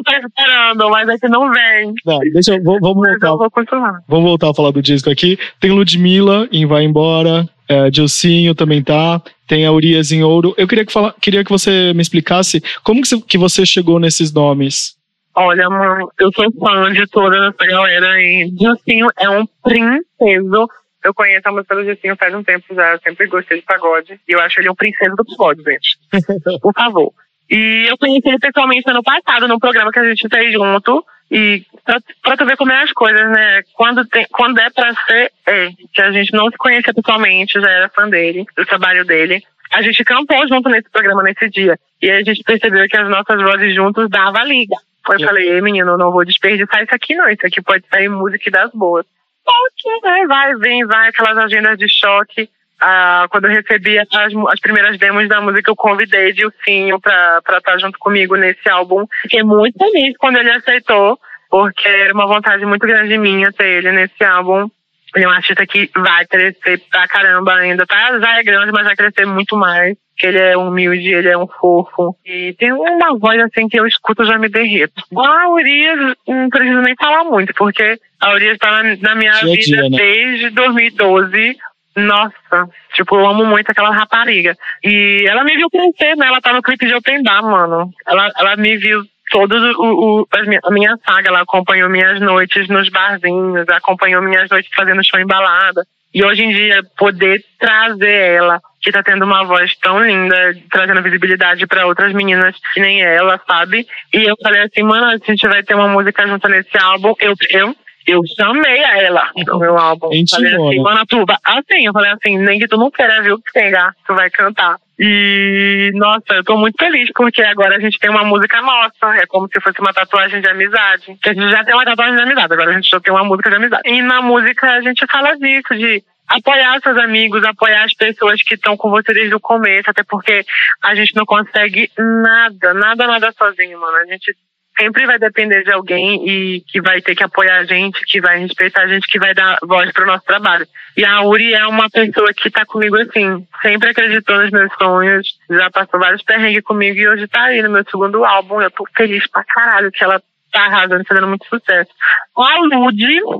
[0.00, 1.92] tô esperando, mas é que não vem.
[2.06, 3.26] Não, deixa eu, vou- vamos voltar.
[3.30, 3.98] Eu vou continuar.
[4.06, 5.36] Vamos voltar a falar do disco aqui.
[5.58, 10.54] Tem Ludmilla em Vai Embora, é, Dilcinho também tá, tem a Urias em Ouro.
[10.56, 13.98] Eu queria que, fala, queria que você me explicasse como que você, que você chegou
[13.98, 14.94] nesses nomes.
[15.34, 20.68] Olha, mano, eu sou fã de toda essa galera e Dilcinho é um princeso.
[21.04, 24.20] Eu conheço a música do Dilcinho faz um tempo já, eu sempre gostei de pagode.
[24.28, 25.98] E eu acho ele um princeso do pagode, gente.
[26.60, 27.12] Por favor.
[27.50, 31.04] E eu conheci ele pessoalmente ano passado, num programa que a gente fez junto.
[31.30, 33.62] E pra, pra tu ver como é as coisas, né?
[33.74, 35.70] Quando, tem, quando é pra ser, é.
[35.92, 39.42] Que a gente não se conhecia pessoalmente, já era fã dele, do trabalho dele.
[39.72, 41.78] A gente cantou junto nesse programa nesse dia.
[42.02, 44.74] E a gente percebeu que as nossas vozes juntos dava liga.
[45.08, 47.28] Eu falei, ei menino, não vou desperdiçar isso aqui não.
[47.28, 49.06] Isso aqui pode sair música das boas.
[49.50, 52.48] Só que, né, vai, vem, vai, aquelas agendas de choque.
[52.80, 54.08] Ah, quando eu recebi as,
[54.48, 59.06] as primeiras demos da música, eu convidei Dilcinho pra estar junto comigo nesse álbum.
[59.22, 61.18] Fiquei muito feliz quando ele aceitou,
[61.50, 64.70] porque era uma vontade muito grande minha ter ele nesse álbum.
[65.14, 68.18] Ele é um artista que vai crescer pra caramba ainda, tá?
[68.20, 69.96] Já é grande, mas vai crescer muito mais.
[70.16, 72.14] Que ele é humilde, ele é um fofo.
[72.24, 75.02] E tem uma voz assim que eu escuto e já me derreto.
[75.16, 79.54] A Urias, não preciso nem falar muito, porque a Urias tá na, na minha Dia
[79.54, 79.96] vida dia, né?
[79.96, 81.56] desde 2012.
[81.96, 84.56] Nossa, tipo, eu amo muito aquela rapariga.
[84.84, 86.26] E ela me viu crescer, né?
[86.26, 87.90] Ela tá no clipe de Open Bar, mano.
[88.06, 89.02] Ela, ela me viu
[90.44, 95.20] minha, a minha saga, ela acompanhou minhas noites nos barzinhos, acompanhou minhas noites fazendo show
[95.20, 95.84] em balada.
[96.12, 101.02] E hoje em dia, poder trazer ela, que tá tendo uma voz tão linda, trazendo
[101.02, 103.86] visibilidade pra outras meninas que nem ela, sabe?
[104.12, 107.14] E eu falei assim, mano, a gente vai ter uma música junto nesse álbum.
[107.20, 107.76] Eu, eu,
[108.06, 110.08] eu chamei a ela no meu álbum.
[110.08, 113.22] Falei Intimou, assim, mano, tu, vai- assim, eu falei assim, nem que tu não queira,
[113.22, 114.76] viu, que pegar, tu vai cantar.
[115.02, 119.16] E, nossa, eu tô muito feliz, porque agora a gente tem uma música nossa.
[119.16, 121.18] É como se fosse uma tatuagem de amizade.
[121.24, 123.48] A gente já tem uma tatuagem de amizade, agora a gente só tem uma música
[123.48, 123.82] de amizade.
[123.86, 128.54] E na música a gente fala disso, de apoiar seus amigos, apoiar as pessoas que
[128.54, 130.44] estão com você desde o começo, até porque
[130.82, 133.96] a gente não consegue nada, nada, nada sozinho, mano.
[133.96, 134.36] A gente
[134.80, 138.38] sempre vai depender de alguém e que vai ter que apoiar a gente, que vai
[138.38, 140.66] respeitar a gente, que vai dar voz pro nosso trabalho.
[140.96, 145.28] E a Uri é uma pessoa que tá comigo assim, sempre acreditou nos meus sonhos,
[145.50, 148.62] já passou vários perrengues comigo e hoje tá aí no meu segundo álbum.
[148.62, 150.20] Eu tô feliz pra caralho que ela
[150.50, 151.90] tá arrasando, fazendo muito sucesso.
[152.36, 152.96] A Lud,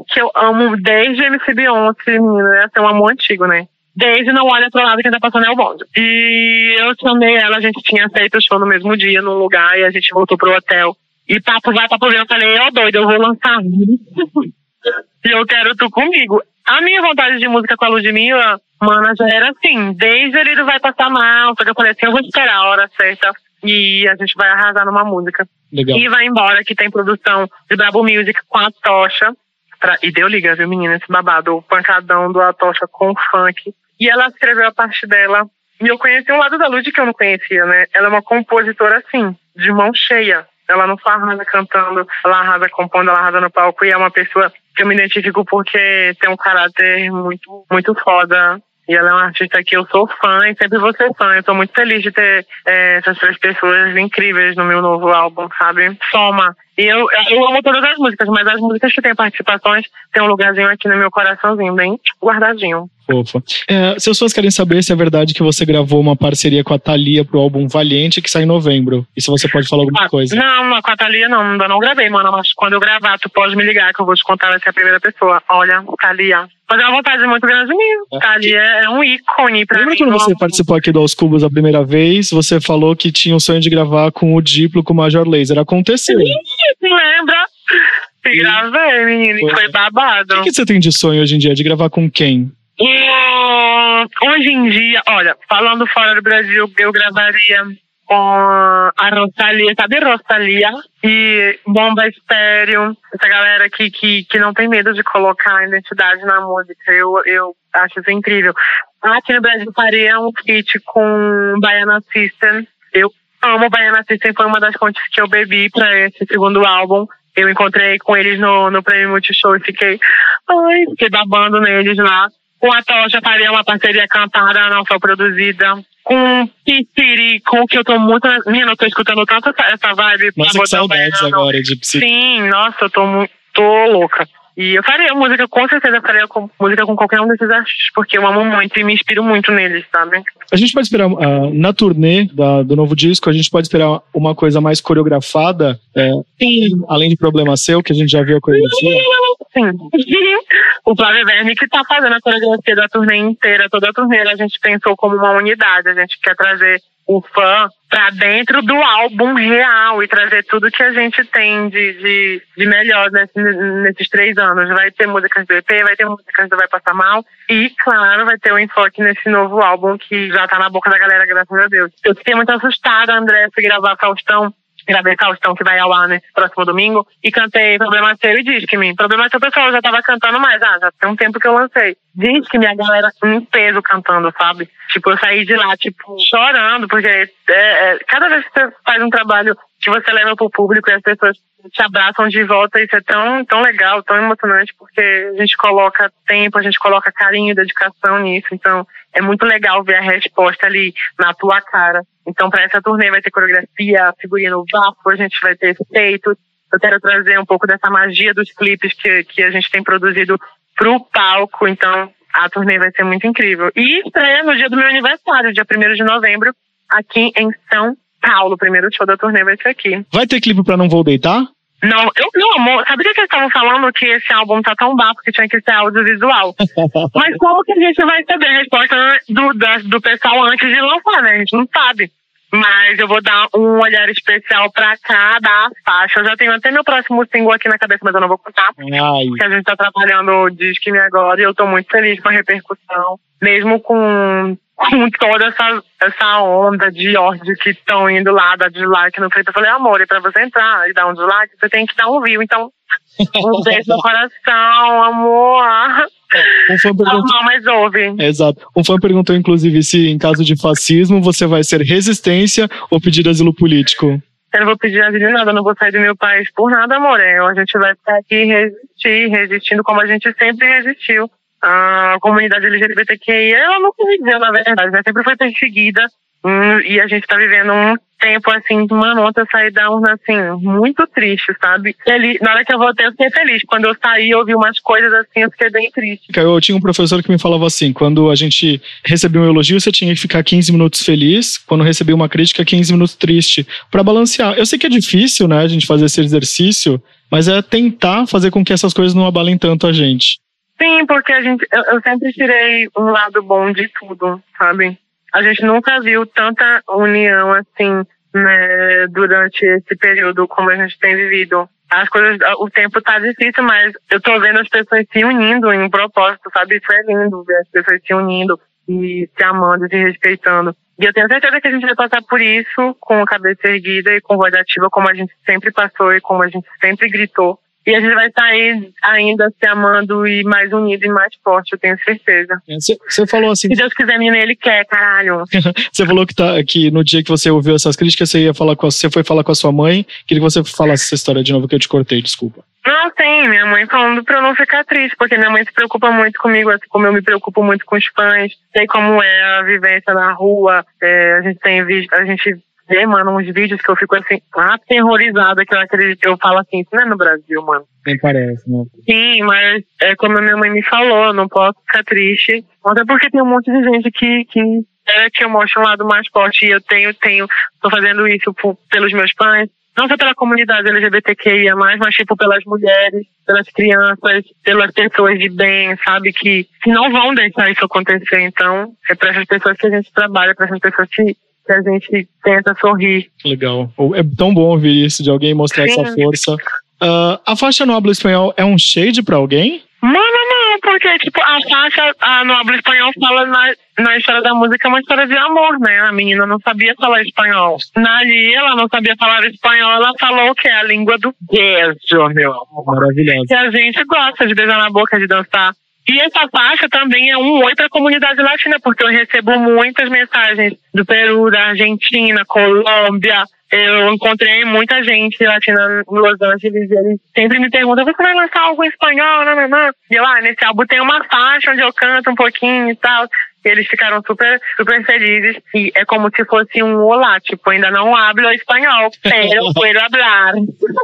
[0.08, 3.66] que eu amo desde MC Beyoncé, menina, essa é um amor antigo, né?
[3.96, 5.84] Desde Não Olha Pro Lado Quem Tá Passando é o Bonde.
[5.96, 9.76] E eu chamei ela, a gente tinha feito o show no mesmo dia, num lugar,
[9.78, 10.96] e a gente voltou pro hotel.
[11.30, 13.60] E papo vai, papo vem, eu falei, ó doido, eu vou lançar
[15.24, 16.42] e eu quero tu comigo.
[16.66, 20.66] A minha vontade de música com a Ludmilla, mana, já era assim, desde ele não
[20.66, 23.32] vai passar mal, só que eu falei assim, eu vou esperar a hora certa
[23.62, 25.46] e a gente vai arrasar numa música.
[25.72, 25.96] Legal.
[25.96, 29.32] E vai embora, que tem produção de Brabo Music com a Tocha.
[29.78, 33.72] Pra, e deu liga, viu, menina, esse babado, o pancadão do Atocha com funk.
[34.00, 35.46] E ela escreveu a parte dela.
[35.80, 37.86] E eu conheci um lado da Lud que eu não conhecia, né?
[37.94, 40.46] Ela é uma compositora, assim, de mão cheia.
[40.70, 43.84] Ela não só arrasa cantando, ela arrasa compondo, ela arrasa no palco.
[43.84, 48.60] E é uma pessoa que eu me identifico porque tem um caráter muito, muito foda.
[48.88, 51.36] E ela é uma artista que eu sou fã e sempre vou ser fã.
[51.36, 55.48] Eu tô muito feliz de ter é, essas três pessoas incríveis no meu novo álbum,
[55.56, 55.96] sabe?
[56.10, 56.56] Soma.
[56.80, 59.84] E eu, eu amo todas as músicas, mas as músicas que têm participações
[60.14, 62.88] têm um lugarzinho aqui no meu coraçãozinho, bem guardadinho.
[63.10, 63.42] Fofa.
[63.68, 66.78] É, seus fãs querem saber se é verdade que você gravou uma parceria com a
[66.78, 69.06] Thalia pro álbum Valiente, que sai em novembro.
[69.16, 70.34] E se você pode falar alguma coisa.
[70.36, 72.30] Não, com a Thalia não, ainda não gravei, mano.
[72.32, 74.70] Mas quando eu gravar, tu pode me ligar que eu vou te contar, vai ser
[74.70, 75.42] a primeira pessoa.
[75.50, 76.48] Olha, Thalia.
[76.70, 78.20] Mas é uma vontade muito grande minha.
[78.20, 79.98] Thalia é um ícone pra Lembra mim.
[79.98, 82.30] quando você participou aqui do Aos Cubos a primeira vez?
[82.30, 85.58] Você falou que tinha o sonho de gravar com o Diplo, com o Major Laser.
[85.58, 86.20] Aconteceu.
[86.20, 86.24] Ih,
[87.10, 87.46] lembra?
[88.24, 90.40] E gravei, menino, e foi babado.
[90.40, 91.54] O que você tem de sonho hoje em dia?
[91.54, 92.52] De gravar com quem?
[92.80, 97.64] Hum, hoje em dia, olha, falando fora do Brasil, eu gravaria
[98.06, 98.14] com
[98.96, 100.70] a Rosalia, sabe Rosalia?
[101.04, 106.22] E Bomba Estéreo, essa galera aqui que, que não tem medo de colocar a identidade
[106.24, 106.90] na música.
[106.90, 108.52] Eu, eu acho isso incrível.
[109.02, 112.66] Aqui no Brasil faria um feat com Baiana System.
[112.92, 117.06] Eu amo Baiana System, foi uma das fontes que eu bebi pra esse segundo álbum.
[117.36, 119.98] Eu encontrei com eles no, no Prêmio Multishow e fiquei,
[120.48, 122.28] ai, fiquei babando neles lá.
[122.58, 125.82] Com a Tocha faria uma parceria cantada, não foi produzida.
[126.02, 128.28] Com Pisciri, com o que eu tô muito.
[128.46, 130.32] Menina, eu tô escutando tanto essa, essa vibe.
[130.36, 132.00] Nossa, que saudades agora de psi.
[132.00, 133.32] Sim, nossa, eu tô muito.
[133.54, 134.28] tô louca.
[134.60, 138.18] E eu faria música, com certeza, faria com- música com qualquer um desses artistas, porque
[138.18, 140.22] eu amo muito e me inspiro muito neles, sabe?
[140.52, 144.02] A gente pode esperar, ah, na turnê da- do novo disco, a gente pode esperar
[144.12, 146.10] uma coisa mais coreografada, é,
[146.90, 149.00] além de Problema Seu, que a gente já viu a coreografia.
[149.54, 149.72] Sim.
[150.84, 154.36] o Flávio Verne que tá fazendo a coreografia da turnê inteira, toda a turnê, a
[154.36, 155.88] gente pensou como uma unidade.
[155.88, 156.82] A gente quer trazer
[157.12, 161.92] o fã pra dentro do álbum real e trazer tudo que a gente tem de,
[161.94, 163.42] de, de melhor nesse-
[163.82, 164.68] nesses três anos.
[164.68, 168.38] Vai ter músicas do EP, vai ter músicas do Vai Passar Mal e, claro, vai
[168.38, 171.66] ter o enfoque nesse novo álbum que já tá na boca da galera, graças a
[171.66, 171.90] Deus.
[172.04, 174.54] Eu fiquei muito assustada, André, fui gravar Faustão
[174.86, 178.94] gravei Faustão que vai ao ar nesse próximo domingo e cantei Problema Seu e Disque-me.
[178.94, 181.54] Problema Seu, pessoal, eu já tava cantando mais, ah, já tem um tempo que eu
[181.54, 181.96] lancei.
[182.14, 184.68] Disque-me, a galera em peso cantando, sabe?
[184.92, 189.02] Tipo, eu saí de lá, tipo, chorando, porque é, é, cada vez que você faz
[189.02, 191.36] um trabalho que você leva pro público e as pessoas
[191.72, 196.12] te abraçam de volta, isso é tão, tão legal, tão emocionante, porque a gente coloca
[196.26, 200.94] tempo, a gente coloca carinho, dedicação nisso, então é muito legal ver a resposta ali
[201.18, 202.02] na tua cara.
[202.26, 206.36] Então, para essa turnê vai ter coreografia, figurino bafo, a gente vai ter efeitos.
[206.72, 210.38] Eu quero trazer um pouco dessa magia dos clipes que, que a gente tem produzido
[210.76, 211.66] pro palco.
[211.66, 213.70] Então, a turnê vai ser muito incrível.
[213.74, 216.54] E estreia no dia do meu aniversário, dia 1 de novembro,
[216.88, 218.54] aqui em São Paulo.
[218.54, 220.06] O primeiro show da turnê vai ser aqui.
[220.12, 221.42] Vai ter clipe pra Não Vou Deitar?
[221.82, 225.20] Não, eu, meu amor, sabia que eles estavam falando que esse álbum tá tão bafo
[225.24, 226.54] que tinha que ser audiovisual?
[227.14, 230.80] Mas como que a gente vai saber a resposta do, da- do pessoal antes de
[230.80, 231.30] lançar, né?
[231.32, 232.10] A gente não sabe.
[232.52, 236.20] Mas eu vou dar um olhar especial pra cada faixa.
[236.20, 238.70] Eu já tenho até meu próximo single aqui na cabeça, mas eu não vou contar.
[238.78, 239.26] Ai.
[239.26, 242.28] Porque a gente tá trabalhando o Disque Me Agora e eu tô muito feliz com
[242.28, 243.18] a repercussão.
[243.40, 249.20] Mesmo com, com toda essa, essa onda de ódio que estão indo lá, dar dislike
[249.20, 249.48] no clipe.
[249.48, 252.10] Eu falei, amor, e pra você entrar e dar um dislike, você tem que dar
[252.10, 252.42] um view.
[252.42, 252.70] Então,
[253.36, 255.64] um beijo no coração, amor.
[256.70, 257.24] Um fã perguntou.
[257.24, 258.14] Não, mas ouve.
[258.18, 258.66] Exato.
[258.76, 263.28] Um fã perguntou, inclusive, se em caso de fascismo você vai ser resistência ou pedir
[263.28, 264.20] asilo político.
[264.52, 266.70] Eu não vou pedir asilo em nada, eu não vou sair do meu país por
[266.70, 267.20] nada, amor.
[267.20, 271.30] É, A gente vai ficar aqui resistir, resistindo como a gente sempre resistiu.
[271.62, 275.02] A comunidade LGBTQI, ela não resistiu, na verdade, né?
[275.04, 276.06] sempre foi perseguida.
[276.42, 280.12] Hum, e a gente tá vivendo um tempo, assim, mano, ontem eu saí da urna,
[280.12, 281.96] assim, muito triste, sabe?
[282.04, 282.38] Feliz.
[282.40, 283.62] Na hora que eu voltei, eu fiquei feliz.
[283.66, 286.26] Quando eu saí, eu ouvi umas coisas assim, eu fiquei bem triste.
[286.36, 289.90] Eu tinha um professor que me falava assim: quando a gente recebia um elogio, você
[289.90, 294.54] tinha que ficar 15 minutos feliz, quando recebia uma crítica, 15 minutos triste, Pra balancear.
[294.54, 298.50] Eu sei que é difícil, né, a gente fazer esse exercício, mas é tentar fazer
[298.50, 300.38] com que essas coisas não abalem tanto a gente.
[300.80, 304.98] Sim, porque a gente, eu, eu sempre tirei um lado bom de tudo, sabe?
[305.32, 308.04] A gente nunca viu tanta união assim,
[308.34, 311.68] né, durante esse período como a gente tem vivido.
[311.90, 315.82] As coisas, o tempo tá difícil, mas eu tô vendo as pessoas se unindo em
[315.82, 316.76] um propósito, sabe?
[316.76, 318.58] Isso é lindo ver as pessoas se unindo
[318.88, 320.74] e se amando, se respeitando.
[321.00, 324.14] E eu tenho certeza que a gente vai passar por isso com a cabeça erguida
[324.14, 327.58] e com voz ativa, como a gente sempre passou e como a gente sempre gritou.
[327.90, 331.78] E a gente vai sair ainda se amando e mais unido e mais forte, eu
[331.78, 332.62] tenho certeza.
[333.08, 333.66] Você falou assim.
[333.66, 335.42] Se Deus quiser, menina, ele quer, caralho.
[335.92, 338.76] Você falou que, tá, que no dia que você ouviu essas críticas, você ia falar
[338.76, 340.06] com a, você foi falar com a sua mãe.
[340.24, 342.62] Queria que você falasse essa história de novo que eu te cortei, desculpa.
[342.86, 343.48] Não, tem.
[343.48, 346.70] Minha mãe falando pra eu não ficar triste, porque minha mãe se preocupa muito comigo,
[346.70, 348.52] assim como eu me preocupo muito com os fãs.
[348.76, 350.84] Sei como é a vivência na rua.
[351.02, 352.56] É, a gente tem visto, a gente
[352.90, 356.80] vê, mano, uns vídeos que eu fico assim, aterrorizada, que eu acredito, eu falo assim,
[356.80, 357.84] isso não é no Brasil, mano.
[358.04, 358.84] Nem parece, né?
[359.08, 362.64] Sim, mas é como a minha mãe me falou, eu não posso ficar triste.
[362.84, 364.60] Até porque tem um monte de gente que, que
[365.06, 367.46] é que eu mostro um lado mais forte e eu tenho, tenho,
[367.80, 372.64] tô fazendo isso por, pelos meus pais, não só pela comunidade LGBTQIA+, mas tipo pelas
[372.64, 378.40] mulheres, pelas crianças, pelas pessoas de bem, sabe, que, que não vão deixar isso acontecer.
[378.40, 381.36] Então, é para essas pessoas que a gente trabalha, para essas pessoas que,
[381.70, 383.30] que a gente tenta sorrir.
[383.44, 383.92] Legal.
[384.14, 386.00] É tão bom ouvir isso, de alguém mostrar Sim.
[386.00, 386.54] essa força.
[387.02, 389.82] Uh, a faixa no habla espanhol é um shade pra alguém?
[390.02, 394.54] Mano, não, porque, tipo, a faixa a, no habla espanhol fala na, na história da
[394.54, 396.00] música uma história de amor, né?
[396.00, 397.76] A menina não sabia falar espanhol.
[397.96, 402.28] Na ali, ela não sabia falar espanhol, ela falou que é a língua do beijo,
[402.34, 402.86] meu amor.
[402.86, 403.46] Maravilhoso.
[403.46, 405.74] Que a gente gosta de beijar na boca, de dançar.
[406.08, 410.08] E essa faixa também é um oi para a comunidade latina, porque eu recebo muitas
[410.08, 413.44] mensagens do Peru, da Argentina, Colômbia.
[413.70, 418.34] Eu encontrei muita gente latina em Los Angeles e eles sempre me perguntam: você vai
[418.34, 419.44] lançar algo em espanhol?
[419.44, 419.92] Não, não, não.
[420.10, 423.28] E eu, ah, nesse álbum tem uma faixa onde eu canto um pouquinho e tal.
[423.64, 425.56] Eles ficaram super, super felizes.
[425.74, 430.52] E é como se fosse um olá, tipo, ainda não hablo espanhol, pero puedo hablar.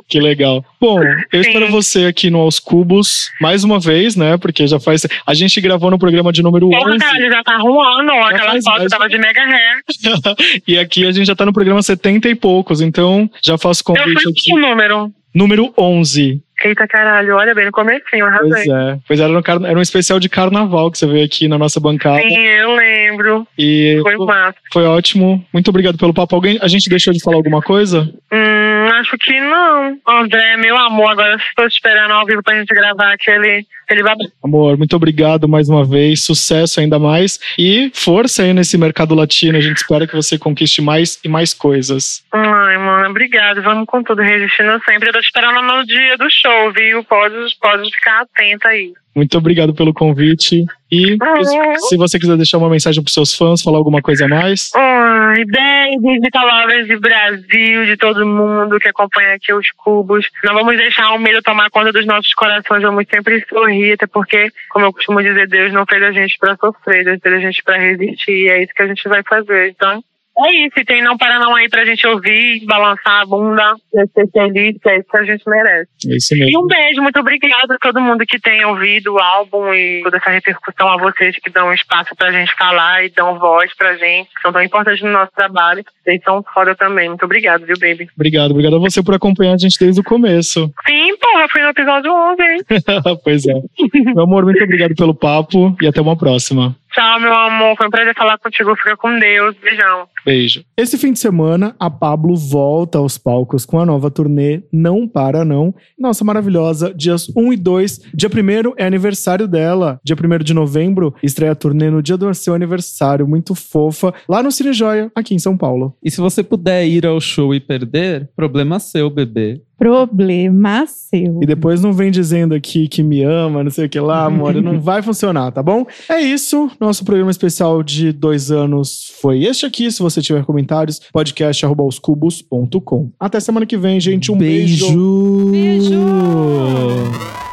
[0.09, 0.65] Que legal.
[0.81, 1.03] Bom,
[1.33, 1.49] eu Sim.
[1.51, 4.37] espero você aqui no Aos Cubos, mais uma vez, né?
[4.37, 5.07] Porque já faz.
[5.27, 6.99] A gente gravou no programa de número Porra, 11.
[6.99, 8.11] cara, já tá arrumando.
[8.13, 8.91] Aquela faz foto mais.
[8.91, 9.83] tava de mega hair.
[10.67, 13.95] e aqui a gente já tá no programa 70 e poucos, então já faço Eu
[13.95, 14.51] convite fui aqui.
[14.51, 15.13] com o número.
[15.37, 16.41] Número 11.
[16.65, 18.49] Eita caralho, olha bem no comecinho, arrasei.
[18.49, 18.99] Pois é.
[19.07, 22.23] Pois era, no era um especial de carnaval que você veio aqui na nossa bancada.
[22.23, 23.47] Sim, eu lembro.
[23.59, 24.57] E Foi massa.
[24.73, 25.45] foi ótimo.
[25.53, 26.35] Muito obrigado pelo papo.
[26.35, 28.11] Alguém, a gente deixou de falar alguma coisa?
[28.33, 28.56] Hum,
[29.07, 29.99] acho que não.
[30.07, 34.31] André, meu amor, agora estou esperando ao vivo pra gente gravar aquele, aquele babado.
[34.43, 36.25] Amor, muito obrigado mais uma vez.
[36.25, 37.39] Sucesso ainda mais.
[37.59, 39.57] E força aí nesse mercado latino.
[39.57, 42.25] A gente espera que você conquiste mais e mais coisas.
[42.33, 43.63] Ai, mano, obrigado.
[43.63, 45.09] Vamos com tudo, resistindo sempre.
[45.09, 47.05] Eu tô esperando no dia do show, viu?
[47.05, 48.93] Pode, pode ficar atenta aí.
[49.15, 50.67] Muito obrigado pelo convite.
[50.93, 51.17] E
[51.89, 54.71] se você quiser deixar uma mensagem pros seus fãs, falar alguma coisa a mais.
[55.37, 60.31] Ai, beijos de palavras de Brasil, de todo mundo que acompanha aqui os cubos.
[60.43, 64.51] Não vamos deixar o medo tomar conta dos nossos corações, vamos sempre sorrir, até porque,
[64.71, 67.63] como eu costumo dizer, Deus não fez a gente pra sofrer, Deus fez a gente
[67.63, 69.69] pra resistir, e é isso que a gente vai fazer.
[69.69, 70.03] Então,
[70.39, 74.29] é isso, e tem não para não aí pra gente ouvir, balançar a bunda, ser
[74.31, 75.89] feliz, que é isso que a gente merece.
[76.11, 76.65] É isso E mesmo.
[76.65, 80.31] um beijo, muito obrigada a todo mundo que tem ouvido o álbum e toda essa
[80.31, 84.41] repercussão a vocês que dão espaço pra gente falar e dão voz pra gente, que
[84.43, 85.85] são tão importantes no nosso trabalho.
[86.05, 87.09] Vocês são foda também.
[87.09, 88.09] Muito obrigada, viu, baby?
[88.15, 90.71] Obrigado, obrigado a você por acompanhar a gente desde o começo.
[90.87, 92.61] Sim, porra, fui no episódio 11, hein?
[93.25, 93.55] pois é.
[94.15, 96.77] Meu amor, muito obrigado pelo papo e até uma próxima.
[96.97, 97.77] Tchau, meu amor.
[97.77, 98.75] Foi um prazer falar contigo.
[98.75, 99.55] Fica com Deus.
[99.63, 100.09] Beijão.
[100.25, 100.65] Beijo.
[100.79, 105.45] Esse fim de semana, a Pablo volta aos palcos com a nova turnê Não Para
[105.45, 105.75] Não.
[105.99, 106.95] Nossa, maravilhosa.
[106.95, 108.01] Dias 1 e 2.
[108.15, 110.01] Dia 1 é aniversário dela.
[110.03, 113.29] Dia 1 de novembro, estreia a turnê no dia do seu aniversário.
[113.29, 114.15] Muito fofa.
[114.27, 115.95] Lá no Cine Joia, aqui em São Paulo.
[116.03, 119.61] E se você puder ir ao show e perder, problema seu, bebê.
[119.79, 121.41] Problema seu.
[121.43, 124.55] E depois não vem dizendo aqui que me ama, não sei o que lá, amor.
[124.55, 125.87] não vai funcionar, tá bom?
[126.09, 126.71] É isso.
[126.81, 129.91] Nosso programa especial de dois anos foi este aqui.
[129.91, 133.11] Se você tiver comentários, podcast.com.
[133.21, 134.33] Até semana que vem, gente.
[134.33, 134.87] Um beijo.
[135.51, 135.51] Beijo.
[135.51, 137.46] beijo.